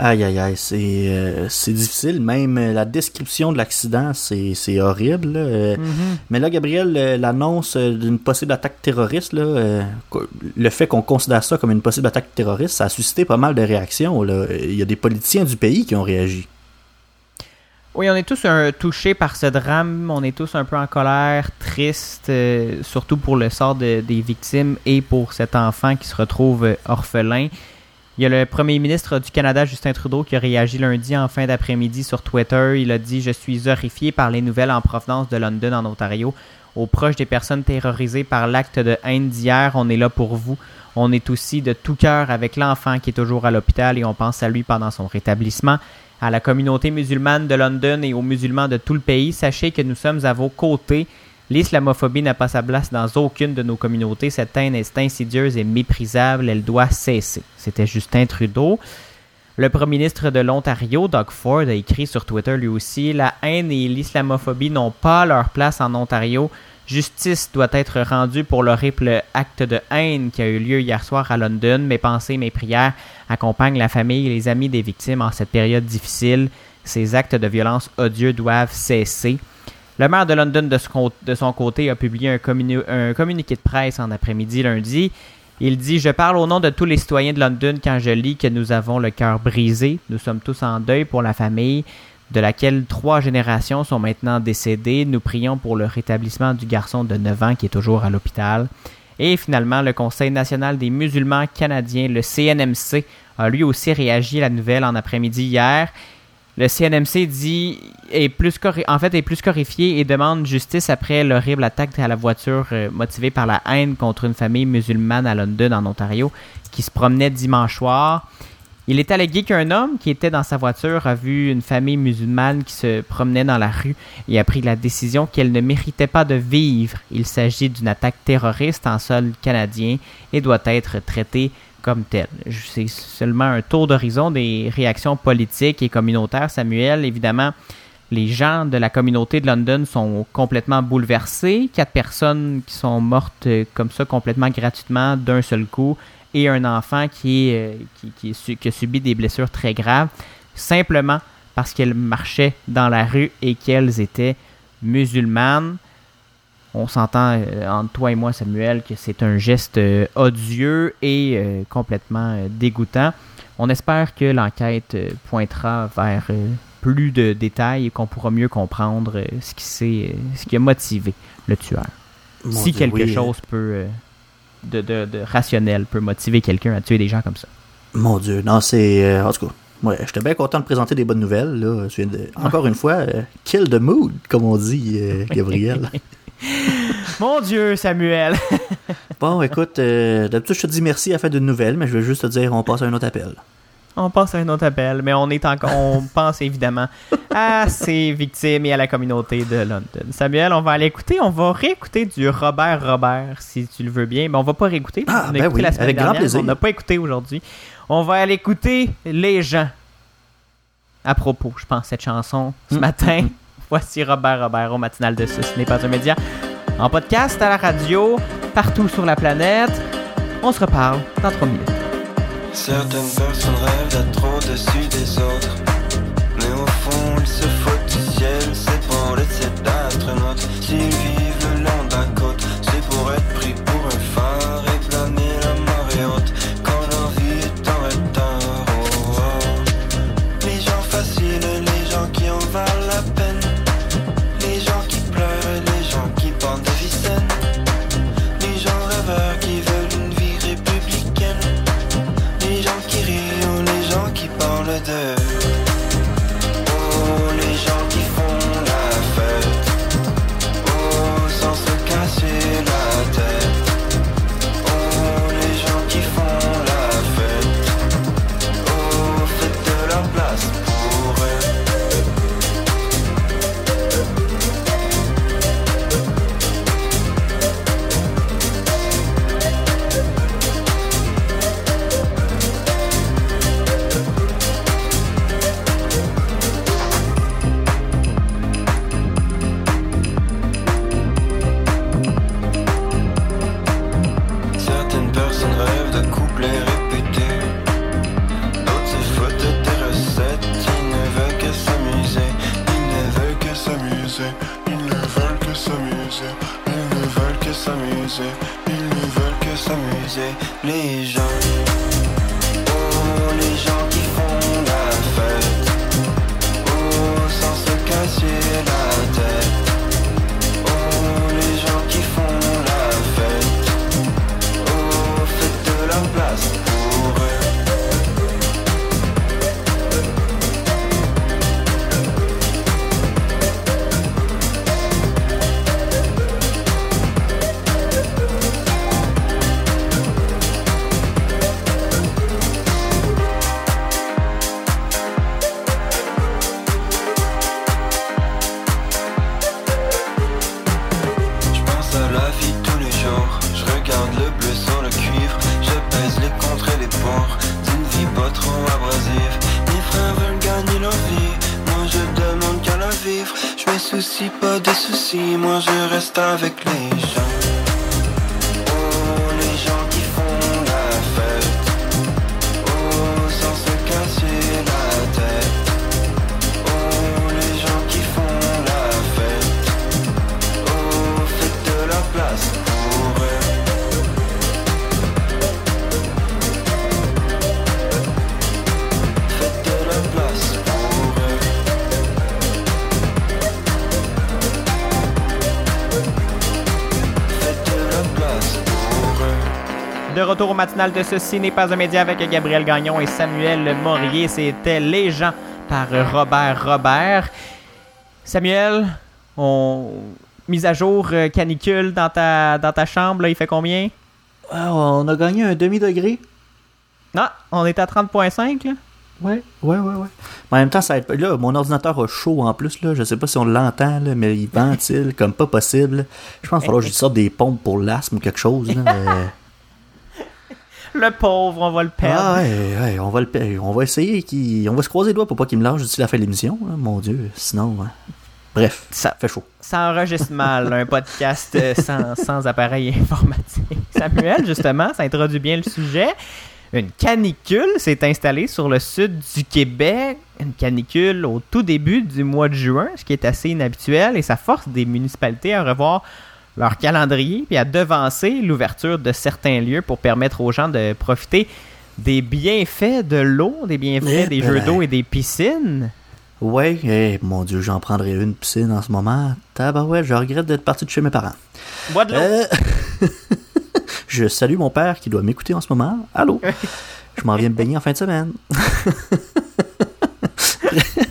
Aïe, 0.00 0.22
aïe, 0.22 0.38
aïe, 0.38 0.56
c'est 0.56 1.08
euh, 1.08 1.48
c'est 1.48 1.72
difficile. 1.72 2.20
Même 2.20 2.56
euh, 2.56 2.72
la 2.72 2.84
description 2.84 3.50
de 3.50 3.58
l'accident, 3.58 4.12
c'est 4.14 4.54
c'est 4.54 4.80
horrible. 4.80 5.32
là. 5.32 5.40
Euh, 5.40 5.76
Mais 6.30 6.38
là, 6.38 6.50
Gabriel, 6.50 6.92
l'annonce 7.20 7.76
d'une 7.76 8.20
possible 8.20 8.52
attaque 8.52 8.80
terroriste, 8.80 9.32
là, 9.32 9.82
le 10.56 10.70
fait 10.70 10.86
qu'on 10.86 11.02
considère 11.02 11.42
ça 11.42 11.58
comme 11.58 11.72
une 11.72 11.82
possible 11.82 12.06
attaque 12.06 12.32
terroriste, 12.36 12.76
ça 12.76 12.84
a 12.84 12.88
suscité 12.88 13.24
pas 13.24 13.36
mal 13.38 13.56
de 13.56 13.62
réactions. 13.62 14.22
Là. 14.22 14.46
Il 14.62 14.74
y 14.76 14.82
a 14.82 14.84
des 14.84 14.94
politiciens 14.94 15.44
du 15.44 15.56
pays 15.56 15.84
qui 15.84 15.96
ont 15.96 16.04
réagi. 16.04 16.46
Oui, 17.98 18.08
on 18.08 18.14
est 18.14 18.22
tous 18.22 18.44
un- 18.44 18.70
touchés 18.70 19.12
par 19.12 19.34
ce 19.34 19.46
drame. 19.46 20.08
On 20.14 20.22
est 20.22 20.30
tous 20.30 20.54
un 20.54 20.64
peu 20.64 20.76
en 20.76 20.86
colère, 20.86 21.50
triste, 21.58 22.28
euh, 22.28 22.80
surtout 22.84 23.16
pour 23.16 23.34
le 23.34 23.50
sort 23.50 23.74
de- 23.74 24.00
des 24.06 24.20
victimes 24.20 24.76
et 24.86 25.00
pour 25.02 25.32
cet 25.32 25.56
enfant 25.56 25.96
qui 25.96 26.06
se 26.06 26.14
retrouve 26.14 26.62
euh, 26.64 26.74
orphelin. 26.86 27.48
Il 28.16 28.22
y 28.22 28.24
a 28.24 28.28
le 28.28 28.46
premier 28.46 28.78
ministre 28.78 29.18
du 29.18 29.32
Canada, 29.32 29.64
Justin 29.64 29.92
Trudeau, 29.94 30.22
qui 30.22 30.36
a 30.36 30.38
réagi 30.38 30.78
lundi 30.78 31.16
en 31.16 31.26
fin 31.26 31.44
d'après-midi 31.46 32.04
sur 32.04 32.22
Twitter. 32.22 32.80
Il 32.80 32.92
a 32.92 32.98
dit 32.98 33.20
Je 33.20 33.32
suis 33.32 33.68
horrifié 33.68 34.12
par 34.12 34.30
les 34.30 34.42
nouvelles 34.42 34.70
en 34.70 34.80
provenance 34.80 35.28
de 35.28 35.36
London, 35.36 35.72
en 35.72 35.84
Ontario. 35.84 36.32
Aux 36.76 36.86
proches 36.86 37.16
des 37.16 37.26
personnes 37.26 37.64
terrorisées 37.64 38.22
par 38.22 38.46
l'acte 38.46 38.78
de 38.78 38.96
haine 39.02 39.28
d'hier, 39.28 39.72
on 39.74 39.88
est 39.88 39.96
là 39.96 40.08
pour 40.08 40.36
vous. 40.36 40.56
On 40.94 41.10
est 41.10 41.30
aussi 41.30 41.62
de 41.62 41.72
tout 41.72 41.96
cœur 41.96 42.30
avec 42.30 42.54
l'enfant 42.54 43.00
qui 43.00 43.10
est 43.10 43.12
toujours 43.12 43.44
à 43.44 43.50
l'hôpital 43.50 43.98
et 43.98 44.04
on 44.04 44.14
pense 44.14 44.44
à 44.44 44.48
lui 44.48 44.62
pendant 44.62 44.92
son 44.92 45.08
rétablissement. 45.08 45.78
À 46.20 46.30
la 46.30 46.40
communauté 46.40 46.90
musulmane 46.90 47.46
de 47.46 47.54
London 47.54 48.02
et 48.02 48.12
aux 48.12 48.22
musulmans 48.22 48.66
de 48.66 48.76
tout 48.76 48.94
le 48.94 49.00
pays, 49.00 49.32
sachez 49.32 49.70
que 49.70 49.82
nous 49.82 49.94
sommes 49.94 50.24
à 50.24 50.32
vos 50.32 50.48
côtés. 50.48 51.06
L'islamophobie 51.48 52.22
n'a 52.22 52.34
pas 52.34 52.48
sa 52.48 52.62
place 52.62 52.90
dans 52.90 53.06
aucune 53.14 53.54
de 53.54 53.62
nos 53.62 53.76
communautés. 53.76 54.28
Cette 54.28 54.56
haine 54.56 54.74
est 54.74 54.98
insidieuse 54.98 55.56
et 55.56 55.62
méprisable. 55.62 56.48
Elle 56.48 56.64
doit 56.64 56.90
cesser. 56.90 57.42
C'était 57.56 57.86
Justin 57.86 58.26
Trudeau. 58.26 58.80
Le 59.56 59.70
premier 59.70 59.98
ministre 59.98 60.30
de 60.30 60.40
l'Ontario, 60.40 61.08
Doug 61.08 61.30
Ford, 61.30 61.60
a 61.60 61.72
écrit 61.72 62.06
sur 62.06 62.24
Twitter 62.24 62.56
lui 62.56 62.68
aussi 62.68 63.12
La 63.12 63.34
haine 63.42 63.70
et 63.70 63.88
l'islamophobie 63.88 64.70
n'ont 64.70 64.90
pas 64.90 65.24
leur 65.24 65.50
place 65.50 65.80
en 65.80 65.94
Ontario. 65.94 66.50
Justice 66.88 67.50
doit 67.52 67.68
être 67.72 68.00
rendue 68.00 68.44
pour 68.44 68.62
l'horrible 68.62 69.22
acte 69.34 69.62
de 69.62 69.78
haine 69.90 70.30
qui 70.30 70.40
a 70.40 70.48
eu 70.48 70.58
lieu 70.58 70.80
hier 70.80 71.04
soir 71.04 71.30
à 71.30 71.36
London. 71.36 71.80
Mes 71.80 71.98
pensées, 71.98 72.38
mes 72.38 72.50
prières 72.50 72.94
accompagnent 73.28 73.76
la 73.76 73.90
famille 73.90 74.26
et 74.26 74.30
les 74.30 74.48
amis 74.48 74.70
des 74.70 74.80
victimes 74.80 75.20
en 75.20 75.30
cette 75.30 75.50
période 75.50 75.84
difficile. 75.84 76.48
Ces 76.84 77.14
actes 77.14 77.34
de 77.34 77.46
violence 77.46 77.90
odieux 77.98 78.32
doivent 78.32 78.72
cesser. 78.72 79.36
Le 79.98 80.08
maire 80.08 80.24
de 80.24 80.32
London, 80.32 80.62
de, 80.62 81.34
son 81.34 81.52
côté, 81.52 81.90
a 81.90 81.94
publié 81.94 82.30
un, 82.30 82.38
un 82.88 83.12
communiqué 83.12 83.54
de 83.56 83.60
presse 83.60 84.00
en 84.00 84.10
après-midi 84.10 84.62
lundi. 84.62 85.12
Il 85.60 85.76
dit 85.76 85.98
Je 85.98 86.08
parle 86.08 86.38
au 86.38 86.46
nom 86.46 86.58
de 86.58 86.70
tous 86.70 86.86
les 86.86 86.96
citoyens 86.96 87.34
de 87.34 87.40
London 87.40 87.74
quand 87.84 87.98
je 87.98 88.10
lis 88.10 88.36
que 88.36 88.46
nous 88.46 88.72
avons 88.72 88.98
le 88.98 89.10
cœur 89.10 89.40
brisé. 89.40 89.98
Nous 90.08 90.18
sommes 90.18 90.40
tous 90.40 90.62
en 90.62 90.80
deuil 90.80 91.04
pour 91.04 91.20
la 91.20 91.34
famille, 91.34 91.84
de 92.30 92.40
laquelle 92.40 92.84
trois 92.86 93.20
générations 93.20 93.84
sont 93.84 93.98
maintenant 93.98 94.40
décédées. 94.40 95.04
Nous 95.04 95.20
prions 95.20 95.56
pour 95.56 95.76
le 95.76 95.86
rétablissement 95.86 96.54
du 96.54 96.66
garçon 96.66 97.04
de 97.04 97.16
9 97.16 97.42
ans 97.42 97.54
qui 97.54 97.66
est 97.66 97.70
toujours 97.70 98.04
à 98.04 98.10
l'hôpital. 98.10 98.68
Et 99.18 99.36
finalement, 99.36 99.82
le 99.82 99.92
Conseil 99.92 100.30
national 100.30 100.78
des 100.78 100.90
musulmans 100.90 101.46
canadiens, 101.52 102.08
le 102.08 102.22
CNMC, 102.22 103.04
a 103.38 103.48
lui 103.48 103.62
aussi 103.62 103.92
réagi 103.92 104.38
à 104.38 104.42
la 104.42 104.50
nouvelle 104.50 104.84
en 104.84 104.94
après-midi 104.94 105.44
hier. 105.44 105.88
Le 106.56 106.66
CNMC 106.66 107.26
dit 107.26 107.78
est 108.10 108.28
plus 108.28 108.58
en 108.88 108.98
fait 108.98 109.14
est 109.14 109.22
plus 109.22 109.36
scorifié 109.36 110.00
et 110.00 110.04
demande 110.04 110.44
justice 110.44 110.90
après 110.90 111.22
l'horrible 111.22 111.62
attaque 111.62 111.96
à 112.00 112.08
la 112.08 112.16
voiture 112.16 112.66
euh, 112.72 112.90
motivée 112.90 113.30
par 113.30 113.46
la 113.46 113.62
haine 113.70 113.94
contre 113.94 114.24
une 114.24 114.34
famille 114.34 114.66
musulmane 114.66 115.28
à 115.28 115.36
London 115.36 115.70
en 115.70 115.86
Ontario 115.86 116.32
qui 116.72 116.82
se 116.82 116.90
promenait 116.90 117.30
dimanche 117.30 117.76
soir. 117.76 118.28
Il 118.90 118.98
est 118.98 119.10
allégué 119.10 119.42
qu'un 119.42 119.70
homme 119.70 119.98
qui 120.00 120.08
était 120.08 120.30
dans 120.30 120.42
sa 120.42 120.56
voiture 120.56 121.06
a 121.06 121.14
vu 121.14 121.50
une 121.50 121.60
famille 121.60 121.98
musulmane 121.98 122.64
qui 122.64 122.72
se 122.72 123.02
promenait 123.02 123.44
dans 123.44 123.58
la 123.58 123.68
rue 123.70 123.94
et 124.26 124.38
a 124.38 124.44
pris 124.44 124.62
la 124.62 124.76
décision 124.76 125.26
qu'elle 125.26 125.52
ne 125.52 125.60
méritait 125.60 126.06
pas 126.06 126.24
de 126.24 126.36
vivre. 126.36 126.96
Il 127.10 127.26
s'agit 127.26 127.68
d'une 127.68 127.86
attaque 127.86 128.14
terroriste 128.24 128.86
en 128.86 128.98
sol 128.98 129.32
canadien 129.42 129.98
et 130.32 130.40
doit 130.40 130.62
être 130.64 131.04
traitée 131.04 131.50
comme 131.82 132.04
telle. 132.04 132.28
C'est 132.50 132.88
seulement 132.88 133.44
un 133.44 133.60
tour 133.60 133.88
d'horizon 133.88 134.30
des 134.30 134.72
réactions 134.74 135.16
politiques 135.16 135.82
et 135.82 135.90
communautaires. 135.90 136.50
Samuel, 136.50 137.04
évidemment, 137.04 137.52
les 138.10 138.28
gens 138.28 138.64
de 138.64 138.78
la 138.78 138.88
communauté 138.88 139.42
de 139.42 139.46
London 139.46 139.84
sont 139.84 140.24
complètement 140.32 140.82
bouleversés. 140.82 141.68
Quatre 141.74 141.92
personnes 141.92 142.62
qui 142.66 142.72
sont 142.72 143.02
mortes 143.02 143.46
comme 143.74 143.90
ça 143.90 144.06
complètement 144.06 144.48
gratuitement 144.48 145.14
d'un 145.18 145.42
seul 145.42 145.66
coup 145.66 145.98
et 146.34 146.48
un 146.48 146.64
enfant 146.64 147.08
qui, 147.08 147.48
est, 147.48 147.74
euh, 147.74 148.10
qui, 148.16 148.34
qui, 148.56 148.68
a 148.68 148.70
subi 148.70 149.00
des 149.00 149.14
blessures 149.14 149.50
très 149.50 149.74
graves, 149.74 150.08
simplement 150.54 151.20
parce 151.54 151.72
qu'elles 151.72 151.94
marchaient 151.94 152.54
dans 152.68 152.88
la 152.88 153.04
rue 153.04 153.30
et 153.42 153.54
qu'elles 153.54 154.00
étaient 154.00 154.36
musulmanes. 154.82 155.76
On 156.74 156.86
s'entend 156.86 157.40
euh, 157.40 157.68
entre 157.68 157.92
toi 157.92 158.12
et 158.12 158.14
moi, 158.14 158.32
Samuel, 158.32 158.82
que 158.82 158.94
c'est 158.96 159.22
un 159.22 159.38
geste 159.38 159.78
euh, 159.78 160.06
odieux 160.14 160.94
et 161.02 161.64
complètement 161.68 162.46
dégoûtant. 162.48 163.12
On 163.58 163.68
espère 163.70 164.14
que 164.14 164.26
l'enquête 164.26 164.96
pointera 165.28 165.90
vers 165.96 166.30
plus 166.80 167.10
de 167.10 167.32
détails 167.32 167.86
et 167.86 167.90
qu'on 167.90 168.06
pourra 168.06 168.30
mieux 168.30 168.48
comprendre 168.48 169.24
ce 169.40 169.52
qui, 169.54 169.64
ce 170.36 170.46
qui 170.46 170.54
a 170.54 170.60
motivé 170.60 171.12
le 171.48 171.56
tueur. 171.56 171.86
si 172.50 172.72
quelque 172.72 173.06
chose 173.08 173.38
peut 173.50 173.86
de, 174.64 174.80
de, 174.80 175.18
rationnel 175.24 175.86
peut 175.86 176.00
motiver 176.00 176.40
quelqu'un 176.40 176.74
à 176.74 176.80
tuer 176.80 176.98
des 176.98 177.08
gens 177.08 177.22
comme 177.22 177.36
ça. 177.36 177.48
Mon 177.94 178.18
Dieu, 178.18 178.42
non, 178.42 178.60
c'est. 178.60 179.04
Euh, 179.04 179.24
en 179.24 179.32
tout 179.32 179.46
cas, 179.46 179.52
ouais, 179.82 179.96
j'étais 180.00 180.20
bien 180.20 180.34
content 180.34 180.60
de 180.60 180.64
présenter 180.64 180.94
des 180.94 181.04
bonnes 181.04 181.20
nouvelles. 181.20 181.54
Là. 181.54 181.86
encore 182.36 182.66
une 182.66 182.74
fois, 182.74 182.92
euh, 182.92 183.22
kill 183.44 183.68
the 183.68 183.80
mood, 183.80 184.12
comme 184.28 184.44
on 184.44 184.56
dit, 184.56 184.98
euh, 185.00 185.24
Gabriel. 185.30 185.90
Mon 187.20 187.40
Dieu, 187.40 187.76
Samuel. 187.76 188.34
bon, 189.20 189.42
écoute, 189.42 189.76
d'habitude, 189.76 190.54
je 190.54 190.62
te 190.62 190.66
dis 190.66 190.82
merci 190.82 191.10
à 191.10 191.14
la 191.14 191.18
fin 191.18 191.28
d'une 191.28 191.46
nouvelle, 191.46 191.76
mais 191.76 191.86
je 191.88 191.98
vais 191.98 192.04
juste 192.04 192.22
te 192.22 192.26
dire, 192.28 192.52
on 192.52 192.62
passe 192.62 192.82
à 192.82 192.86
un 192.86 192.92
autre 192.92 193.06
appel 193.06 193.34
on 193.98 194.10
passe 194.10 194.34
à 194.34 194.38
un 194.38 194.48
autre 194.48 194.64
appel, 194.64 195.02
mais 195.02 195.12
on 195.12 195.28
est 195.30 195.44
encore, 195.44 195.74
on 195.74 196.02
pense 196.14 196.40
évidemment 196.40 196.86
à 197.34 197.68
ces 197.68 198.12
victimes 198.12 198.66
et 198.66 198.72
à 198.72 198.76
la 198.76 198.86
communauté 198.86 199.44
de 199.44 199.56
London. 199.56 200.06
Samuel, 200.10 200.52
on 200.52 200.62
va 200.62 200.72
aller 200.72 200.86
écouter, 200.86 201.20
on 201.20 201.30
va 201.30 201.52
réécouter 201.52 202.06
du 202.06 202.28
Robert 202.28 202.84
Robert, 202.84 203.40
si 203.40 203.66
tu 203.66 203.82
le 203.82 203.90
veux 203.90 204.06
bien. 204.06 204.28
Mais 204.28 204.38
on 204.38 204.42
va 204.42 204.54
pas 204.54 204.66
réécouter. 204.66 205.04
Ah, 205.08 205.26
on 205.26 205.30
a 205.30 205.32
ben 205.32 205.44
écouté 205.44 205.62
la 205.62 205.72
semaine 205.72 205.82
avec 205.84 205.96
dernière, 205.96 206.12
grand 206.12 206.20
plaisir. 206.20 206.40
On 206.40 206.44
n'a 206.44 206.56
pas 206.56 206.70
écouté 206.70 206.98
aujourd'hui. 206.98 207.42
On 207.88 208.02
va 208.02 208.14
aller 208.14 208.34
écouter 208.34 208.90
les 209.04 209.42
gens. 209.42 209.68
À 211.04 211.14
propos, 211.14 211.52
je 211.56 211.66
pense, 211.66 211.86
cette 211.86 212.02
chanson 212.02 212.54
ce 212.70 212.76
mm. 212.76 212.80
matin. 212.80 213.26
Voici 213.70 214.02
Robert 214.02 214.40
Robert 214.40 214.72
au 214.72 214.78
matinal 214.78 215.14
de 215.14 215.26
ce, 215.26 215.42
ce 215.42 215.58
n'est 215.58 215.66
pas 215.66 215.84
un 215.84 215.88
média. 215.88 216.16
En 216.78 216.88
podcast, 216.88 217.40
à 217.42 217.50
la 217.50 217.56
radio, 217.56 218.16
partout 218.54 218.88
sur 218.88 219.04
la 219.04 219.16
planète. 219.16 219.82
On 220.42 220.52
se 220.52 220.60
reparle 220.60 221.00
dans 221.22 221.30
trois 221.30 221.46
minutes. 221.46 221.77
Certaines 222.52 223.10
personnes 223.16 223.54
rêvent 223.54 223.88
d'être 223.90 224.24
au-dessus 224.24 224.86
des 224.90 225.18
autres. 225.18 225.56
Mais 226.36 226.52
au 226.52 226.66
fond, 226.66 227.14
ils 227.20 227.26
se 227.26 227.46
foutent 227.46 227.86
du 227.86 228.18
ciel, 228.18 228.42
c'est 228.54 228.80
pour 228.88 229.16
laisser 229.16 229.50
d'astronautes. 229.64 230.48
S'ils 230.60 231.17
qui 254.80 255.17
d'eux. 400.18 400.24
retour 400.24 400.50
au 400.50 400.54
matinal 400.54 400.92
de 400.92 401.02
Ceci 401.02 401.38
n'est 401.38 401.50
pas 401.50 401.72
un 401.72 401.76
média 401.76 402.00
avec 402.00 402.18
Gabriel 402.30 402.64
Gagnon 402.64 403.00
et 403.00 403.06
Samuel 403.06 403.76
Morier. 403.82 404.28
C'était 404.28 404.80
Les 404.80 405.10
gens 405.10 405.32
par 405.68 405.88
Robert 406.12 406.64
Robert. 406.64 407.28
Samuel, 408.24 408.86
on... 409.36 409.90
mise 410.48 410.66
à 410.66 410.72
jour 410.72 411.08
euh, 411.12 411.28
canicule 411.28 411.92
dans 411.92 412.08
ta, 412.08 412.58
dans 412.58 412.72
ta 412.72 412.84
chambre, 412.84 413.22
là, 413.22 413.28
il 413.28 413.34
fait 413.34 413.46
combien? 413.46 413.90
Ah, 414.50 414.74
on 414.74 415.06
a 415.08 415.16
gagné 415.16 415.44
un 415.44 415.54
demi-degré. 415.54 416.18
Non, 417.14 417.26
on 417.52 417.64
est 417.64 417.78
à 417.78 417.86
30.5 417.86 418.66
là? 418.66 418.72
Ouais, 419.20 419.42
ouais, 419.62 419.78
ouais, 419.78 419.94
ouais. 419.94 420.08
Mais 420.50 420.58
en 420.58 420.60
même 420.60 420.70
temps, 420.70 420.80
ça 420.80 420.96
aide 420.96 421.06
pas. 421.06 421.16
Là, 421.16 421.36
mon 421.36 421.54
ordinateur 421.54 421.98
a 421.98 422.06
chaud 422.06 422.42
en 422.42 422.54
plus, 422.54 422.80
là. 422.82 422.94
Je 422.94 423.02
sais 423.02 423.16
pas 423.16 423.26
si 423.26 423.36
on 423.38 423.44
l'entend, 423.44 423.98
là, 424.00 424.14
mais 424.14 424.36
il 424.36 424.48
ventile 424.48 425.14
comme 425.16 425.32
pas 425.32 425.46
possible. 425.46 426.06
Je 426.42 426.48
pense 426.48 426.60
qu'il 426.60 426.66
va 426.66 426.66
falloir 426.66 426.82
que 426.82 426.88
je 426.88 426.92
sorte 426.92 427.14
des 427.14 427.30
pompes 427.30 427.62
pour 427.62 427.78
l'asthme 427.78 428.16
ou 428.16 428.20
quelque 428.20 428.38
chose, 428.38 428.74
là. 428.74 428.82
Le 430.94 431.10
pauvre, 431.10 431.60
on 431.62 431.70
va 431.70 431.82
le 431.82 431.88
perdre. 431.90 432.20
Ah 432.20 432.42
ouais, 432.42 432.76
ouais, 432.80 432.98
on 433.00 433.10
va 433.10 433.20
le 433.20 433.60
on 433.60 433.72
va 433.72 433.82
essayer 433.82 434.22
qu'il 434.22 434.68
on 434.68 434.74
va 434.74 434.82
se 434.82 434.88
croiser 434.88 435.10
les 435.10 435.14
doigts 435.14 435.26
pour 435.26 435.36
pas 435.36 435.46
qu'il 435.46 435.58
me 435.58 435.64
lâche 435.64 435.82
d'ici 435.82 436.00
la 436.00 436.08
fin 436.08 436.16
de 436.16 436.22
l'émission, 436.22 436.58
hein, 436.64 436.74
mon 436.76 437.00
dieu, 437.00 437.30
sinon 437.34 437.76
hein. 437.82 437.90
Bref, 438.54 438.86
Ça, 438.90 439.14
fait 439.20 439.28
chaud. 439.28 439.44
ça 439.60 439.90
enregistre 439.90 440.32
mal 440.32 440.72
un 440.72 440.84
podcast 440.86 441.54
euh, 441.54 441.74
sans, 441.74 442.14
sans 442.16 442.46
appareil 442.46 442.88
informatique. 442.88 443.78
Samuel, 443.90 444.46
justement, 444.46 444.92
ça 444.94 445.04
introduit 445.04 445.38
bien 445.38 445.56
le 445.56 445.62
sujet. 445.62 446.08
Une 446.72 446.90
canicule 446.90 447.68
s'est 447.76 448.04
installée 448.04 448.46
sur 448.46 448.68
le 448.68 448.78
sud 448.78 449.20
du 449.36 449.44
Québec. 449.44 450.18
Une 450.40 450.52
canicule 450.52 451.24
au 451.24 451.40
tout 451.50 451.62
début 451.62 452.02
du 452.02 452.24
mois 452.24 452.48
de 452.48 452.54
juin, 452.54 452.88
ce 452.96 453.04
qui 453.04 453.12
est 453.12 453.24
assez 453.24 453.50
inhabituel, 453.50 454.16
et 454.16 454.22
ça 454.22 454.36
force 454.36 454.68
des 454.68 454.84
municipalités 454.84 455.54
à 455.54 455.62
revoir 455.62 456.02
leur 456.58 456.76
calendrier 456.76 457.44
puis 457.46 457.56
à 457.56 457.64
devancer 457.64 458.30
l'ouverture 458.42 458.98
de 458.98 459.12
certains 459.12 459.60
lieux 459.60 459.82
pour 459.82 459.98
permettre 459.98 460.40
aux 460.40 460.52
gens 460.52 460.68
de 460.68 460.92
profiter 460.92 461.48
des 461.96 462.22
bienfaits 462.22 463.06
de 463.06 463.16
l'eau, 463.16 463.56
des 463.66 463.78
bienfaits 463.78 464.24
Eh 464.24 464.26
des 464.26 464.40
ben. 464.40 464.52
jeux 464.52 464.60
d'eau 464.60 464.82
et 464.82 464.86
des 464.86 465.02
piscines. 465.02 465.90
Ouais, 466.40 466.78
eh, 466.84 467.18
mon 467.22 467.44
dieu, 467.44 467.60
j'en 467.60 467.80
prendrais 467.80 468.12
une 468.12 468.34
piscine 468.34 468.70
en 468.70 468.82
ce 468.82 468.92
moment. 468.92 469.34
Tabarouette, 469.54 470.04
je 470.04 470.14
regrette 470.14 470.46
d'être 470.46 470.64
parti 470.64 470.84
de 470.84 470.90
chez 470.90 471.00
mes 471.00 471.10
parents. 471.10 471.32
Bois 471.90 472.04
de 472.04 472.14
l'eau. 472.14 472.20
Euh, 472.20 472.44
je 474.06 474.28
salue 474.28 474.56
mon 474.56 474.70
père 474.70 475.00
qui 475.00 475.10
doit 475.10 475.22
m'écouter 475.22 475.54
en 475.54 475.60
ce 475.60 475.66
moment. 475.70 476.06
Allô? 476.14 476.40
Je 477.16 477.24
m'en 477.24 477.34
viens 477.34 477.48
me 477.48 477.54
baigner 477.54 477.76
en 477.76 477.80
fin 477.80 477.90
de 477.90 477.96
semaine. 477.96 478.30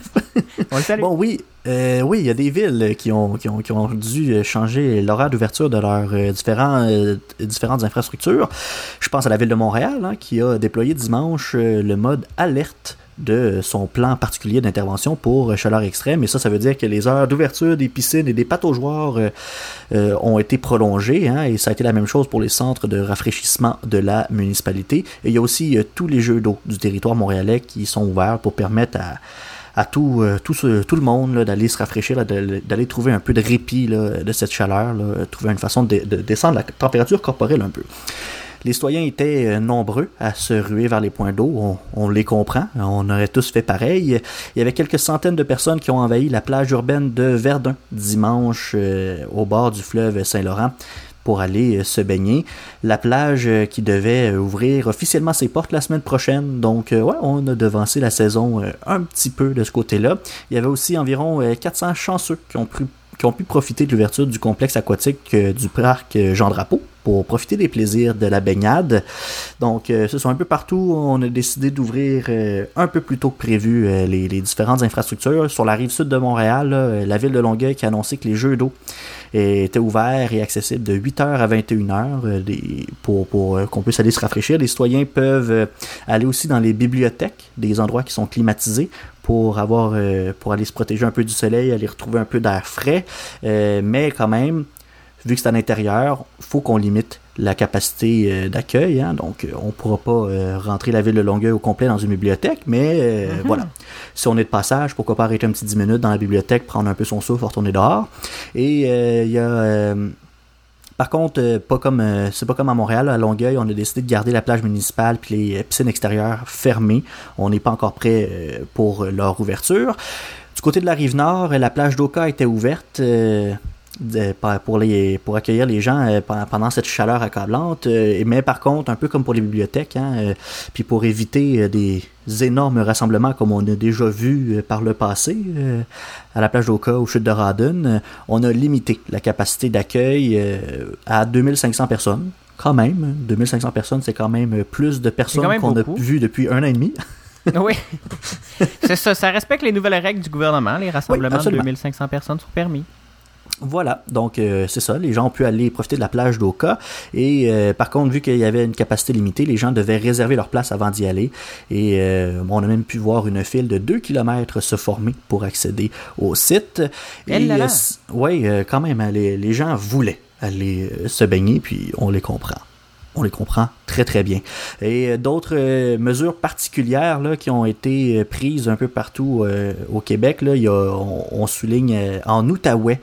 Bon, 1.00 1.16
oui, 1.16 1.40
euh, 1.68 2.02
oui, 2.02 2.20
il 2.20 2.26
y 2.26 2.30
a 2.30 2.34
des 2.34 2.50
villes 2.50 2.96
qui 2.98 3.12
ont, 3.12 3.36
qui 3.36 3.72
ont, 3.72 3.90
dû 3.90 4.44
changer 4.44 5.02
l'horaire 5.02 5.30
d'ouverture 5.30 5.70
de 5.70 5.78
leurs 5.78 6.14
euh, 6.14 6.32
euh, 6.48 7.18
différentes 7.40 7.84
infrastructures. 7.84 8.50
Je 9.00 9.10
pense 9.10 9.26
à 9.26 9.30
la 9.30 9.38
ville 9.38 9.50
de 9.50 9.56
Montréal, 9.56 10.00
hein, 10.04 10.16
qui 10.16 10.42
a 10.42 10.58
déployé 10.58 10.94
dimanche 10.94 11.54
le 11.56 11.96
mode 11.96 12.26
alerte 12.38 12.98
de 13.18 13.62
son 13.64 13.88
plan 13.88 14.16
particulier 14.16 14.62
d'intervention 14.62 15.16
pour 15.16 15.56
chaleur 15.58 15.82
extrême. 15.82 16.24
Et 16.24 16.28
ça, 16.28 16.40
ça 16.40 16.50
veut 16.50 16.60
dire 16.60 16.78
que 16.78 16.86
les 16.86 17.08
heures 17.08 17.28
d'ouverture 17.28 17.76
des 17.76 17.90
piscines 17.90 18.28
et 18.28 18.34
des 18.34 18.48
euh, 18.48 19.30
euh, 19.94 20.16
ont 20.22 20.40
été 20.40 20.58
prolongées. 20.58 21.28
hein, 21.28 21.44
et 21.44 21.58
ça 21.58 21.72
a 21.72 21.74
été 21.74 21.84
la 21.84 21.94
même 21.94 22.06
chose 22.06 22.28
pour 22.28 22.42
les 22.42 22.50
centres 22.50 22.88
de 22.88 23.00
rafraîchissement 23.00 23.78
de 23.86 23.98
la 23.98 24.28
municipalité. 24.30 25.00
Et 25.24 25.30
il 25.30 25.34
y 25.34 25.38
a 25.38 25.42
aussi 25.42 25.78
tous 25.96 26.08
les 26.08 26.22
jeux 26.22 26.42
d'eau 26.42 26.58
du 26.66 26.78
territoire 26.78 27.16
montréalais 27.16 27.60
qui 27.60 27.86
sont 27.86 28.06
ouverts 28.06 28.40
pour 28.40 28.54
permettre 28.54 29.00
à 29.00 29.16
à 29.78 29.86
tout, 29.86 30.22
euh, 30.22 30.40
tout, 30.44 30.56
tout 30.56 30.96
le 30.96 31.02
monde 31.02 31.46
d'aller 31.46 31.70
se 31.70 31.78
rafraîchir, 31.78 32.26
d'aller 32.26 32.86
trouver 32.88 33.14
un 33.14 33.20
peu 33.20 33.34
de 33.34 33.42
répit 33.42 33.88
de 33.88 34.32
cette 34.34 34.52
chaleur, 34.52 34.94
trouver 35.32 35.52
une 35.52 35.58
façon 35.60 35.84
de, 35.84 36.02
de 36.04 36.18
descendre 36.18 36.56
la 36.56 36.64
température 36.64 37.22
corporelle 37.22 37.62
un 37.62 37.70
peu. 37.70 37.84
Les 38.66 38.74
citoyens 38.74 39.04
étaient 39.04 39.46
euh, 39.46 39.60
nombreux 39.60 40.10
à 40.20 40.34
se 40.34 40.54
ruer 40.54 40.88
vers 40.88 41.00
les 41.00 41.10
points 41.10 41.32
d'eau, 41.32 41.54
on, 41.56 41.78
on 41.94 42.10
les 42.10 42.24
comprend, 42.24 42.68
on 42.76 43.10
aurait 43.10 43.28
tous 43.28 43.52
fait 43.52 43.62
pareil. 43.62 44.20
Il 44.56 44.60
y 44.60 44.62
avait 44.62 44.74
quelques 44.74 45.00
centaines 45.00 45.36
de 45.36 45.44
personnes 45.44 45.80
qui 45.80 45.92
ont 45.92 46.00
envahi 46.00 46.28
la 46.28 46.42
plage 46.42 46.72
urbaine 46.72 47.14
de 47.14 47.24
Verdun 47.24 47.76
dimanche 47.92 48.74
euh, 48.76 49.26
au 49.34 49.46
bord 49.46 49.72
du 49.72 49.82
fleuve 49.82 50.24
Saint-Laurent 50.24 50.72
pour 51.28 51.42
aller 51.42 51.76
euh, 51.80 51.84
se 51.84 52.00
baigner. 52.00 52.46
La 52.84 52.98
plage 52.98 53.48
euh, 53.48 53.66
qui 53.66 53.82
devait 53.82 54.32
euh, 54.32 54.38
ouvrir 54.38 54.88
officiellement 54.88 55.34
ses 55.34 55.50
portes 55.50 55.74
la 55.74 55.82
semaine 55.82 56.00
prochaine. 56.00 56.62
Donc, 56.62 56.92
ouais, 56.94 57.18
on 57.22 57.46
a 57.48 57.54
devancé 57.56 58.00
la 58.00 58.10
saison 58.12 58.62
un 58.86 59.02
petit 59.02 59.30
peu 59.30 59.50
de 59.54 59.66
ce 59.66 59.72
côté-là. 59.74 60.20
Il 60.50 60.56
y 60.56 60.58
avait 60.58 60.68
aussi 60.68 60.98
environ 60.98 61.42
euh, 61.42 61.54
400 61.54 61.96
chanceux 61.96 62.40
qui 62.50 62.56
ont, 62.56 62.66
pu- 62.66 63.44
profiter 63.44 63.86
de 63.86 63.92
l'ouverture 63.92 64.26
du 64.26 64.40
complexe 64.40 64.78
aquatique 64.78 65.36
du 65.36 65.68
parc 65.68 66.18
Jean-Drapeau 66.34 66.82
pour 67.08 67.24
profiter 67.24 67.56
des 67.56 67.70
plaisirs 67.70 68.16
de 68.16 68.26
la 68.26 68.42
baignade. 68.42 69.02
Donc, 69.62 69.90
euh, 69.90 70.10
ce 70.10 70.18
sont 70.18 70.28
un 70.28 70.36
peu 70.36 70.44
partout. 70.44 70.94
On 70.94 71.22
a 71.22 71.30
décidé 71.30 71.72
d'ouvrir 71.72 72.26
euh, 72.28 72.66
un 72.76 72.88
peu 72.88 73.00
plus 73.00 73.18
tôt 73.18 73.30
que 73.30 73.38
prévu 73.38 73.88
euh, 73.88 74.06
les, 74.06 74.28
différentes 74.42 74.84
infrastructures. 74.84 75.50
Sur 75.50 75.64
la 75.64 75.76
rive 75.76 75.90
sud 75.90 76.10
de 76.10 76.18
Montréal, 76.18 77.06
la 77.08 77.18
ville 77.18 77.32
de 77.32 77.40
Longueuil 77.40 77.76
qui 77.76 77.86
a 77.86 77.88
annoncé 77.88 78.18
que 78.18 78.28
les 78.28 78.36
jeux 78.36 78.58
d'eau 78.58 78.74
étaient 79.34 79.80
ouverts 79.80 80.34
et 80.34 80.42
accessibles 80.42 80.84
de 80.84 80.98
8h 80.98 81.22
à 81.22 81.48
21h 81.48 82.26
euh, 82.26 82.40
des- 82.42 82.86
pour, 83.04 83.26
pour 83.28 83.58
qu'on 83.70 83.84
puisse 83.84 84.02
aller 84.02 84.12
se 84.12 84.20
rafraîchir. 84.20 84.58
Les 84.58 84.68
citoyens 84.68 85.06
peuvent 85.06 85.70
aller 86.08 86.26
aussi 86.26 86.50
dans 86.50 86.60
les 86.60 86.74
bibliothèques, 86.74 87.52
des 87.56 87.80
endroits 87.80 88.04
qui 88.04 88.12
sont 88.12 88.26
climatisés 88.26 88.90
pour 89.24 89.60
avoir 89.60 89.94
pour 90.40 90.54
aller 90.54 90.64
se 90.64 90.72
protéger 90.72 91.06
un 91.06 91.12
peu 91.12 91.24
du 91.26 91.34
soleil, 91.34 91.72
aller 91.74 91.88
retrouver 91.88 92.20
un 92.20 92.26
peu 92.26 92.40
d'air 92.40 92.66
frais. 92.66 93.06
Mais 93.44 94.10
quand 94.12 94.30
même, 94.30 94.64
vu 95.28 95.36
que 95.36 95.42
c'est 95.42 95.50
à 95.50 95.52
l'intérieur, 95.52 96.26
faut 96.40 96.62
qu'on 96.62 96.78
limite 96.78 97.20
la 97.38 97.54
capacité 97.54 98.30
euh, 98.32 98.50
d'accueil. 98.50 99.00
hein. 99.02 99.14
donc, 99.14 99.44
euh, 99.44 99.50
on 99.62 99.70
pourra 99.72 99.98
pas 99.98 100.12
euh, 100.12 100.58
rentrer 100.58 100.92
la 100.92 101.02
ville 101.02 101.14
de 101.14 101.22
Longueuil 101.22 101.52
au 101.52 101.60
complet 101.60 101.88
dans 101.88 101.98
une 102.00 102.10
bibliothèque, 102.10 102.62
mais 102.66 102.98
euh, 103.00 103.34
voilà. 103.46 103.68
Si 104.16 104.28
on 104.28 104.36
est 104.38 104.44
de 104.44 104.50
passage, 104.50 104.96
pourquoi 104.96 105.16
pas 105.16 105.26
arrêter 105.26 105.46
un 105.46 105.52
petit 105.52 105.66
10 105.66 105.76
minutes 105.76 106.02
dans 106.02 106.10
la 106.10 106.18
bibliothèque, 106.18 106.66
prendre 106.66 106.90
un 106.90 106.96
peu 106.96 107.04
son 107.06 107.22
souffle, 107.22 107.46
retourner 107.46 107.72
dehors. 107.72 108.08
Et 108.56 108.86
euh, 108.90 109.24
il 109.24 109.32
y 109.32 109.38
a... 109.38 109.94
par 110.98 111.10
contre, 111.12 111.60
pas 111.60 111.78
comme 111.78 112.04
c'est 112.32 112.48
pas 112.48 112.56
comme 112.56 112.70
à 112.70 112.74
Montréal, 112.74 113.08
à 113.10 113.20
Longueuil, 113.20 113.58
on 113.60 113.70
a 113.70 113.74
décidé 113.74 114.02
de 114.02 114.10
garder 114.10 114.32
la 114.32 114.42
plage 114.42 114.64
municipale 114.64 115.18
puis 115.22 115.36
les 115.36 115.64
piscines 115.64 115.88
extérieures 115.88 116.44
fermées. 116.48 117.04
On 117.38 117.52
n'est 117.52 117.60
pas 117.60 117.70
encore 117.72 117.94
prêt 117.94 118.62
pour 118.74 119.06
leur 119.06 119.40
ouverture. 119.40 119.96
Du 120.56 120.62
côté 120.64 120.80
de 120.80 120.88
la 120.88 120.96
rive 120.96 121.16
nord, 121.16 121.50
la 121.50 121.70
plage 121.70 121.96
d'Oka 121.96 122.28
était 122.28 122.46
ouverte 122.46 123.00
pour, 124.66 124.78
les, 124.80 125.18
pour 125.18 125.36
accueillir 125.36 125.66
les 125.66 125.82
gens 125.82 126.00
euh, 126.08 126.22
pe- 126.22 126.34
pendant 126.50 126.70
cette 126.70 126.86
chaleur 126.86 127.22
accablante. 127.22 127.88
euh, 127.88 128.24
mais 128.26 128.42
par 128.42 128.60
contre, 128.60 128.92
un 128.92 128.96
peu 128.96 129.08
comme 129.08 129.24
pour 129.24 129.34
les 129.34 129.42
bibliothèques, 129.42 129.96
hein, 129.96 130.14
euh, 130.18 130.34
puis 130.74 130.84
pour 130.84 131.04
éviter 131.06 131.68
des 131.70 132.04
énormes 132.42 132.80
rassemblements 132.80 133.34
comme 133.34 133.52
on 133.52 133.60
a 133.66 133.76
déjà 133.76 134.06
vu 134.06 134.62
par 134.68 134.82
le 134.82 134.94
passé 134.94 135.38
à 136.36 136.42
la 136.42 136.50
plage 136.50 136.66
d'Oka 136.66 137.00
ou 137.00 137.08
chute 137.08 137.24
de 137.24 137.32
Radun, 137.32 138.02
on 138.28 138.44
a 138.44 138.52
limité 138.52 139.00
la 139.10 139.20
capacité 139.20 139.70
d'accueil 139.70 140.42
à 141.06 141.26
2500 141.26 141.88
personnes. 141.88 142.32
Quand 142.58 142.74
même, 142.74 143.16
2500 143.20 143.72
personnes, 143.72 144.02
c'est 144.02 144.14
quand 144.14 144.28
même 144.30 144.64
plus 144.66 145.00
de 145.00 145.10
personnes 145.10 145.46
qu'on 145.60 145.76
a 145.78 145.84
vues 145.96 146.20
depuis 146.20 146.48
un 146.50 146.60
an 146.64 146.66
et 146.66 146.74
demi. 146.74 146.94
Oui. 147.56 147.76
c'est 148.84 148.98
ça, 148.98 149.16
ça 149.16 149.32
respecte 149.32 149.64
les 149.64 149.72
nouvelles 149.72 149.94
règles 150.02 150.20
du 150.20 150.30
gouvernement. 150.30 150.78
Les 150.78 150.90
rassemblements 150.90 151.30
de 151.30 151.36
absolument. 151.36 151.64
2500 151.64 152.08
personnes 152.10 152.40
sont 152.42 152.48
permis. 152.54 152.84
Voilà, 153.60 154.04
donc 154.08 154.38
euh, 154.38 154.68
c'est 154.68 154.82
ça, 154.82 155.00
les 155.00 155.14
gens 155.14 155.26
ont 155.26 155.30
pu 155.32 155.44
aller 155.44 155.72
profiter 155.72 155.96
de 155.96 156.02
la 156.02 156.10
plage 156.10 156.38
d'Oka 156.38 156.78
et 157.16 157.52
euh, 157.52 157.74
par 157.74 157.90
contre 157.90 158.12
vu 158.12 158.22
qu'il 158.22 158.38
y 158.38 158.46
avait 158.46 158.64
une 158.64 158.76
capacité 158.76 159.14
limitée, 159.14 159.46
les 159.46 159.58
gens 159.58 159.72
devaient 159.72 159.98
réserver 159.98 160.36
leur 160.36 160.50
place 160.50 160.72
avant 160.72 160.92
d'y 160.92 161.08
aller 161.08 161.32
et 161.72 162.00
euh, 162.00 162.44
on 162.48 162.62
a 162.62 162.68
même 162.68 162.84
pu 162.84 163.00
voir 163.00 163.28
une 163.28 163.44
file 163.44 163.68
de 163.68 163.80
2 163.80 164.00
km 164.00 164.62
se 164.62 164.76
former 164.76 165.16
pour 165.28 165.44
accéder 165.44 165.90
au 166.20 166.36
site. 166.36 166.84
Là 167.28 167.40
là. 167.40 167.68
oui, 168.14 168.46
quand 168.70 168.80
même, 168.80 169.04
les, 169.12 169.38
les 169.38 169.54
gens 169.54 169.76
voulaient 169.76 170.20
aller 170.42 170.90
euh, 170.92 171.08
se 171.08 171.24
baigner 171.24 171.60
puis 171.60 171.92
on 171.98 172.10
les 172.10 172.22
comprend. 172.22 172.62
On 173.20 173.24
les 173.24 173.30
comprend 173.32 173.70
très 173.88 174.06
très 174.06 174.22
bien. 174.24 174.42
Et 174.82 175.10
euh, 175.10 175.18
d'autres 175.18 175.56
euh, 175.58 175.98
mesures 175.98 176.36
particulières 176.36 177.20
là, 177.20 177.36
qui 177.36 177.50
ont 177.50 177.66
été 177.66 178.20
euh, 178.20 178.24
prises 178.24 178.70
un 178.70 178.76
peu 178.76 178.88
partout 178.88 179.44
euh, 179.44 179.74
au 179.92 180.02
Québec, 180.02 180.42
là, 180.44 180.56
il 180.56 180.62
y 180.62 180.68
a, 180.68 180.72
on, 180.94 181.26
on 181.32 181.48
souligne 181.48 181.96
euh, 181.96 182.20
en 182.26 182.48
Outaouais 182.48 183.00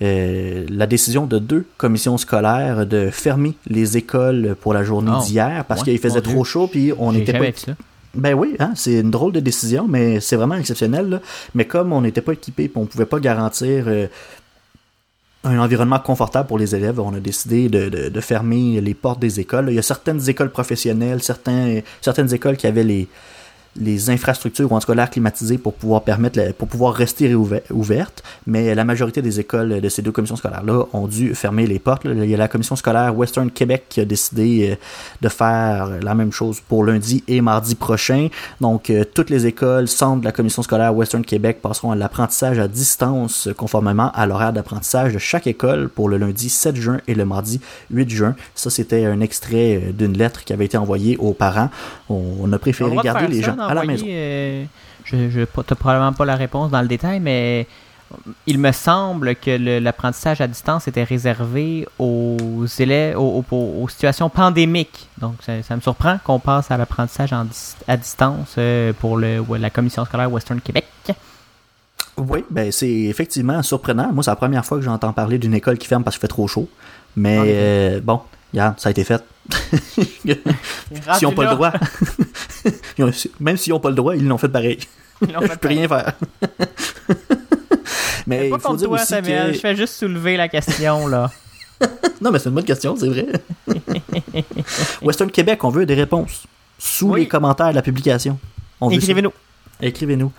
la 0.00 0.86
décision 0.86 1.26
de 1.26 1.38
deux 1.38 1.66
commissions 1.76 2.16
scolaires 2.18 2.86
de 2.86 3.10
fermer 3.10 3.54
les 3.66 3.96
écoles 3.96 4.56
pour 4.60 4.72
la 4.74 4.82
journée 4.84 5.12
Oh, 5.14 5.22
d'hier 5.22 5.64
parce 5.68 5.80
ouais, 5.82 5.88
qu'il 5.92 5.98
faisait 5.98 6.20
Dieu. 6.20 6.32
trop 6.32 6.44
chaud 6.44 6.66
puis 6.66 6.92
on 6.98 7.12
n'était 7.12 7.32
pas 7.38 7.44
ça. 7.54 7.72
ben 8.14 8.34
oui, 8.34 8.54
hein, 8.58 8.72
c'est 8.74 9.00
une 9.00 9.10
drôle 9.10 9.32
de 9.32 9.40
décision, 9.40 9.86
mais 9.88 10.20
c'est 10.20 10.36
vraiment 10.36 10.54
exceptionnel. 10.54 11.08
là. 11.08 11.20
Mais 11.54 11.64
comme 11.66 11.92
on 11.92 12.00
n'était 12.00 12.20
pas 12.22 12.32
équipé 12.32 12.70
on 12.74 12.86
pouvait 12.86 13.06
pas 13.06 13.20
garantir 13.20 13.84
un 15.44 15.58
environnement 15.58 15.98
confortable 15.98 16.48
pour 16.48 16.58
les 16.58 16.74
élèves, 16.74 16.98
on 17.00 17.14
a 17.14 17.20
décidé 17.20 17.68
de, 17.68 18.20
fermer 18.20 18.80
les 18.80 18.94
portes 18.94 19.20
des 19.20 19.40
écoles. 19.40 19.66
Il 19.68 19.74
y 19.74 19.78
a 19.78 19.82
certaines 19.82 20.28
écoles 20.28 20.50
professionnelles, 20.50 21.22
certaines 21.22 22.34
écoles 22.34 22.56
qui 22.56 22.66
avaient 22.66 22.84
les 22.84 23.08
les 23.80 24.10
infrastructures, 24.10 24.70
ou 24.70 24.74
en 24.74 24.80
tout 24.80 24.86
cas 24.86 24.94
l'air 24.94 25.10
climatisé 25.10 25.58
pour 25.58 25.74
pouvoir 25.74 26.02
permettre, 26.02 26.38
la- 26.38 26.52
pour 26.52 26.68
pouvoir 26.68 26.94
rester 26.94 27.34
ouvertes. 27.34 28.22
Mais 28.46 28.74
la 28.74 28.84
majorité 28.84 29.22
des 29.22 29.40
écoles 29.40 29.80
de 29.80 29.88
ces 29.88 30.02
deux 30.02 30.12
commissions 30.12 30.36
scolaires-là 30.36 30.84
ont 30.92 31.06
dû 31.06 31.34
fermer 31.34 31.66
les 31.66 31.78
portes. 31.78 32.02
Il 32.04 32.24
y 32.24 32.34
a 32.34 32.36
la 32.36 32.48
commission 32.48 32.76
scolaire 32.76 33.16
Western 33.16 33.50
Québec 33.50 33.84
qui 33.88 34.00
a 34.00 34.04
décidé 34.04 34.70
euh, 34.72 34.76
de 35.22 35.28
faire 35.28 35.90
la 36.02 36.14
même 36.14 36.32
chose 36.32 36.60
pour 36.60 36.84
lundi 36.84 37.22
et 37.28 37.40
mardi 37.40 37.74
prochain. 37.74 38.28
Donc, 38.60 38.90
euh, 38.90 39.04
toutes 39.04 39.30
les 39.30 39.46
écoles 39.46 39.88
centres 39.88 40.20
de 40.20 40.24
la 40.24 40.32
commission 40.32 40.62
scolaire 40.62 40.94
Western 40.94 41.24
Québec 41.24 41.58
passeront 41.62 41.92
à 41.92 41.96
l'apprentissage 41.96 42.58
à 42.58 42.68
distance 42.68 43.48
conformément 43.56 44.10
à 44.12 44.26
l'horaire 44.26 44.52
d'apprentissage 44.52 45.14
de 45.14 45.18
chaque 45.18 45.46
école 45.46 45.88
pour 45.88 46.08
le 46.08 46.16
lundi 46.16 46.48
7 46.48 46.76
juin 46.76 46.98
et 47.06 47.14
le 47.14 47.24
mardi 47.24 47.60
8 47.90 48.10
juin. 48.10 48.36
Ça, 48.54 48.70
c'était 48.70 49.04
un 49.04 49.20
extrait 49.20 49.76
euh, 49.76 49.92
d'une 49.92 50.16
lettre 50.16 50.44
qui 50.44 50.52
avait 50.52 50.64
été 50.64 50.76
envoyée 50.76 51.16
aux 51.18 51.32
parents. 51.32 51.70
On, 52.08 52.50
a 52.52 52.58
préféré 52.58 52.90
garder 53.04 53.26
les 53.28 53.42
gens 53.42 53.56
à 53.68 53.74
la 53.74 53.84
maison. 53.84 54.06
euh, 54.08 54.64
je 55.04 55.16
n'ai 55.16 55.46
probablement 55.46 56.12
pas 56.12 56.24
la 56.24 56.36
réponse 56.36 56.70
dans 56.70 56.82
le 56.82 56.88
détail, 56.88 57.20
mais 57.20 57.66
il 58.46 58.58
me 58.58 58.72
semble 58.72 59.34
que 59.36 59.78
l'apprentissage 59.80 60.40
à 60.40 60.46
distance 60.46 60.88
était 60.88 61.04
réservé 61.04 61.86
aux 61.98 62.64
élèves, 62.78 63.18
aux, 63.18 63.44
aux- 63.50 63.82
aux 63.82 63.88
situations 63.88 64.30
pandémiques. 64.30 65.08
Donc, 65.18 65.34
ça, 65.42 65.62
ça 65.62 65.76
me 65.76 65.80
surprend 65.82 66.18
qu'on 66.24 66.38
passe 66.38 66.70
à 66.70 66.76
l'apprentissage 66.78 67.30
à 67.86 67.96
distance 67.96 68.54
euh, 68.58 68.92
pour 68.98 69.16
le, 69.18 69.42
la 69.58 69.70
commission 69.70 70.04
scolaire 70.04 70.32
Western 70.32 70.60
Québec. 70.60 70.86
Oui, 72.16 72.44
ben 72.50 72.72
c'est 72.72 72.90
effectivement 72.90 73.62
surprenant. 73.62 74.10
Moi, 74.12 74.24
c'est 74.24 74.30
la 74.30 74.36
première 74.36 74.64
fois 74.64 74.78
que 74.78 74.84
j'entends 74.84 75.12
parler 75.12 75.38
d'une 75.38 75.54
école 75.54 75.78
qui 75.78 75.86
ferme 75.86 76.02
parce 76.02 76.16
qu'il 76.16 76.22
fait 76.22 76.26
trop 76.28 76.48
chaud. 76.48 76.68
Mais 77.14 77.38
euh, 77.40 78.00
bon, 78.02 78.20
regarde, 78.52 78.78
ça 78.80 78.88
a 78.88 78.92
été 78.92 79.04
fait. 79.04 79.22
S'ils 79.94 80.36
n'ont 81.22 81.32
pas 81.32 81.44
le 81.50 81.54
droit. 81.54 81.72
Ils 82.98 83.04
ont- 83.04 83.12
Même 83.40 83.56
s'ils 83.56 83.72
n'ont 83.72 83.80
pas 83.80 83.88
le 83.90 83.94
droit, 83.94 84.14
ils 84.16 84.26
l'ont 84.26 84.38
fait 84.38 84.48
pareil. 84.48 84.78
Je 85.22 85.54
peux 85.56 85.68
rien 85.68 85.88
faire. 85.88 86.12
mais 88.26 88.50
pas 88.50 88.56
il 88.56 88.60
faut 88.60 88.76
dire 88.76 88.88
toi, 88.88 88.96
aussi 88.98 89.06
Samuel. 89.06 89.48
que... 89.48 89.54
Je 89.54 89.60
fais 89.60 89.76
juste 89.76 89.94
soulever 89.94 90.36
la 90.36 90.48
question, 90.48 91.06
là. 91.06 91.30
Non, 92.20 92.30
mais 92.32 92.38
c'est 92.38 92.48
une 92.48 92.54
bonne 92.56 92.64
question, 92.64 92.96
c'est 92.96 93.08
vrai. 93.08 93.26
Western 95.02 95.30
Québec, 95.30 95.62
on 95.64 95.70
veut 95.70 95.86
des 95.86 95.94
réponses. 95.94 96.44
Sous 96.78 97.10
Oui. 97.12 97.20
les 97.20 97.28
commentaires 97.28 97.70
de 97.70 97.74
la 97.76 97.82
publication. 97.82 98.38
Écrivez-nous. 98.90 99.32
Écrivez-nous. 99.80 100.32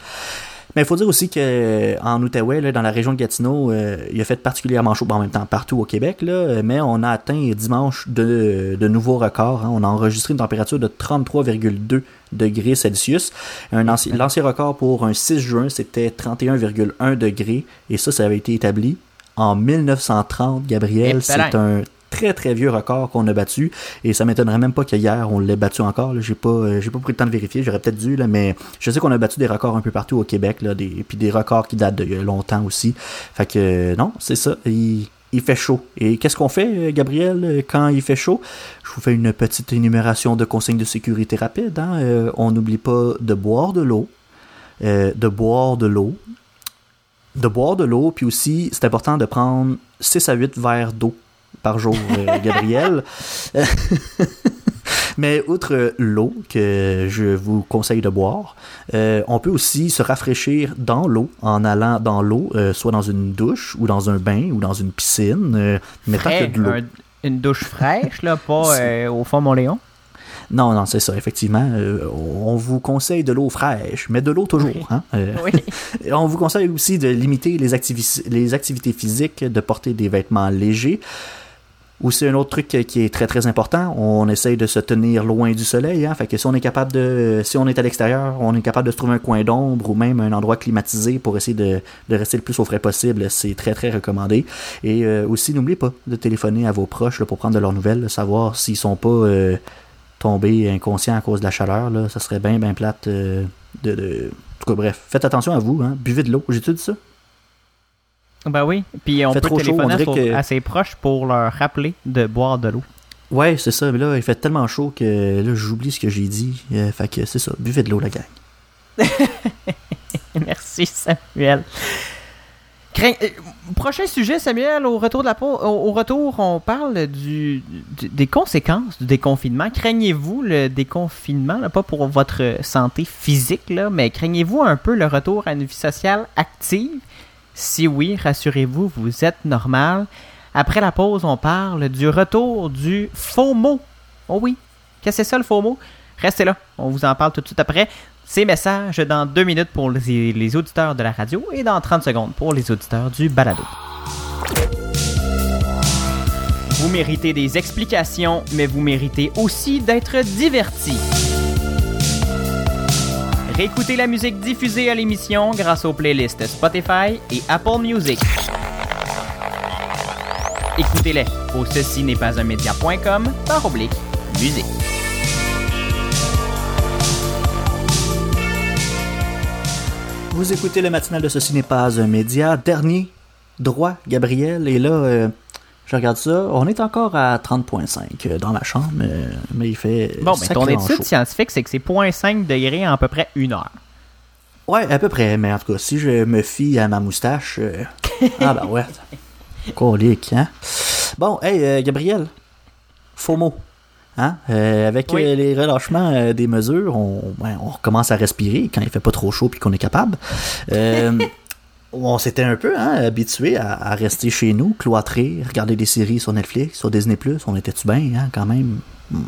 Mais 0.75 0.83
il 0.83 0.85
faut 0.85 0.95
dire 0.95 1.07
aussi 1.07 1.29
que 1.29 1.39
euh, 1.39 1.95
en 2.01 2.21
Outaouais, 2.21 2.61
là, 2.61 2.71
dans 2.71 2.81
la 2.83 2.91
région 2.91 3.11
de 3.13 3.17
Gatineau, 3.17 3.71
euh, 3.71 3.97
il 4.13 4.21
a 4.21 4.23
fait 4.23 4.35
particulièrement 4.35 4.93
chaud, 4.93 5.05
bon, 5.05 5.15
en 5.15 5.19
même 5.19 5.29
temps 5.31 5.45
partout 5.47 5.79
au 5.79 5.85
Québec, 5.85 6.21
là, 6.21 6.61
mais 6.63 6.79
on 6.79 7.01
a 7.01 7.09
atteint 7.09 7.51
dimanche 7.57 8.07
de, 8.07 8.77
de 8.79 8.87
nouveaux 8.87 9.17
records. 9.17 9.63
hein. 9.65 9.69
On 9.73 9.83
a 9.83 9.87
enregistré 9.87 10.33
une 10.33 10.37
température 10.39 10.77
de 10.77 10.87
33,2 10.87 12.01
degrés 12.31 12.75
Celsius. 12.75 13.31
Un 13.71 13.87
ancien- 13.87 14.15
L'ancien 14.15 14.43
record 14.43 14.77
pour 14.77 15.05
un 15.05 15.13
6 15.13 15.39
juin, 15.39 15.69
c'était 15.69 16.09
31,1 16.11 17.15
degrés, 17.15 17.65
et 17.89 17.97
ça, 17.97 18.11
ça 18.11 18.25
avait 18.25 18.37
été 18.37 18.53
établi 18.53 18.97
en 19.35 19.55
1930, 19.55 20.65
Gabriel. 20.67 21.21
C'est 21.23 21.55
un 21.55 21.81
très 22.09 22.33
très 22.33 22.53
vieux 22.53 22.69
record 22.69 23.09
qu'on 23.09 23.27
a 23.27 23.33
battu. 23.33 23.71
Et 24.03 24.13
ça 24.13 24.25
m'étonnerait 24.25 24.57
même 24.57 24.73
pas 24.73 24.85
qu'hier 24.85 25.31
on 25.31 25.39
l'ait 25.39 25.55
battu 25.55 25.81
encore 25.81 26.19
j'ai 26.19 26.35
pas 26.35 26.49
euh, 26.49 26.81
j'ai 26.81 26.89
pas 26.89 26.99
pris 26.99 27.13
le 27.13 27.17
temps 27.17 27.25
de 27.25 27.31
vérifier. 27.31 27.63
J'aurais 27.63 27.79
peut-être 27.79 27.97
dû 27.97 28.15
là 28.15 28.27
mais 28.27 28.55
je 28.79 28.91
sais 28.91 28.99
qu'on 28.99 29.11
a 29.11 29.17
battu 29.17 29.39
des 29.39 29.47
records 29.47 29.75
un 29.75 29.81
peu 29.81 29.91
partout 29.91 30.17
au 30.17 30.23
Québec 30.23 30.61
là 30.61 30.75
des 30.75 31.05
puis 31.07 31.17
des 31.17 31.31
records 31.31 31.67
qui 31.67 31.75
datent 31.75 31.95
de 31.95 32.15
longtemps 32.15 32.63
aussi. 32.65 32.93
Fait 32.97 33.45
que 33.45 33.59
euh, 33.59 33.95
non 33.95 34.13
c'est 34.19 34.35
ça. 34.35 34.57
Il, 34.65 35.07
fait 35.41 35.55
chaud. 35.55 35.85
Et 35.95 36.17
qu'est-ce 36.17 36.35
qu'on 36.35 36.49
fait 36.49 36.67
euh, 36.67 36.91
Gabriel 36.91 37.63
quand 37.67 37.89
il 37.89 38.01
fait 38.01 38.15
chaud? 38.15 38.41
Je 38.83 38.91
vous 38.91 39.01
fais 39.01 39.13
une 39.13 39.31
petite 39.31 39.71
énumération 39.73 40.35
de 40.35 40.43
consignes 40.43 40.77
de 40.77 40.85
sécurité 40.85 41.35
rapide 41.35 41.77
hein. 41.77 42.31
On 42.35 42.51
n'oublie 42.51 42.79
pas 42.79 43.13
de 43.19 43.33
boire 43.33 43.73
de 43.73 43.81
l'eau 43.81 44.09
de 44.81 45.27
boire 45.27 45.77
de 45.77 45.85
l'eau 45.85 46.15
de 47.35 47.47
boire 47.47 47.75
de 47.75 47.83
l'eau, 47.83 48.11
puis 48.11 48.25
aussi, 48.25 48.69
c'est 48.71 48.85
important 48.85 49.17
de 49.17 49.25
prendre 49.25 49.77
6 49.99 50.29
à 50.29 50.33
8 50.33 50.57
verres 50.57 50.93
d'eau 50.93 51.15
par 51.63 51.79
jour, 51.79 51.95
euh, 52.17 52.37
Gabriel. 52.43 53.03
Mais 55.17 55.43
outre 55.47 55.93
l'eau 55.97 56.33
que 56.49 57.07
je 57.09 57.35
vous 57.35 57.61
conseille 57.67 58.01
de 58.01 58.09
boire, 58.09 58.55
euh, 58.93 59.21
on 59.27 59.39
peut 59.39 59.49
aussi 59.49 59.89
se 59.89 60.01
rafraîchir 60.01 60.73
dans 60.77 61.07
l'eau 61.07 61.29
en 61.41 61.65
allant 61.65 61.99
dans 61.99 62.21
l'eau, 62.21 62.49
euh, 62.55 62.73
soit 62.73 62.91
dans 62.93 63.01
une 63.01 63.33
douche 63.33 63.75
ou 63.79 63.85
dans 63.87 64.09
un 64.09 64.17
bain 64.17 64.49
ou 64.51 64.59
dans 64.59 64.73
une 64.73 64.91
piscine, 64.91 65.53
euh, 65.55 65.79
mais 66.07 66.17
tant 66.17 66.29
que 66.29 66.35
Frais, 66.37 66.47
de 66.47 66.61
l'eau. 66.61 66.69
un- 66.71 66.83
une 67.25 67.39
douche 67.41 67.65
fraîche, 67.65 68.21
là, 68.21 68.37
pas 68.37 68.63
au 69.11 69.23
fond 69.25 69.41
Mont-Léon? 69.41 69.77
Non, 70.51 70.73
non, 70.73 70.85
c'est 70.87 70.99
ça, 71.01 71.15
effectivement. 71.15 71.69
euh, 71.75 72.07
on 72.11 72.55
vous 72.55 72.79
conseille 72.79 73.23
de 73.23 73.33
l'eau 73.33 73.49
fraîche, 73.49 74.07
mais 74.09 74.21
de 74.21 74.31
l'eau 74.31 74.47
toujours. 74.47 74.87
Hein? 74.89 75.03
Euh, 75.13 75.35
Oui. 75.43 75.51
Et 76.03 76.13
On 76.13 76.25
vous 76.27 76.37
conseille 76.37 76.67
aussi 76.69 76.97
de 76.97 77.09
limiter 77.09 77.57
les, 77.57 77.73
activi- 77.75 78.23
les 78.27 78.53
activités 78.55 78.93
physiques, 78.93 79.43
de 79.43 79.59
porter 79.59 79.93
des 79.93 80.07
vêtements 80.09 80.49
légers. 80.49 81.01
Aussi, 82.01 82.25
un 82.25 82.33
autre 82.33 82.49
truc 82.49 82.67
qui 82.67 83.01
est 83.01 83.13
très 83.13 83.27
très 83.27 83.45
important, 83.45 83.93
on 83.97 84.29
essaye 84.29 84.55
de 84.55 84.67
se 84.67 84.79
tenir 84.79 85.25
loin 85.25 85.51
du 85.51 85.65
soleil. 85.65 86.05
Hein? 86.05 86.15
Fait 86.15 86.27
que 86.27 86.37
si 86.37 86.47
on 86.47 86.53
est 86.53 86.61
capable 86.61 86.93
de, 86.93 87.41
si 87.43 87.57
on 87.57 87.67
est 87.67 87.77
à 87.77 87.81
l'extérieur, 87.81 88.37
on 88.39 88.55
est 88.55 88.61
capable 88.61 88.85
de 88.85 88.91
se 88.91 88.97
trouver 88.97 89.13
un 89.15 89.19
coin 89.19 89.43
d'ombre 89.43 89.89
ou 89.89 89.95
même 89.95 90.21
un 90.21 90.31
endroit 90.31 90.55
climatisé 90.55 91.19
pour 91.19 91.35
essayer 91.35 91.53
de, 91.55 91.81
rester 92.09 92.37
le 92.37 92.43
plus 92.43 92.57
au 92.59 92.63
frais 92.63 92.79
possible. 92.79 93.29
C'est 93.29 93.53
très 93.53 93.73
très 93.73 93.89
recommandé. 93.89 94.45
Et 94.81 95.03
euh, 95.03 95.27
aussi, 95.27 95.53
n'oubliez 95.53 95.75
pas 95.75 95.91
de 96.07 96.15
téléphoner 96.15 96.65
à 96.67 96.71
vos 96.71 96.85
proches 96.85 97.21
pour 97.25 97.37
prendre 97.37 97.55
de 97.55 97.59
leurs 97.59 97.73
nouvelles, 97.73 98.09
savoir 98.09 98.55
s'ils 98.55 98.77
sont 98.77 98.95
pas 98.95 99.09
euh, 99.09 99.57
tombés 100.19 100.69
inconscients 100.69 101.17
à 101.17 101.21
cause 101.21 101.41
de 101.41 101.45
la 101.45 101.51
chaleur. 101.51 101.91
Ça 102.09 102.21
serait 102.21 102.39
bien 102.39 102.59
bien 102.59 102.73
plate 102.73 103.07
euh, 103.07 103.43
de. 103.83 104.29
En 104.31 104.65
tout 104.65 104.71
cas, 104.71 104.75
bref, 104.75 105.01
faites 105.09 105.25
attention 105.25 105.51
à 105.51 105.59
vous. 105.59 105.81
Hein? 105.83 105.97
Buvez 105.99 106.23
de 106.23 106.31
l'eau. 106.31 106.45
J'ai-tu 106.47 106.73
dit 106.73 106.81
ça? 106.81 106.93
Ben 108.45 108.63
oui. 108.65 108.83
Puis 109.05 109.25
on 109.25 109.33
Fait 109.33 109.41
peut 109.41 109.47
trop 109.49 109.59
chaud, 109.59 109.65
téléphoner 109.65 109.85
on 109.85 109.89
à, 109.89 109.97
dirait 109.97 110.05
son- 110.05 110.13
que- 110.15 110.33
à 110.33 110.43
ses 110.43 110.61
proches 110.61 110.95
pour 110.95 111.25
leur 111.25 111.51
rappeler 111.53 111.93
de 112.05 112.25
boire 112.25 112.57
de 112.57 112.69
l'eau. 112.69 112.83
Ouais, 113.31 113.57
c'est 113.57 113.71
ça. 113.71 113.91
Mais 113.91 113.97
là, 113.99 114.15
il 114.15 114.21
fait 114.23 114.35
tellement 114.35 114.65
chaud 114.67 114.91
que 114.95 115.41
là, 115.45 115.55
j'oublie 115.55 115.91
ce 115.91 115.99
que 115.99 116.09
j'ai 116.09 116.27
dit. 116.27 116.63
Euh, 116.73 116.91
fait 116.91 117.07
que 117.07 117.25
c'est 117.25 117.37
ça. 117.39 117.51
Buvez 117.59 117.83
de 117.83 117.89
l'eau, 117.89 117.99
la 117.99 118.09
gang. 118.09 118.23
Merci, 120.45 120.85
Samuel. 120.85 121.63
Crain- 122.93 123.13
euh, 123.21 123.27
Prochain 123.75 124.07
sujet, 124.07 124.39
Samuel, 124.39 124.85
au 124.85 124.97
retour 124.97 125.21
de 125.21 125.27
la 125.27 125.35
pau- 125.35 125.59
au, 125.59 125.89
au 125.89 125.91
retour, 125.91 126.39
on 126.39 126.59
parle 126.59 127.05
du, 127.07 127.61
du- 127.97 128.09
des 128.09 128.25
conséquences 128.25 128.97
du 128.99 129.05
déconfinement. 129.05 129.69
Craignez-vous 129.69 130.41
le 130.41 130.69
déconfinement, 130.69 131.59
là, 131.59 131.69
pas 131.69 131.83
pour 131.83 132.07
votre 132.07 132.55
santé 132.61 133.05
physique, 133.05 133.69
là, 133.69 133.89
mais 133.91 134.09
craignez-vous 134.09 134.63
un 134.63 134.75
peu 134.75 134.95
le 134.95 135.05
retour 135.05 135.43
à 135.45 135.53
une 135.53 135.63
vie 135.65 135.73
sociale 135.73 136.25
active? 136.35 136.89
Si 137.59 137.89
oui, 137.89 138.15
rassurez-vous, 138.15 138.89
vous 138.95 139.25
êtes 139.25 139.43
normal. 139.43 140.05
Après 140.53 140.79
la 140.79 140.93
pause, 140.93 141.25
on 141.25 141.35
parle 141.35 141.89
du 141.89 142.07
retour 142.07 142.69
du 142.69 143.09
faux 143.13 143.53
mot. 143.53 143.81
Oh 144.29 144.39
oui, 144.41 144.55
qu'est-ce 145.01 145.17
que 145.17 145.23
c'est 145.23 145.29
ça 145.29 145.37
le 145.37 145.43
faux 145.43 145.61
mot? 145.61 145.77
Restez 146.19 146.45
là, 146.45 146.55
on 146.77 146.89
vous 146.89 147.03
en 147.03 147.13
parle 147.15 147.33
tout 147.33 147.41
de 147.41 147.47
suite 147.47 147.59
après. 147.59 147.89
Ces 148.23 148.45
messages 148.45 148.99
dans 148.99 149.25
deux 149.25 149.43
minutes 149.43 149.71
pour 149.73 149.91
les, 149.91 150.31
les 150.31 150.55
auditeurs 150.55 150.95
de 150.95 151.03
la 151.03 151.11
radio 151.11 151.45
et 151.51 151.63
dans 151.63 151.81
30 151.81 152.01
secondes 152.01 152.31
pour 152.33 152.53
les 152.53 152.71
auditeurs 152.71 153.11
du 153.11 153.27
balado. 153.27 153.63
Vous 156.69 156.87
méritez 156.87 157.33
des 157.33 157.57
explications, 157.57 158.45
mais 158.53 158.67
vous 158.67 158.79
méritez 158.79 159.33
aussi 159.35 159.81
d'être 159.81 160.23
divertis. 160.23 161.28
Réécoutez 163.59 163.97
la 163.97 164.07
musique 164.07 164.39
diffusée 164.39 164.89
à 164.89 164.95
l'émission 164.95 165.51
grâce 165.51 165.83
aux 165.83 165.91
playlists 165.91 166.47
Spotify 166.47 167.19
et 167.29 167.41
Apple 167.49 167.81
Music. 167.81 168.17
Écoutez-les 170.77 171.25
au 171.53 171.65
ceci 171.65 172.01
n'est 172.03 172.15
pas 172.15 172.39
un 172.39 172.45
média.com 172.45 173.25
par 173.45 173.65
oblique 173.65 173.91
musique. 174.39 174.63
Vous 180.31 180.53
écoutez 180.53 180.81
le 180.81 180.89
matinal 180.89 181.21
de 181.21 181.27
Ceci 181.27 181.53
n'est 181.53 181.61
pas 181.61 181.99
un 181.99 182.07
média. 182.07 182.55
Dernier 182.55 183.09
droit, 183.59 183.97
Gabriel. 184.07 184.69
Et 184.69 184.79
là, 184.79 184.91
euh, 184.91 185.27
je 185.89 185.95
regarde 185.95 186.17
ça. 186.17 186.47
On 186.51 186.67
est 186.67 186.79
encore 186.79 187.15
à 187.15 187.37
30.5 187.37 188.37
dans 188.37 188.51
la 188.51 188.63
chambre, 188.63 188.91
euh, 189.01 189.25
mais 189.55 189.69
il 189.69 189.75
fait. 189.75 190.19
Bon, 190.21 190.35
mais 190.39 190.47
ton 190.47 190.67
étude 190.67 190.97
chaud. 190.97 191.03
scientifique, 191.03 191.49
c'est 191.49 191.63
que 191.63 191.69
c'est 191.69 191.79
0.5 191.83 192.45
degrés 192.45 192.87
en 192.87 192.93
à 192.93 192.97
peu 192.97 193.07
près 193.07 193.27
une 193.35 193.53
heure. 193.53 193.71
Ouais, 194.67 194.91
à 194.91 194.99
peu 194.99 195.09
près. 195.09 195.35
Mais 195.37 195.51
en 195.51 195.57
tout 195.57 195.73
cas, 195.73 195.79
si 195.79 195.97
je 195.97 196.25
me 196.25 196.43
fie 196.43 196.77
à 196.77 196.87
ma 196.87 196.99
moustache. 196.99 197.55
euh, 197.57 197.83
ah, 198.39 198.53
bah 198.53 198.65
ouais. 198.67 198.85
Colique, 199.75 200.31
hein. 200.33 200.47
Bon, 201.17 201.39
hey, 201.41 201.63
euh, 201.63 201.81
Gabriel. 201.81 202.27
Faux 203.15 203.35
mot. 203.35 203.55
Hein? 204.17 204.35
Euh, 204.49 204.87
avec 204.87 205.11
Oui. 205.13 205.23
les 205.35 205.55
relâchements 205.55 206.33
des 206.33 206.47
mesures, 206.47 206.95
on, 206.95 207.33
ouais, 207.39 207.55
on 207.61 207.69
recommence 207.69 208.11
à 208.11 208.15
respirer 208.15 208.69
quand 208.73 208.81
il 208.81 208.89
fait 208.89 208.99
pas 208.99 209.11
trop 209.11 209.31
chaud 209.31 209.49
puis 209.49 209.59
qu'on 209.59 209.71
est 209.73 209.77
capable. 209.79 210.17
Euh, 211.93 211.97
on 211.97 212.17
s'était 212.17 212.43
un 212.43 212.55
peu 212.55 212.77
hein, 212.77 212.93
habitué 213.05 213.57
à, 213.57 213.73
à 213.73 213.95
rester 213.95 214.29
chez 214.29 214.53
nous, 214.53 214.75
cloîtrés, 214.77 215.43
regarder 215.47 215.75
des 215.75 215.85
séries 215.85 216.19
sur 216.19 216.33
Netflix, 216.33 216.77
sur 216.77 216.91
Disney+. 216.91 217.17
On 217.47 217.55
était-tu 217.55 217.87
bien, 217.87 218.19
hein, 218.19 218.29
quand 218.31 218.45
même? 218.45 218.79
Hmm, 219.11 219.21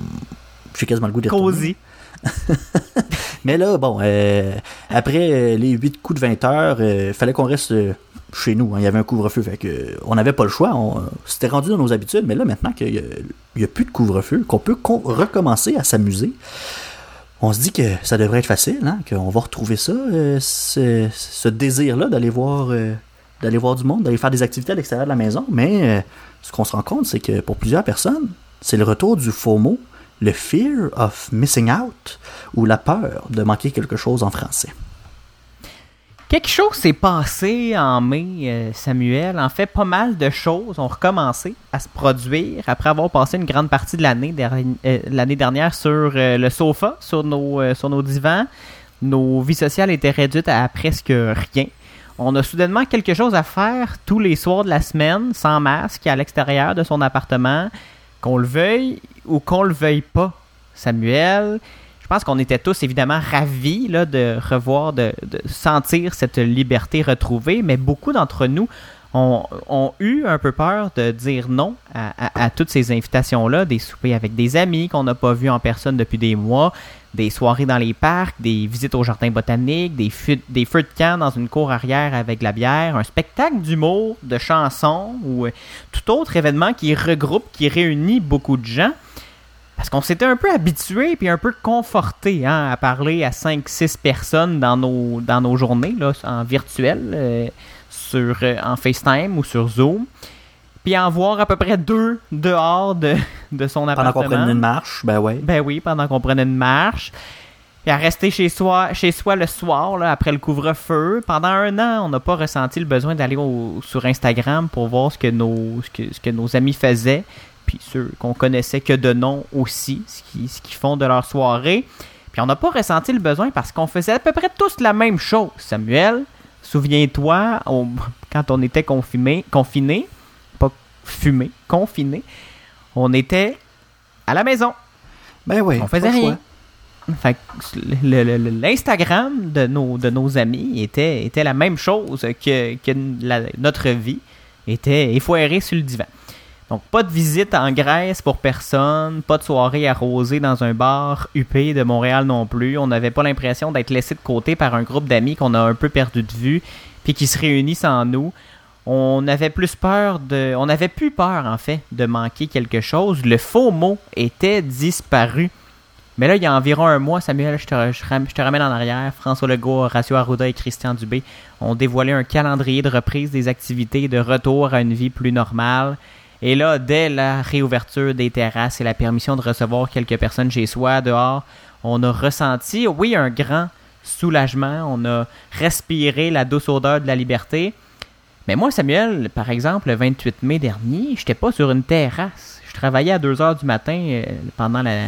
J'ai 0.78 0.86
quasiment 0.86 1.08
le 1.08 1.14
goût 1.14 1.22
retourner. 1.22 1.52
Cosy. 1.54 1.76
Mais 3.46 3.58
là, 3.58 3.78
bon, 3.78 3.98
euh, 4.02 4.54
après 4.90 5.32
euh, 5.32 5.58
les 5.58 5.72
8 5.72 6.02
coups 6.02 6.22
de 6.22 6.28
20 6.28 6.44
heures, 6.44 6.82
il 6.82 7.14
fallait 7.14 7.34
qu'on 7.34 7.46
reste 7.46 7.72
euh, 7.72 7.94
chez 8.34 8.54
nous. 8.54 8.76
hein. 8.76 8.80
Il 8.80 8.84
y 8.84 8.88
avait 8.88 9.00
un 9.00 9.04
couvre-feu, 9.04 9.42
fait 9.42 9.58
que 9.58 9.68
euh, 9.68 9.98
on 10.06 10.14
n'avait 10.14 10.34
pas 10.34 10.44
le 10.44 10.50
choix. 10.52 10.76
On 10.76 11.02
C'était 11.26 11.48
rendu 11.48 11.70
dans 11.70 11.78
nos 11.80 11.92
habitudes, 11.94 12.26
mais 12.28 12.36
là, 12.36 12.46
maintenant 12.46 12.72
qu'il 12.74 13.04
n'y 13.56 13.64
a, 13.64 13.68
plus 13.68 13.86
de 13.86 13.90
couvre-feu, 13.92 14.44
qu'on 14.48 14.60
peut 14.60 14.78
recommencer 14.84 15.76
à 15.76 15.84
s'amuser, 15.84 16.34
on 17.42 17.54
se 17.54 17.60
dit 17.60 17.72
que 17.72 17.84
ça 18.04 18.18
devrait 18.18 18.40
être 18.40 18.46
facile, 18.46 18.80
hein, 18.86 19.00
qu'on 19.10 19.30
va 19.30 19.42
retrouver 19.42 19.76
ça, 19.76 19.94
euh, 19.94 20.40
ce, 20.40 21.48
désir-là 21.48 22.08
d'aller 22.08 22.30
voir, 22.30 22.72
euh, 22.72 22.94
d'aller 23.42 23.58
voir 23.58 23.76
du 23.76 23.84
monde, 23.84 24.04
d'aller 24.04 24.18
faire 24.18 24.30
des 24.30 24.44
activités 24.44 24.74
à 24.74 24.76
l'extérieur 24.76 25.06
de 25.06 25.10
la 25.10 25.16
maison. 25.16 25.46
Mais 25.50 25.82
euh, 25.82 26.02
ce 26.44 26.52
qu'on 26.52 26.66
se 26.66 26.76
rend 26.76 26.84
compte, 26.84 27.08
c'est 27.08 27.20
que 27.20 27.42
pour 27.42 27.56
plusieurs 27.56 27.84
personnes, 27.84 28.30
c'est 28.62 28.78
le 28.78 28.84
retour 28.84 29.18
du 29.18 29.32
FOMO, 29.32 29.80
le 30.22 30.32
fear 30.32 30.90
of 30.94 31.30
missing 31.32 31.72
out, 31.72 32.20
ou 32.54 32.66
la 32.66 32.78
peur 32.78 33.26
de 33.32 33.42
manquer 33.42 33.72
quelque 33.72 33.98
chose 33.98 34.22
en 34.22 34.30
français. 34.30 34.70
Quelque 36.32 36.48
chose 36.48 36.76
s'est 36.76 36.94
passé 36.94 37.78
en 37.78 38.00
mai, 38.00 38.26
euh, 38.44 38.72
Samuel. 38.72 39.38
En 39.38 39.50
fait, 39.50 39.66
pas 39.66 39.84
mal 39.84 40.16
de 40.16 40.30
choses 40.30 40.80
ont 40.80 40.88
recommencé 40.88 41.56
à 41.74 41.80
se 41.80 41.90
produire 41.90 42.64
après 42.68 42.90
avoir 42.90 43.10
passé 43.10 43.36
une 43.36 43.44
grande 43.44 43.70
partie 43.70 43.98
de 43.98 44.02
l'année 44.02 44.34
euh, 44.86 45.26
dernière 45.36 45.74
sur 45.74 46.14
euh, 46.16 46.38
le 46.38 46.50
sofa, 46.50 46.96
sur 47.02 47.26
nos, 47.26 48.02
divans. 48.02 48.46
Nos 49.02 49.42
vies 49.42 49.56
sociales 49.56 49.92
étaient 49.92 50.12
réduites 50.12 50.48
à 50.48 50.66
presque 50.70 51.12
rien. 51.12 51.66
On 52.18 52.34
a 52.38 52.44
soudainement 52.44 52.86
quelque 52.86 53.14
chose 53.14 53.36
à 53.36 53.44
faire 53.44 53.98
tous 54.06 54.20
les 54.20 54.38
soirs 54.38 54.64
de 54.64 54.70
la 54.70 54.80
semaine, 54.80 55.34
sans 55.34 55.60
masque, 55.60 56.08
à 56.08 56.16
l'extérieur 56.16 56.76
de 56.76 56.84
son 56.84 57.02
appartement, 57.02 57.70
qu'on 58.22 58.38
le 58.38 58.48
veuille 58.48 59.02
ou 59.26 59.42
qu'on 59.42 59.64
le 59.64 59.74
veuille 59.74 60.00
pas. 60.00 60.32
Samuel, 60.76 61.60
pense 62.12 62.26
qu'on 62.26 62.40
était 62.40 62.60
tous 62.60 62.84
évidemment 62.84 63.22
ravis 63.22 63.88
là, 63.88 64.06
de 64.06 64.38
revoir, 64.38 64.92
de, 64.92 65.14
sentir 65.46 66.14
cette 66.14 66.40
liberté 66.40 67.02
retrouvée, 67.02 67.62
mais 67.62 67.78
beaucoup 67.78 68.12
d'entre 68.12 68.48
nous 68.48 68.68
ont, 69.14 69.94
eu 70.02 70.26
un 70.26 70.38
peu 70.38 70.52
peur 70.52 70.92
de 70.94 71.12
dire 71.12 71.48
non 71.48 71.76
à, 71.94 72.50
toutes 72.50 72.70
ces 72.70 72.92
invitations-là, 72.92 73.64
des 73.64 73.80
soupers 73.80 74.14
avec 74.14 74.36
des 74.36 74.58
amis 74.58 74.90
qu'on 74.90 75.06
n'a 75.06 75.16
pas 75.16 75.34
vus 75.34 75.50
en 75.50 75.60
personne 75.60 75.96
depuis 75.96 76.18
des 76.18 76.36
mois, 76.36 76.74
des 77.14 77.30
soirées 77.30 77.66
dans 77.66 77.78
les 77.78 77.94
parcs, 77.94 78.36
des 78.42 78.68
visites 78.68 78.96
au 78.96 79.06
jardin 79.06 79.32
botanique, 79.32 79.96
des, 79.96 80.10
feux- 80.10 80.40
des 80.50 80.66
de 80.66 80.86
camp 80.98 81.18
dans 81.18 81.30
une 81.30 81.48
cour 81.48 81.72
arrière 81.72 82.14
avec 82.14 82.42
la 82.42 82.52
bière, 82.52 82.98
un 82.98 83.04
spectacle 83.04 83.62
d'humour, 83.62 84.18
de 84.22 84.38
chansons 84.38 85.16
ou 85.24 85.46
euh, 85.46 85.52
tout 85.94 86.12
autre 86.12 86.36
événement 86.36 86.74
qui 86.74 86.94
regroupe, 86.94 87.46
qui 87.54 87.70
réunit 87.70 88.20
beaucoup 88.20 88.58
de 88.58 88.66
gens. 88.66 88.92
Parce 89.82 89.90
qu'on 89.90 90.02
s'était 90.02 90.26
un 90.26 90.36
peu 90.36 90.54
habitué 90.54 91.16
puis 91.16 91.28
un 91.28 91.40
peu 91.40 91.56
conforté 91.64 92.46
hein, 92.46 92.70
à 92.72 92.78
parler 92.78 93.24
à 93.24 93.32
5-6 93.32 93.98
personnes 93.98 94.60
dans 94.60 94.78
nos, 94.78 95.22
dans 95.22 95.42
nos 95.42 95.58
journées, 95.58 95.96
là, 95.98 96.12
en 96.24 96.44
virtuel, 96.44 97.02
euh, 97.16 97.48
sur, 97.90 98.38
euh, 98.44 98.58
en 98.64 98.76
FaceTime 98.76 99.40
ou 99.40 99.44
sur 99.44 99.68
Zoom. 99.70 100.06
Puis 100.84 100.96
en 100.96 101.10
voir 101.10 101.40
à 101.40 101.48
peu 101.48 101.56
près 101.56 101.78
deux 101.78 102.20
dehors 102.32 102.94
de, 102.94 103.16
de 103.52 103.66
son 103.66 103.80
Pendant 103.80 103.94
appartement. 103.94 104.22
qu'on 104.22 104.30
prenait 104.30 104.52
une 104.52 104.60
marche, 104.60 105.02
ben 105.04 105.18
ouais. 105.18 105.40
Ben 105.42 105.62
oui, 105.62 105.80
pendant 105.80 106.08
qu'on 106.08 106.20
prenait 106.20 106.44
une 106.44 106.56
marche. 106.58 107.12
Puis 107.84 107.90
à 107.90 107.98
rester 107.98 108.30
chez 108.30 108.50
soi, 108.50 108.94
chez 108.94 109.12
soi 109.12 109.36
le 109.36 109.48
soir, 109.48 109.98
là, 109.98 110.12
après 110.12 110.32
le 110.32 110.38
couvre-feu. 110.38 111.24
Pendant 111.26 111.48
un 111.48 111.80
an, 111.80 112.06
on 112.06 112.10
n'a 112.10 112.20
pas 112.20 112.36
ressenti 112.36 112.80
le 112.80 112.86
besoin 112.86 113.16
d'aller 113.16 113.38
sur 113.82 114.06
Instagram 114.06 114.70
pour 114.72 114.90
voir 114.90 115.12
ce 115.12 115.18
que 115.18 115.32
nos, 115.32 115.82
ce 115.82 115.90
que, 115.90 116.14
ce 116.14 116.20
que 116.20 116.30
nos 116.30 116.56
amis 116.56 116.74
faisaient. 116.74 117.24
Puis 117.72 117.80
ceux 117.82 118.12
qu'on 118.20 118.34
connaissait 118.34 118.82
que 118.82 118.92
de 118.92 119.14
nom 119.14 119.46
aussi, 119.56 120.02
ce 120.06 120.22
qu'ils 120.62 120.76
font 120.76 120.98
de 120.98 121.06
leur 121.06 121.24
soirée. 121.24 121.86
Puis 122.34 122.42
on 122.42 122.46
n'a 122.46 122.58
pas 122.58 122.70
ressenti 122.70 123.14
le 123.14 123.20
besoin 123.20 123.50
parce 123.50 123.72
qu'on 123.72 123.88
faisait 123.88 124.12
à 124.12 124.20
peu 124.20 124.34
près 124.34 124.50
tous 124.58 124.82
la 124.82 124.92
même 124.92 125.18
chose. 125.18 125.52
Samuel, 125.58 126.24
souviens-toi, 126.62 127.62
on- 127.66 127.88
quand 128.30 128.52
on 128.52 128.62
était 128.62 128.84
confiné, 128.84 129.46
confiné, 129.50 130.06
pas 130.60 130.70
fumé, 131.06 131.50
confiné, 131.66 132.24
on 132.94 133.14
était 133.14 133.58
à 134.28 134.34
la 134.34 134.44
maison. 134.44 134.74
Ben 135.48 135.62
ouais. 135.62 135.80
On 135.82 135.88
faisait 135.88 136.10
rien. 136.10 136.38
Fait 137.22 137.38
l'Instagram 138.04 139.32
de 139.52 139.68
nos, 139.68 139.98
de 139.98 140.10
nos 140.10 140.38
amis 140.38 140.82
était, 140.82 141.24
était 141.26 141.44
la 141.44 141.54
même 141.54 141.78
chose 141.78 142.22
que, 142.44 142.76
que 142.76 142.92
la- 143.22 143.42
notre 143.58 143.90
vie 143.90 144.20
était 144.68 145.14
effoirée 145.16 145.60
sur 145.62 145.76
le 145.78 145.84
divan. 145.84 146.06
Donc, 146.72 146.82
pas 146.84 147.04
de 147.04 147.12
visite 147.12 147.54
en 147.54 147.70
Grèce 147.74 148.22
pour 148.22 148.38
personne, 148.38 149.24
pas 149.24 149.38
de 149.38 149.44
soirée 149.44 149.90
arrosée 149.90 150.40
dans 150.40 150.64
un 150.64 150.74
bar 150.74 151.28
huppé 151.36 151.74
de 151.74 151.84
Montréal 151.84 152.24
non 152.24 152.46
plus. 152.46 152.78
On 152.78 152.88
n'avait 152.88 153.12
pas 153.12 153.24
l'impression 153.24 153.74
d'être 153.74 153.90
laissé 153.90 154.16
de 154.16 154.22
côté 154.24 154.56
par 154.56 154.74
un 154.74 154.84
groupe 154.84 155.04
d'amis 155.04 155.36
qu'on 155.36 155.54
a 155.54 155.60
un 155.60 155.74
peu 155.74 155.90
perdu 155.90 156.24
de 156.24 156.32
vue, 156.32 156.62
puis 157.04 157.14
qui 157.14 157.28
se 157.28 157.38
réunit 157.38 157.76
sans 157.76 158.06
nous. 158.06 158.32
On 158.86 159.28
avait 159.28 159.50
plus 159.50 159.76
peur 159.76 160.20
de. 160.20 160.56
On 160.58 160.70
avait 160.70 160.88
plus 160.88 161.12
peur, 161.12 161.46
en 161.46 161.58
fait, 161.58 161.82
de 161.92 162.06
manquer 162.06 162.48
quelque 162.48 162.80
chose. 162.80 163.26
Le 163.26 163.38
faux 163.38 163.72
mot 163.72 163.98
était 164.16 164.62
disparu. 164.62 165.50
Mais 166.18 166.30
là, 166.30 166.38
il 166.38 166.42
y 166.42 166.46
a 166.46 166.54
environ 166.54 166.86
un 166.86 167.00
mois, 167.00 167.20
Samuel, 167.20 167.60
je 167.60 167.66
te, 167.66 168.42
ramène 168.42 168.62
en 168.62 168.72
arrière. 168.72 169.14
François 169.14 169.50
Legault, 169.50 169.84
Horacio 169.84 170.16
Arruda 170.16 170.48
et 170.48 170.54
Christian 170.54 170.94
Dubé 170.94 171.22
ont 171.60 171.76
dévoilé 171.76 172.14
un 172.14 172.24
calendrier 172.24 172.82
de 172.82 172.90
reprise 172.90 173.30
des 173.30 173.50
activités 173.50 174.08
de 174.08 174.20
retour 174.20 174.74
à 174.74 174.80
une 174.80 174.94
vie 174.94 175.10
plus 175.10 175.34
normale. 175.34 175.98
Et 176.42 176.56
là, 176.56 176.80
dès 176.80 177.10
la 177.10 177.42
réouverture 177.42 178.16
des 178.16 178.32
terrasses 178.32 178.82
et 178.82 178.84
la 178.84 178.94
permission 178.94 179.36
de 179.36 179.42
recevoir 179.42 179.90
quelques 179.90 180.18
personnes 180.18 180.50
chez 180.50 180.66
soi, 180.66 181.02
dehors, 181.02 181.44
on 181.84 182.02
a 182.04 182.12
ressenti, 182.12 182.88
oui, 182.88 183.16
un 183.16 183.30
grand 183.30 183.68
soulagement. 184.04 184.84
On 184.88 185.06
a 185.06 185.28
respiré 185.52 186.32
la 186.32 186.46
douce 186.46 186.70
odeur 186.70 187.02
de 187.02 187.08
la 187.08 187.16
liberté. 187.16 187.74
Mais 188.48 188.56
moi, 188.56 188.72
Samuel, 188.72 189.30
par 189.30 189.50
exemple, 189.50 189.90
le 189.90 189.96
28 189.96 190.42
mai 190.42 190.60
dernier, 190.60 191.16
j'étais 191.16 191.36
pas 191.36 191.52
sur 191.52 191.70
une 191.70 191.84
terrasse. 191.84 192.62
Je 192.68 192.74
travaillais 192.74 193.12
à 193.12 193.20
2 193.20 193.42
heures 193.42 193.56
du 193.56 193.66
matin 193.66 193.98
euh, 193.98 194.24
pendant 194.58 194.82
la, 194.82 195.06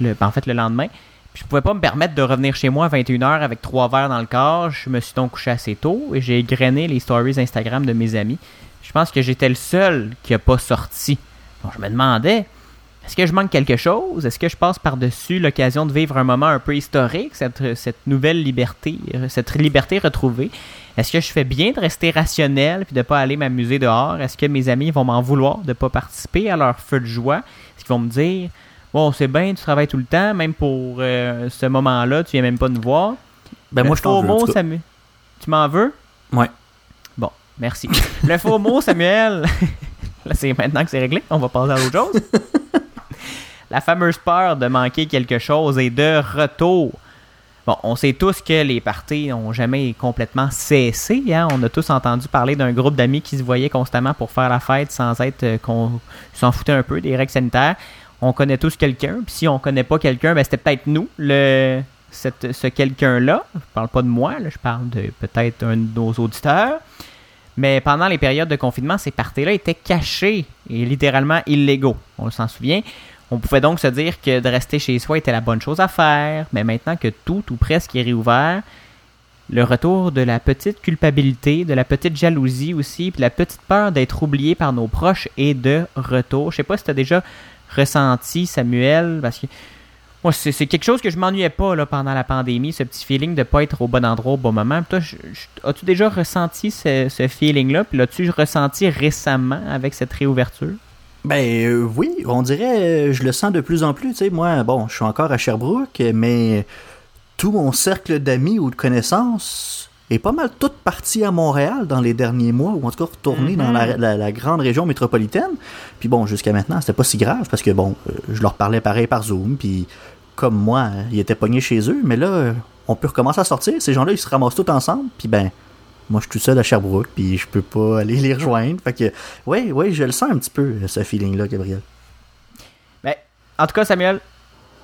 le, 0.00 0.14
en 0.20 0.30
fait, 0.30 0.46
le 0.46 0.52
lendemain. 0.52 0.88
Puis 1.32 1.42
je 1.42 1.48
pouvais 1.48 1.62
pas 1.62 1.74
me 1.74 1.80
permettre 1.80 2.14
de 2.14 2.22
revenir 2.22 2.54
chez 2.54 2.68
moi 2.68 2.86
à 2.86 2.88
21h 2.88 3.40
avec 3.40 3.60
trois 3.60 3.88
verres 3.88 4.08
dans 4.08 4.20
le 4.20 4.26
corps. 4.26 4.70
Je 4.70 4.88
me 4.90 5.00
suis 5.00 5.14
donc 5.14 5.32
couché 5.32 5.50
assez 5.50 5.74
tôt 5.74 6.10
et 6.14 6.20
j'ai 6.20 6.42
grainé 6.42 6.86
les 6.86 7.00
stories 7.00 7.40
Instagram 7.40 7.84
de 7.84 7.92
mes 7.92 8.14
amis. 8.14 8.38
Je 8.84 8.92
pense 8.92 9.10
que 9.10 9.22
j'étais 9.22 9.48
le 9.48 9.54
seul 9.56 10.10
qui 10.22 10.34
a 10.34 10.38
pas 10.38 10.58
sorti. 10.58 11.18
Je 11.74 11.80
me 11.80 11.88
demandais, 11.88 12.46
est-ce 13.06 13.16
que 13.16 13.26
je 13.26 13.32
manque 13.32 13.50
quelque 13.50 13.76
chose? 13.76 14.26
Est-ce 14.26 14.38
que 14.38 14.48
je 14.48 14.56
passe 14.56 14.78
par-dessus 14.78 15.38
l'occasion 15.38 15.86
de 15.86 15.92
vivre 15.92 16.16
un 16.18 16.24
moment 16.24 16.46
un 16.46 16.58
peu 16.58 16.76
historique, 16.76 17.34
cette, 17.34 17.74
cette 17.74 17.98
nouvelle 18.06 18.42
liberté, 18.42 18.98
cette 19.28 19.54
liberté 19.54 19.98
retrouvée? 19.98 20.50
Est-ce 20.96 21.10
que 21.10 21.20
je 21.20 21.32
fais 21.32 21.44
bien 21.44 21.72
de 21.72 21.80
rester 21.80 22.10
rationnel 22.10 22.84
puis 22.84 22.94
de 22.94 23.02
pas 23.02 23.18
aller 23.18 23.36
m'amuser 23.36 23.78
dehors? 23.78 24.20
Est-ce 24.20 24.36
que 24.36 24.46
mes 24.46 24.68
amis 24.68 24.90
vont 24.90 25.04
m'en 25.04 25.22
vouloir 25.22 25.58
de 25.58 25.72
pas 25.72 25.88
participer 25.88 26.50
à 26.50 26.56
leur 26.56 26.78
feu 26.78 27.00
de 27.00 27.06
joie? 27.06 27.38
Est-ce 27.38 27.84
qu'ils 27.84 27.94
vont 27.94 27.98
me 27.98 28.08
dire, 28.08 28.50
bon, 28.92 29.10
c'est 29.12 29.28
bien, 29.28 29.50
tu 29.54 29.62
travailles 29.62 29.88
tout 29.88 29.96
le 29.96 30.04
temps, 30.04 30.34
même 30.34 30.54
pour 30.54 30.98
euh, 31.00 31.48
ce 31.48 31.66
moment-là, 31.66 32.22
tu 32.24 32.32
viens 32.32 32.42
même 32.42 32.58
pas 32.58 32.68
nous 32.68 32.80
voir? 32.80 33.14
Ben 33.72 33.84
moi, 33.84 33.96
je 33.96 34.02
t'en 34.02 34.22
veux. 34.22 34.30
en. 34.30 34.46
Tu 35.40 35.50
m'en 35.50 35.68
veux? 35.68 35.92
Ouais. 36.32 36.50
Merci. 37.58 37.88
Le 38.26 38.36
faux 38.38 38.58
mot, 38.58 38.80
Samuel. 38.80 39.44
Là, 40.26 40.32
c'est 40.34 40.56
maintenant 40.56 40.84
que 40.84 40.90
c'est 40.90 40.98
réglé. 40.98 41.22
On 41.30 41.38
va 41.38 41.48
passer 41.48 41.72
à 41.72 41.74
autre 41.76 41.92
chose. 41.92 42.22
La 43.70 43.80
fameuse 43.80 44.18
peur 44.18 44.56
de 44.56 44.66
manquer 44.66 45.06
quelque 45.06 45.38
chose 45.38 45.78
est 45.78 45.90
de 45.90 46.20
retour. 46.36 46.92
Bon, 47.66 47.76
on 47.82 47.96
sait 47.96 48.12
tous 48.12 48.42
que 48.42 48.62
les 48.62 48.80
parties 48.80 49.28
n'ont 49.28 49.52
jamais 49.52 49.94
complètement 49.94 50.50
cessé. 50.50 51.22
Hein? 51.32 51.48
On 51.50 51.62
a 51.62 51.68
tous 51.68 51.88
entendu 51.90 52.28
parler 52.28 52.56
d'un 52.56 52.72
groupe 52.72 52.94
d'amis 52.94 53.22
qui 53.22 53.38
se 53.38 53.42
voyaient 53.42 53.70
constamment 53.70 54.12
pour 54.12 54.30
faire 54.30 54.48
la 54.50 54.60
fête 54.60 54.92
sans 54.92 55.18
être 55.20 55.42
euh, 55.44 55.58
qu'on 55.58 55.98
s'en 56.34 56.52
foutait 56.52 56.72
un 56.72 56.82
peu 56.82 57.00
des 57.00 57.16
règles 57.16 57.32
sanitaires. 57.32 57.76
On 58.20 58.32
connaît 58.34 58.58
tous 58.58 58.76
quelqu'un. 58.76 59.16
Puis 59.24 59.34
si 59.34 59.48
on 59.48 59.58
connaît 59.58 59.82
pas 59.84 59.98
quelqu'un, 59.98 60.34
ben 60.34 60.44
c'était 60.44 60.58
peut-être 60.58 60.86
nous, 60.86 61.08
le, 61.16 61.80
cette- 62.10 62.52
ce 62.52 62.66
quelqu'un-là. 62.66 63.44
Je 63.54 63.60
parle 63.72 63.88
pas 63.88 64.02
de 64.02 64.08
moi, 64.08 64.38
là, 64.38 64.50
je 64.50 64.58
parle 64.58 64.88
de 64.90 65.10
peut-être 65.20 65.62
un 65.64 65.76
de 65.78 65.88
nos 65.94 66.12
auditeurs. 66.12 66.80
Mais 67.56 67.80
pendant 67.80 68.08
les 68.08 68.18
périodes 68.18 68.48
de 68.48 68.56
confinement, 68.56 68.98
ces 68.98 69.10
parties-là 69.10 69.52
étaient 69.52 69.74
cachés 69.74 70.44
et 70.68 70.84
littéralement 70.84 71.40
illégaux. 71.46 71.96
On 72.18 72.30
s'en 72.30 72.48
souvient. 72.48 72.80
On 73.30 73.38
pouvait 73.38 73.60
donc 73.60 73.80
se 73.80 73.86
dire 73.86 74.20
que 74.20 74.40
de 74.40 74.48
rester 74.48 74.78
chez 74.78 74.98
soi 74.98 75.18
était 75.18 75.32
la 75.32 75.40
bonne 75.40 75.60
chose 75.60 75.80
à 75.80 75.88
faire, 75.88 76.46
mais 76.52 76.64
maintenant 76.64 76.96
que 76.96 77.08
tout 77.08 77.44
ou 77.50 77.56
presque 77.56 77.94
est 77.96 78.02
réouvert, 78.02 78.62
le 79.50 79.62
retour 79.62 80.10
de 80.10 80.22
la 80.22 80.40
petite 80.40 80.80
culpabilité, 80.80 81.64
de 81.64 81.74
la 81.74 81.84
petite 81.84 82.16
jalousie 82.16 82.74
aussi, 82.74 83.10
puis 83.10 83.20
la 83.20 83.30
petite 83.30 83.60
peur 83.68 83.92
d'être 83.92 84.22
oublié 84.22 84.54
par 84.54 84.72
nos 84.72 84.88
proches 84.88 85.28
est 85.36 85.54
de 85.54 85.84
retour. 85.96 86.50
Je 86.50 86.56
sais 86.56 86.62
pas 86.62 86.76
si 86.76 86.84
tu 86.84 86.90
as 86.90 86.94
déjà 86.94 87.22
ressenti, 87.74 88.46
Samuel, 88.46 89.18
parce 89.20 89.38
que 89.38 89.46
moi, 90.24 90.32
c'est 90.32 90.50
c'est 90.52 90.66
quelque 90.66 90.84
chose 90.84 91.00
que 91.00 91.10
je 91.10 91.18
m'ennuyais 91.18 91.50
pas 91.50 91.76
là, 91.76 91.86
pendant 91.86 92.14
la 92.14 92.24
pandémie, 92.24 92.72
ce 92.72 92.82
petit 92.82 93.04
feeling 93.04 93.34
de 93.34 93.42
pas 93.42 93.62
être 93.62 93.80
au 93.82 93.86
bon 93.86 94.04
endroit 94.04 94.32
au 94.32 94.36
bon 94.38 94.52
moment. 94.52 94.80
As-tu 95.62 95.84
déjà 95.84 96.08
ressenti 96.08 96.70
ce, 96.70 97.06
ce 97.08 97.28
feeling-là? 97.28 97.84
Puis 97.84 97.98
l'as-tu 97.98 98.30
ressenti 98.30 98.88
récemment 98.88 99.60
avec 99.70 99.94
cette 99.94 100.12
réouverture? 100.12 100.74
Ben 101.24 101.66
euh, 101.66 101.88
oui, 101.96 102.10
on 102.26 102.42
dirait, 102.42 103.08
euh, 103.08 103.12
je 103.12 103.22
le 103.22 103.32
sens 103.32 103.52
de 103.52 103.60
plus 103.60 103.82
en 103.82 103.94
plus. 103.94 104.10
Tu 104.10 104.16
sais, 104.16 104.30
moi, 104.30 104.62
bon, 104.62 104.88
je 104.88 104.94
suis 104.96 105.04
encore 105.04 105.30
à 105.32 105.38
Sherbrooke, 105.38 106.02
mais 106.12 106.66
tout 107.36 107.52
mon 107.52 107.72
cercle 107.72 108.18
d'amis 108.18 108.58
ou 108.58 108.70
de 108.70 108.74
connaissances 108.74 109.90
est 110.10 110.18
pas 110.18 110.32
mal 110.32 110.50
toute 110.58 110.74
partie 110.74 111.24
à 111.24 111.30
Montréal 111.30 111.86
dans 111.86 112.02
les 112.02 112.12
derniers 112.12 112.52
mois, 112.52 112.72
ou 112.72 112.86
en 112.86 112.90
tout 112.90 113.04
cas 113.06 113.10
retourné 113.10 113.56
dans 113.56 113.72
la, 113.72 113.96
la- 113.96 114.18
la 114.18 114.32
grande 114.32 114.60
région 114.60 114.84
métropolitaine. 114.84 115.52
Puis 115.98 116.10
bon, 116.10 116.26
jusqu'à 116.26 116.52
maintenant, 116.52 116.78
c'était 116.80 116.92
pas 116.92 117.04
si 117.04 117.16
grave 117.16 117.48
parce 117.50 117.62
que 117.62 117.70
bon, 117.70 117.94
euh, 118.10 118.12
je 118.30 118.42
leur 118.42 118.52
parlais 118.52 118.82
pareil 118.82 119.06
par 119.06 119.22
Zoom, 119.22 119.56
puis 119.58 119.86
comme 120.34 120.54
moi, 120.56 120.90
ils 121.12 121.18
étaient 121.20 121.34
pognés 121.34 121.60
chez 121.60 121.88
eux, 121.90 122.00
mais 122.04 122.16
là, 122.16 122.54
on 122.88 122.94
peut 122.94 123.08
recommencer 123.08 123.40
à 123.40 123.44
sortir. 123.44 123.74
Ces 123.80 123.92
gens-là, 123.92 124.12
ils 124.12 124.18
se 124.18 124.28
ramassent 124.28 124.54
tous 124.54 124.70
ensemble, 124.70 125.04
puis 125.18 125.28
ben, 125.28 125.50
moi, 126.10 126.20
je 126.20 126.24
suis 126.28 126.38
tout 126.38 126.44
seul 126.44 126.58
à 126.58 126.62
Sherbrooke, 126.62 127.08
puis 127.14 127.38
je 127.38 127.46
peux 127.46 127.62
pas 127.62 127.98
aller 128.00 128.16
les 128.16 128.34
rejoindre. 128.34 128.80
Fait 128.82 128.92
que, 128.92 129.12
ouais, 129.46 129.72
ouais, 129.72 129.92
je 129.92 130.04
le 130.04 130.12
sens 130.12 130.30
un 130.30 130.38
petit 130.38 130.50
peu, 130.50 130.74
ce 130.86 131.02
feeling-là, 131.02 131.46
Gabriel. 131.48 131.80
Ben, 133.02 133.14
en 133.58 133.66
tout 133.66 133.74
cas, 133.74 133.84
Samuel, 133.84 134.20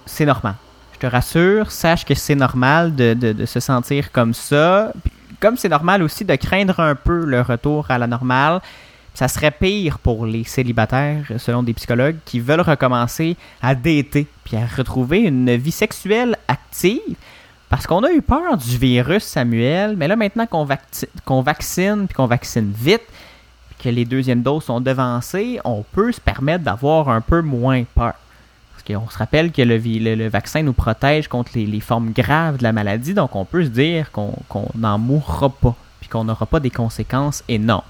c'est 0.06 0.26
normal. 0.26 0.54
Je 0.94 0.98
te 0.98 1.06
rassure, 1.06 1.70
sache 1.70 2.04
que 2.04 2.14
c'est 2.14 2.34
normal 2.34 2.94
de, 2.94 3.14
de- 3.14 3.32
de 3.32 3.46
se 3.46 3.58
sentir 3.60 4.12
comme 4.12 4.34
ça. 4.34 4.92
Puis, 5.02 5.12
Comme 5.40 5.56
c'est 5.56 5.70
normal 5.70 6.02
aussi 6.02 6.24
de 6.26 6.34
craindre 6.36 6.78
un 6.80 6.94
peu 6.94 7.24
le 7.24 7.40
retour 7.40 7.86
à 7.88 7.96
la 7.96 8.06
normale, 8.06 8.60
ça 9.20 9.28
serait 9.28 9.50
pire 9.50 9.98
pour 9.98 10.24
les 10.24 10.44
célibataires, 10.44 11.26
selon 11.36 11.62
des 11.62 11.74
psychologues, 11.74 12.16
qui 12.24 12.40
veulent 12.40 12.62
recommencer 12.62 13.36
à 13.60 13.74
dater 13.74 14.26
puis 14.44 14.56
à 14.56 14.64
retrouver 14.64 15.18
une 15.18 15.54
vie 15.56 15.70
sexuelle 15.72 16.38
active. 16.48 17.16
Parce 17.68 17.86
qu'on 17.86 18.02
a 18.02 18.10
eu 18.12 18.22
peur 18.22 18.56
du 18.56 18.78
virus, 18.78 19.22
Samuel, 19.24 19.94
mais 19.98 20.08
là, 20.08 20.16
maintenant 20.16 20.46
qu'on 20.46 20.66
qu'on 21.26 21.42
vaccine 21.42 22.06
puis 22.06 22.14
qu'on 22.14 22.24
vaccine 22.24 22.72
vite, 22.74 23.02
que 23.84 23.90
les 23.90 24.06
deuxièmes 24.06 24.40
doses 24.42 24.64
sont 24.64 24.80
devancées, 24.80 25.60
on 25.66 25.84
peut 25.92 26.12
se 26.12 26.20
permettre 26.22 26.64
d'avoir 26.64 27.10
un 27.10 27.20
peu 27.20 27.42
moins 27.42 27.84
peur. 27.94 28.14
Parce 28.72 28.82
qu'on 29.02 29.10
se 29.10 29.18
rappelle 29.18 29.52
que 29.52 29.60
le, 29.60 29.76
le- 29.76 30.14
le 30.14 30.28
vaccin 30.30 30.62
nous 30.62 30.72
protège 30.72 31.28
contre 31.28 31.50
les, 31.56 31.80
formes 31.80 32.12
graves 32.12 32.56
de 32.56 32.62
la 32.62 32.72
maladie, 32.72 33.12
donc 33.12 33.36
on 33.36 33.44
peut 33.44 33.64
se 33.64 33.68
dire 33.68 34.10
qu'on 34.12 34.32
qu'on 34.48 34.68
n'en 34.74 34.96
mourra 34.98 35.50
pas, 35.50 35.76
puis 36.00 36.08
qu'on 36.08 36.24
n'aura 36.24 36.46
pas 36.46 36.58
des 36.60 36.70
conséquences 36.70 37.44
énormes. 37.48 37.84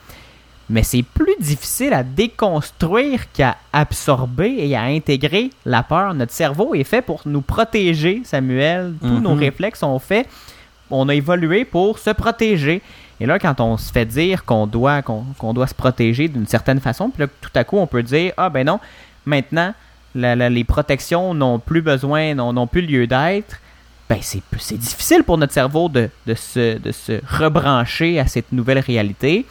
Mais 0.72 0.82
c'est 0.84 1.02
plus 1.02 1.34
difficile 1.40 1.92
à 1.92 2.02
déconstruire 2.04 3.30
qu'à 3.32 3.56
absorber 3.72 4.54
et 4.58 4.76
à 4.76 4.82
intégrer 4.82 5.50
la 5.66 5.82
peur. 5.82 6.14
Notre 6.14 6.32
cerveau 6.32 6.74
est 6.74 6.84
fait 6.84 7.02
pour 7.02 7.22
nous 7.26 7.40
protéger, 7.40 8.22
Samuel. 8.24 8.94
Tous 9.00 9.20
nos 9.20 9.34
Mhm. 9.34 9.38
réflexes 9.40 9.80
sont 9.80 9.98
faits. 9.98 10.28
On 10.90 11.08
a 11.08 11.14
évolué 11.14 11.64
pour 11.64 11.98
se 11.98 12.10
protéger. 12.10 12.82
Et 13.20 13.26
là, 13.26 13.38
quand 13.38 13.60
on 13.60 13.76
se 13.76 13.92
fait 13.92 14.06
dire 14.06 14.44
qu'on 14.44 14.66
doit, 14.66 15.02
qu'on 15.02 15.52
doit 15.52 15.66
se 15.66 15.74
protéger 15.74 16.28
d'une 16.28 16.46
certaine 16.46 16.80
façon, 16.80 17.10
puis 17.10 17.22
là, 17.24 17.28
tout 17.40 17.50
à 17.54 17.64
coup, 17.64 17.76
on 17.78 17.86
peut 17.86 18.02
dire 18.02 18.32
Ah 18.36 18.48
ben 18.48 18.64
non, 18.66 18.80
maintenant, 19.26 19.74
la- 20.14 20.34
la- 20.36 20.48
les 20.50 20.64
protections 20.64 21.34
n'ont 21.34 21.58
plus 21.58 21.82
besoin, 21.82 22.34
n'ont 22.34 22.52
n'ont 22.52 22.66
plus 22.66 22.80
lieu 22.82 23.06
d'être. 23.06 23.60
Ben, 24.08 24.18
c'est 24.22 24.42
c'est 24.58 24.78
difficile 24.78 25.22
pour 25.22 25.36
notre 25.38 25.52
cerveau 25.52 25.88
de, 25.88 26.08
de 26.26 26.34
se, 26.34 26.78
de 26.78 26.90
se 26.92 27.20
rebrancher 27.28 28.18
à 28.18 28.26
cette 28.26 28.50
nouvelle 28.52 28.80
réalité. 28.80 29.46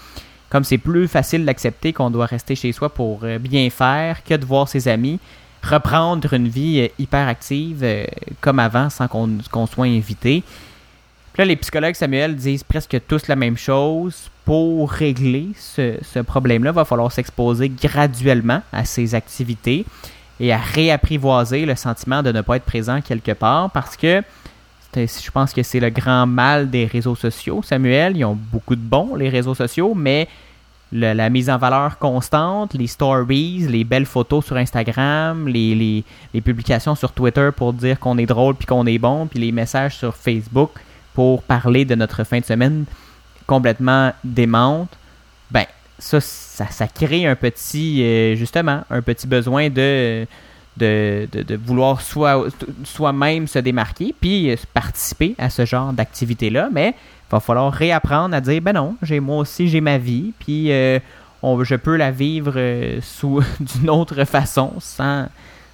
Comme 0.50 0.64
c'est 0.64 0.78
plus 0.78 1.08
facile 1.08 1.45
d'accepter 1.45 1.93
qu'on 1.93 2.10
doit 2.10 2.26
rester 2.26 2.56
chez 2.56 2.72
soi 2.72 2.89
pour 2.89 3.20
euh, 3.24 3.38
bien 3.38 3.70
faire 3.70 4.24
que 4.24 4.34
de 4.34 4.45
voir 4.45 4.68
ses 4.68 4.88
amis 4.88 5.20
reprendre 5.64 6.34
une 6.34 6.47
vie 6.47 6.82
euh, 6.82 6.88
hyper 6.97 7.28
active 7.28 7.80
euh, 7.84 8.06
comme 8.41 8.60
avant 8.60 8.89
sans 8.89 9.08
qu'on 9.08 9.38
qu'on 9.52 9.68
soit 9.68 9.86
invité. 9.86 10.43
Là, 11.38 11.45
les 11.45 11.56
psychologues, 11.56 11.95
Samuel, 11.95 12.36
disent 12.36 12.64
presque 12.64 12.97
tous 13.08 13.28
la 13.28 13.36
même 13.36 13.58
chose. 13.58 14.30
Pour 14.43 14.91
régler 14.91 15.50
ce, 15.56 15.97
ce 16.02 16.20
problème-là, 16.20 16.72
il 16.72 16.74
va 16.74 16.84
falloir 16.84 17.12
s'exposer 17.12 17.70
graduellement 17.70 18.64
à 18.74 18.84
ces 18.84 19.14
activités 19.14 19.86
et 20.39 20.52
à 20.52 20.58
réapprivoiser 20.58 21.68
le 21.68 21.76
sentiment 21.76 22.24
de 22.24 22.32
ne 22.32 22.41
pas 22.41 22.56
être 22.56 22.66
présent 22.66 23.00
quelque 23.00 23.34
part 23.34 23.70
parce 23.70 23.95
que 23.95 24.24
je 24.96 25.32
pense 25.32 25.54
que 25.54 25.64
c'est 25.64 25.80
le 25.80 25.90
grand 25.90 26.26
mal 26.26 26.70
des 26.70 26.86
réseaux 26.86 27.16
sociaux, 27.16 27.62
Samuel. 27.64 28.18
Ils 28.18 28.26
ont 28.26 28.38
beaucoup 28.52 28.76
de 28.76 28.82
bons, 28.82 29.16
les 29.16 29.30
réseaux 29.30 29.56
sociaux, 29.56 29.94
mais 29.96 30.28
la 30.92 31.30
mise 31.30 31.50
en 31.50 31.58
valeur 31.58 32.00
constante, 32.00 32.74
les 32.74 32.88
stories, 32.88 33.68
les 33.70 33.84
belles 33.84 34.08
photos 34.08 34.46
sur 34.46 34.58
Instagram, 34.58 35.48
les, 35.48 36.04
publications 36.44 36.96
sur 36.96 37.12
Twitter 37.12 37.50
pour 37.56 37.74
dire 37.74 38.00
qu'on 38.00 38.18
est 38.18 38.26
drôle 38.26 38.56
puis 38.56 38.66
qu'on 38.66 38.86
est 38.88 38.98
bon, 38.98 39.28
puis 39.28 39.40
les 39.40 39.52
messages 39.52 39.98
sur 39.98 40.16
Facebook 40.16 40.72
pour 41.14 41.44
parler 41.44 41.86
de 41.86 41.96
notre 41.96 42.24
fin 42.24 42.40
de 42.40 42.46
semaine 42.46 42.86
complètement 43.46 44.14
démente, 44.24 44.90
ben 45.52 45.66
ça, 45.98 46.20
ça, 46.22 46.68
ça 46.68 46.88
crée 46.88 47.28
un 47.28 47.36
petit, 47.36 48.04
euh, 48.04 48.36
justement, 48.36 48.84
un 48.90 49.02
petit 49.02 49.28
besoin 49.28 49.70
de, 49.70 50.26
de, 50.78 51.28
de, 51.32 51.56
vouloir 51.58 52.02
soi, 52.02 52.48
soi-même 52.84 53.48
se 53.48 53.60
démarquer, 53.60 54.16
puis 54.20 54.56
participer 54.74 55.36
à 55.38 55.50
ce 55.50 55.66
genre 55.66 55.92
d'activité-là, 55.94 56.70
mais 56.72 56.90
il 56.90 57.32
va 57.32 57.40
falloir 57.40 57.72
réapprendre 57.72 58.36
à 58.36 58.42
dire, 58.42 58.62
ben 58.62 58.74
non, 58.74 58.96
j'ai 59.02 59.20
moi 59.20 59.38
aussi, 59.38 59.68
j'ai 59.68 59.82
ma 59.82 59.98
vie, 59.98 60.32
puis 60.40 60.72
euh, 60.72 61.00
on, 61.44 61.62
je 61.64 61.76
peux 61.76 61.98
la 61.98 62.12
vivre 62.12 62.54
euh, 62.56 63.00
sous 63.02 63.42
d'une 63.60 63.90
autre 63.90 64.24
façon, 64.24 64.74
sans, 64.80 65.28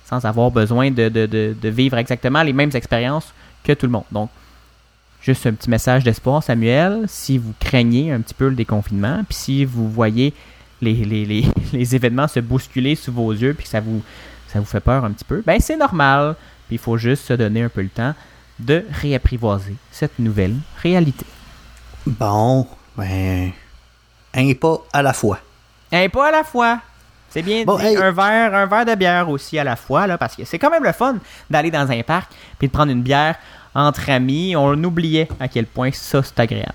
sans 0.06 0.26
avoir 0.26 0.50
besoin 0.52 0.90
de, 0.92 1.10
de 1.10 1.70
vivre 1.70 1.98
exactement 1.98 2.42
les 2.42 2.54
mêmes 2.54 2.72
expériences 2.74 3.32
que 3.64 3.74
tout 3.74 3.86
le 3.86 3.92
monde. 3.92 4.06
Donc, 4.12 4.30
Juste 5.26 5.48
un 5.48 5.54
petit 5.54 5.72
message 5.72 6.04
d'espoir, 6.04 6.44
Samuel. 6.44 7.06
Si 7.08 7.40
vous 7.40 7.56
craignez 7.60 8.12
un 8.12 8.22
petit 8.22 8.36
peu 8.36 8.48
le 8.48 8.54
déconfinement, 8.54 9.24
puis 9.28 9.36
si 9.36 9.66
vous 9.66 9.90
voyez 9.90 10.36
les, 10.84 10.94
les, 10.94 11.26
les, 11.26 11.46
les 11.74 11.96
événements 11.96 12.28
se 12.28 12.40
bousculer 12.40 12.94
sous 12.94 13.12
vos 13.12 13.32
yeux, 13.32 13.56
puis 13.56 13.64
que 13.64 13.70
ça 13.72 13.80
vous, 13.80 14.04
ça 14.48 14.60
vous 14.60 14.66
fait 14.66 14.80
peur 14.80 15.04
un 15.06 15.12
petit 15.12 15.26
peu, 15.26 15.44
ben 15.46 15.60
c'est 15.60 15.78
normal. 15.78 16.36
Puis 16.68 16.76
il 16.76 16.80
faut 16.80 16.98
juste 16.98 17.26
se 17.26 17.34
donner 17.34 17.62
un 17.64 17.70
peu 17.70 17.82
le 17.82 17.90
temps 17.90 18.14
de 18.60 18.86
réapprivoiser 19.02 19.76
cette 19.92 20.18
nouvelle 20.20 20.56
réalité. 20.82 21.26
Bon, 22.08 22.68
ben, 22.98 23.52
un 24.34 24.54
pas 24.54 24.78
à 24.94 25.02
la 25.02 25.14
fois. 25.14 25.40
Un 25.92 26.08
pas 26.10 26.28
à 26.30 26.32
la 26.32 26.44
fois. 26.44 26.80
C'est 27.30 27.42
bien 27.42 27.64
Bon, 27.66 27.78
dit. 27.78 27.86
hey. 27.86 27.98
Un 27.98 28.12
verre, 28.12 28.54
un 28.56 28.66
verre 28.66 28.86
de 28.86 28.96
bière 28.96 29.30
aussi 29.30 29.60
à 29.60 29.64
la 29.64 29.76
fois, 29.76 30.08
là, 30.08 30.18
parce 30.18 30.36
que 30.36 30.46
c'est 30.46 30.58
quand 30.60 30.70
même 30.70 30.84
le 30.84 30.94
fun 30.94 31.18
d'aller 31.50 31.70
dans 31.72 31.92
un 31.92 32.02
parc 32.04 32.32
puis 32.58 32.68
de 32.68 32.74
prendre 32.74 32.92
une 32.92 33.02
bière 33.02 33.36
entre 33.74 34.10
amis. 34.10 34.56
On 34.56 34.82
oubliait 34.84 35.28
à 35.40 35.48
quel 35.48 35.66
point 35.66 35.92
ça 35.92 36.24
c'est 36.24 36.40
agréable. 36.40 36.74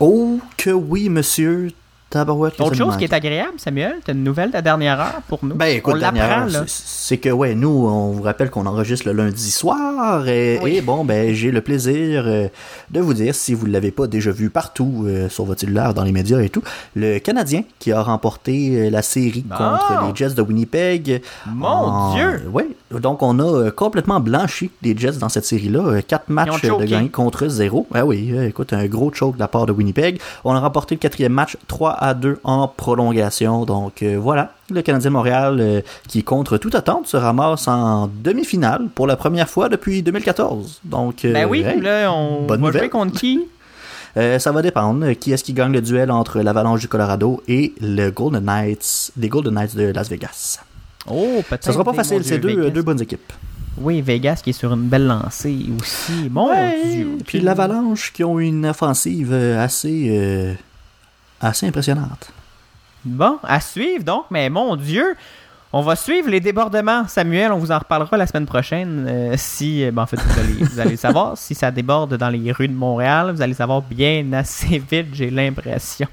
Oh, 0.00 0.40
que 0.56 0.70
oui, 0.70 1.08
monsieur. 1.08 1.70
Tabarouette. 2.18 2.60
Autre 2.60 2.74
chose 2.76 2.96
qui 2.96 3.04
est 3.04 3.12
agréable, 3.12 3.54
Samuel, 3.58 3.96
t'as 4.04 4.12
une 4.12 4.22
nouvelle 4.22 4.48
de 4.50 4.54
la 4.54 4.62
dernière 4.62 5.00
heure 5.00 5.20
pour 5.28 5.40
nous. 5.44 5.54
Ben 5.54 5.66
écoute, 5.66 5.94
on 5.94 5.98
l'apprend 5.98 6.46
c'est- 6.66 7.18
que 7.18 7.28
ouais, 7.28 7.54
nous, 7.54 7.68
on 7.88 8.12
vous 8.12 8.22
rappelle 8.22 8.50
qu'on 8.50 8.66
enregistre 8.66 9.06
le 9.06 9.12
lundi 9.12 9.50
soir 9.50 10.28
et, 10.28 10.58
Oui. 10.62 10.76
et 10.76 10.80
bon, 10.80 11.04
ben 11.04 11.34
j'ai 11.34 11.50
le 11.50 11.60
plaisir 11.60 12.24
euh, 12.26 12.46
de 12.90 13.00
vous 13.00 13.14
dire, 13.14 13.34
si 13.34 13.52
vous 13.54 13.66
ne 13.66 13.72
l'avez 13.72 13.90
pas 13.90 14.06
déjà 14.06 14.30
vu 14.30 14.48
partout 14.50 15.04
euh, 15.06 15.28
sur 15.28 15.44
votre 15.44 15.60
cellulaire, 15.60 15.92
dans 15.94 16.04
les 16.04 16.12
médias 16.12 16.40
et 16.40 16.48
tout, 16.50 16.62
le 16.94 17.18
Canadien 17.18 17.62
qui 17.78 17.90
a 17.92 18.00
remporté 18.02 18.76
euh, 18.86 18.90
la 18.90 19.02
série 19.02 19.42
contre 19.44 20.06
les 20.08 20.14
Jets 20.14 20.34
de 20.34 20.42
Winnipeg. 20.42 21.22
Mon 21.46 21.66
En- 21.66 22.14
Dieu! 22.14 22.42
Oui, 22.52 22.64
donc 22.92 23.22
on 23.22 23.38
a 23.40 23.70
complètement 23.70 24.20
blanchi 24.20 24.70
les 24.82 24.96
Jets 24.96 25.18
dans 25.18 25.28
cette 25.28 25.44
série-là. 25.46 26.00
Quatre 26.02 26.28
matchs 26.28 26.62
de 26.62 26.84
gagnés 26.84 27.08
contre 27.08 27.48
zéro. 27.48 27.86
Ah 27.92 28.06
oui, 28.06 28.30
euh, 28.32 28.46
écoute, 28.46 28.72
un 28.72 28.86
gros 28.86 29.12
choke 29.12 29.34
de 29.34 29.40
la 29.40 29.48
part 29.48 29.66
de 29.66 29.72
Winnipeg. 29.72 30.20
On 30.44 30.52
a 30.54 30.60
remporté 30.60 30.94
le 30.94 31.00
quatrième 31.00 31.32
match 31.32 31.56
3 31.66 31.90
à 31.92 32.03
2 32.12 32.40
en 32.44 32.68
prolongation. 32.68 33.64
Donc 33.64 34.02
euh, 34.02 34.18
voilà, 34.20 34.52
le 34.68 34.82
Canadien 34.82 35.10
Montréal, 35.10 35.56
euh, 35.60 35.80
qui 36.08 36.22
contre 36.22 36.58
toute 36.58 36.74
attente, 36.74 37.06
se 37.06 37.16
ramasse 37.16 37.66
en 37.68 38.10
demi-finale 38.22 38.88
pour 38.94 39.06
la 39.06 39.16
première 39.16 39.48
fois 39.48 39.70
depuis 39.70 40.02
2014. 40.02 40.80
Donc, 40.84 41.24
euh, 41.24 41.32
Ben 41.32 41.46
oui, 41.48 41.62
hey, 41.62 41.80
là, 41.80 42.12
on 42.12 42.44
bonne 42.44 42.60
va 42.60 42.66
nouvelle. 42.66 42.82
jouer 42.82 42.90
contre 42.90 43.18
qui? 43.18 43.40
ça 44.38 44.52
va 44.52 44.60
dépendre. 44.62 45.12
Qui 45.12 45.32
est-ce 45.32 45.42
qui 45.42 45.54
gagne 45.54 45.72
le 45.72 45.80
duel 45.80 46.10
entre 46.10 46.40
l'Avalanche 46.40 46.80
du 46.80 46.88
Colorado 46.88 47.42
et 47.48 47.72
le 47.80 48.10
Golden 48.10 48.44
Knights, 48.44 49.12
les 49.16 49.28
Golden 49.28 49.54
Knights 49.54 49.74
de 49.74 49.84
Las 49.92 50.08
Vegas? 50.10 50.60
Oh, 51.08 51.42
peut-être. 51.48 51.64
Ça 51.64 51.72
sera 51.72 51.84
pas 51.84 51.94
facile, 51.94 52.24
c'est 52.24 52.38
deux, 52.38 52.82
bonnes 52.82 53.00
équipes. 53.00 53.32
Oui, 53.76 54.00
Vegas 54.02 54.40
qui 54.44 54.50
est 54.50 54.52
sur 54.54 54.72
une 54.72 54.84
belle 54.88 55.06
lancée 55.08 55.66
aussi. 55.80 56.30
Mon 56.30 56.48
Ouais, 56.48 56.78
Dieu. 56.94 57.18
Puis 57.26 57.40
l'Avalanche 57.40 58.12
qui 58.12 58.22
ont 58.22 58.38
une 58.38 58.66
offensive 58.66 59.32
assez, 59.34 60.06
euh, 60.10 60.54
assez 61.48 61.66
impressionnante. 61.66 62.30
Bon, 63.04 63.38
à 63.42 63.60
suivre 63.60 64.02
donc, 64.02 64.24
mais 64.30 64.48
mon 64.48 64.76
Dieu, 64.76 65.14
on 65.76 65.82
va 65.82 65.96
suivre 65.96 66.30
les 66.30 66.40
débordements. 66.40 67.06
Samuel, 67.08 67.50
on 67.52 67.58
vous 67.58 67.72
en 67.72 67.78
reparlera 67.78 68.16
la 68.16 68.26
semaine 68.26 68.46
prochaine. 68.46 69.06
euh, 69.08 69.34
si, 69.36 69.84
euh, 69.84 69.90
ben, 69.90 70.02
en 70.02 70.06
fait, 70.06 70.20
vous 70.20 70.80
allez, 70.80 70.96
savoir. 70.96 71.36
Si 71.36 71.54
ça 71.54 71.70
déborde 71.70 72.16
dans 72.16 72.28
les 72.28 72.52
rues 72.52 72.68
de 72.68 72.72
Montréal, 72.72 73.32
vous 73.32 73.42
allez 73.42 73.52
le 73.52 73.56
savoir 73.56 73.82
bien 73.82 74.32
assez 74.32 74.78
vite, 74.78 75.08
j'ai 75.12 75.30
l'impression. 75.30 76.06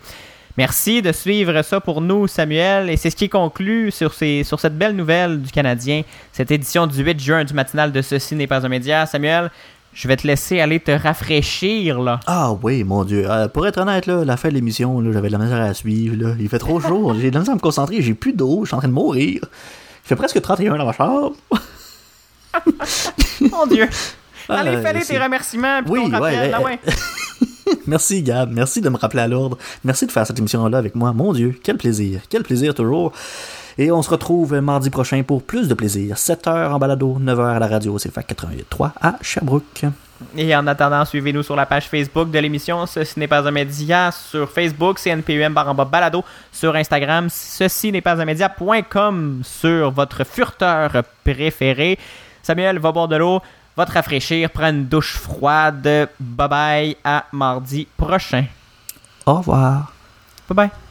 Merci 0.57 1.01
de 1.01 1.11
suivre 1.11 1.61
ça 1.61 1.79
pour 1.79 2.01
nous, 2.01 2.27
Samuel. 2.27 2.89
Et 2.89 2.97
c'est 2.97 3.09
ce 3.11 3.15
qui 3.15 3.29
conclut 3.29 3.91
sur, 3.91 4.13
ces, 4.13 4.43
sur 4.43 4.59
cette 4.59 4.77
belle 4.77 4.95
nouvelle 4.95 5.41
du 5.41 5.51
Canadien, 5.51 6.01
cette 6.33 6.51
édition 6.51 6.87
du 6.87 7.01
8 7.01 7.19
juin 7.19 7.43
du 7.45 7.53
matinal 7.53 7.91
de 7.91 8.01
Ceci 8.01 8.35
n'est 8.35 8.47
pas 8.47 8.65
un 8.65 8.69
média. 8.69 9.05
Samuel, 9.05 9.51
je 9.93 10.07
vais 10.07 10.15
te 10.17 10.25
laisser 10.25 10.59
aller 10.61 10.79
te 10.79 10.91
rafraîchir, 10.91 11.99
là. 12.01 12.19
Ah 12.27 12.53
oui, 12.61 12.83
mon 12.83 13.03
Dieu. 13.03 13.29
Euh, 13.29 13.47
pour 13.47 13.67
être 13.67 13.77
honnête, 13.79 14.05
là, 14.05 14.23
la 14.25 14.37
fin 14.37 14.49
de 14.49 14.53
l'émission, 14.53 14.99
là, 15.01 15.11
j'avais 15.11 15.27
de 15.27 15.33
la 15.33 15.39
misère 15.39 15.61
à 15.61 15.73
suivre. 15.73 16.15
Là. 16.17 16.35
Il 16.39 16.47
fait 16.49 16.59
trop 16.59 16.79
chaud. 16.79 17.13
j'ai 17.19 17.29
de 17.29 17.33
la 17.35 17.39
misère 17.41 17.53
à 17.53 17.55
me 17.55 17.61
concentrer. 17.61 18.01
J'ai 18.01 18.13
plus 18.13 18.33
d'eau. 18.33 18.61
Je 18.63 18.67
suis 18.69 18.75
en 18.75 18.79
train 18.79 18.87
de 18.87 18.93
mourir. 18.93 19.41
Il 19.43 20.07
fait 20.07 20.15
presque 20.15 20.41
31 20.41 20.77
dans 20.77 20.85
ma 20.85 20.93
chambre. 20.93 21.33
Mon 23.51 23.65
Dieu. 23.67 23.87
Ah, 24.49 24.59
Allez, 24.59 24.81
fallait 24.81 25.01
c'est- 25.01 25.13
tes 25.13 25.19
remerciements. 25.23 25.81
puis 25.83 25.91
Oui, 25.91 26.03
ton 26.11 26.17
rappel, 26.19 26.39
ouais, 26.39 26.49
là, 26.49 26.61
ouais. 26.61 26.79
ouais. 26.85 26.93
Merci 27.87 28.21
Gab, 28.21 28.51
merci 28.51 28.81
de 28.81 28.89
me 28.89 28.97
rappeler 28.97 29.21
à 29.21 29.27
l'ordre. 29.27 29.57
Merci 29.85 30.05
de 30.05 30.11
faire 30.11 30.27
cette 30.27 30.37
émission-là 30.37 30.77
avec 30.77 30.93
moi. 30.93 31.13
Mon 31.13 31.31
Dieu, 31.31 31.57
quel 31.63 31.77
plaisir, 31.77 32.19
quel 32.29 32.43
plaisir 32.43 32.75
toujours. 32.75 33.13
Et 33.81 33.91
on 33.91 34.03
se 34.03 34.11
retrouve 34.11 34.53
mardi 34.59 34.91
prochain 34.91 35.23
pour 35.23 35.41
plus 35.41 35.67
de 35.67 35.73
plaisir. 35.73 36.15
7h 36.15 36.71
en 36.71 36.77
balado, 36.77 37.17
9h 37.19 37.55
à 37.55 37.57
la 37.57 37.67
radio, 37.67 37.97
c'est 37.97 38.13
FAC 38.13 38.29
88.3 38.29 38.91
à 39.01 39.15
Sherbrooke. 39.23 39.85
Et 40.37 40.55
en 40.55 40.67
attendant, 40.67 41.03
suivez-nous 41.03 41.41
sur 41.41 41.55
la 41.55 41.65
page 41.65 41.89
Facebook 41.89 42.29
de 42.29 42.37
l'émission 42.37 42.85
Ceci 42.85 43.17
n'est 43.19 43.27
pas 43.27 43.47
un 43.47 43.49
média 43.49 44.11
sur 44.11 44.47
Facebook, 44.51 44.99
CNPUM 45.03 45.55
bas 45.55 45.73
balado 45.83 46.23
sur 46.51 46.75
Instagram, 46.75 47.25
ceci 47.31 47.91
n'est 47.91 48.01
pas 48.01 48.21
un 48.21 48.25
média.com 48.25 49.41
sur 49.43 49.89
votre 49.89 50.25
furteur 50.25 50.91
préféré. 51.23 51.97
Samuel 52.43 52.77
va 52.77 52.91
boire 52.91 53.07
de 53.07 53.15
l'eau, 53.15 53.41
va 53.75 53.87
te 53.87 53.93
rafraîchir, 53.93 54.51
prends 54.51 54.69
une 54.69 54.85
douche 54.85 55.17
froide. 55.17 56.07
Bye 56.19 56.47
bye, 56.47 56.97
à 57.03 57.25
mardi 57.31 57.87
prochain. 57.97 58.45
Au 59.25 59.37
revoir. 59.37 59.91
Bye 60.47 60.55
bye. 60.55 60.90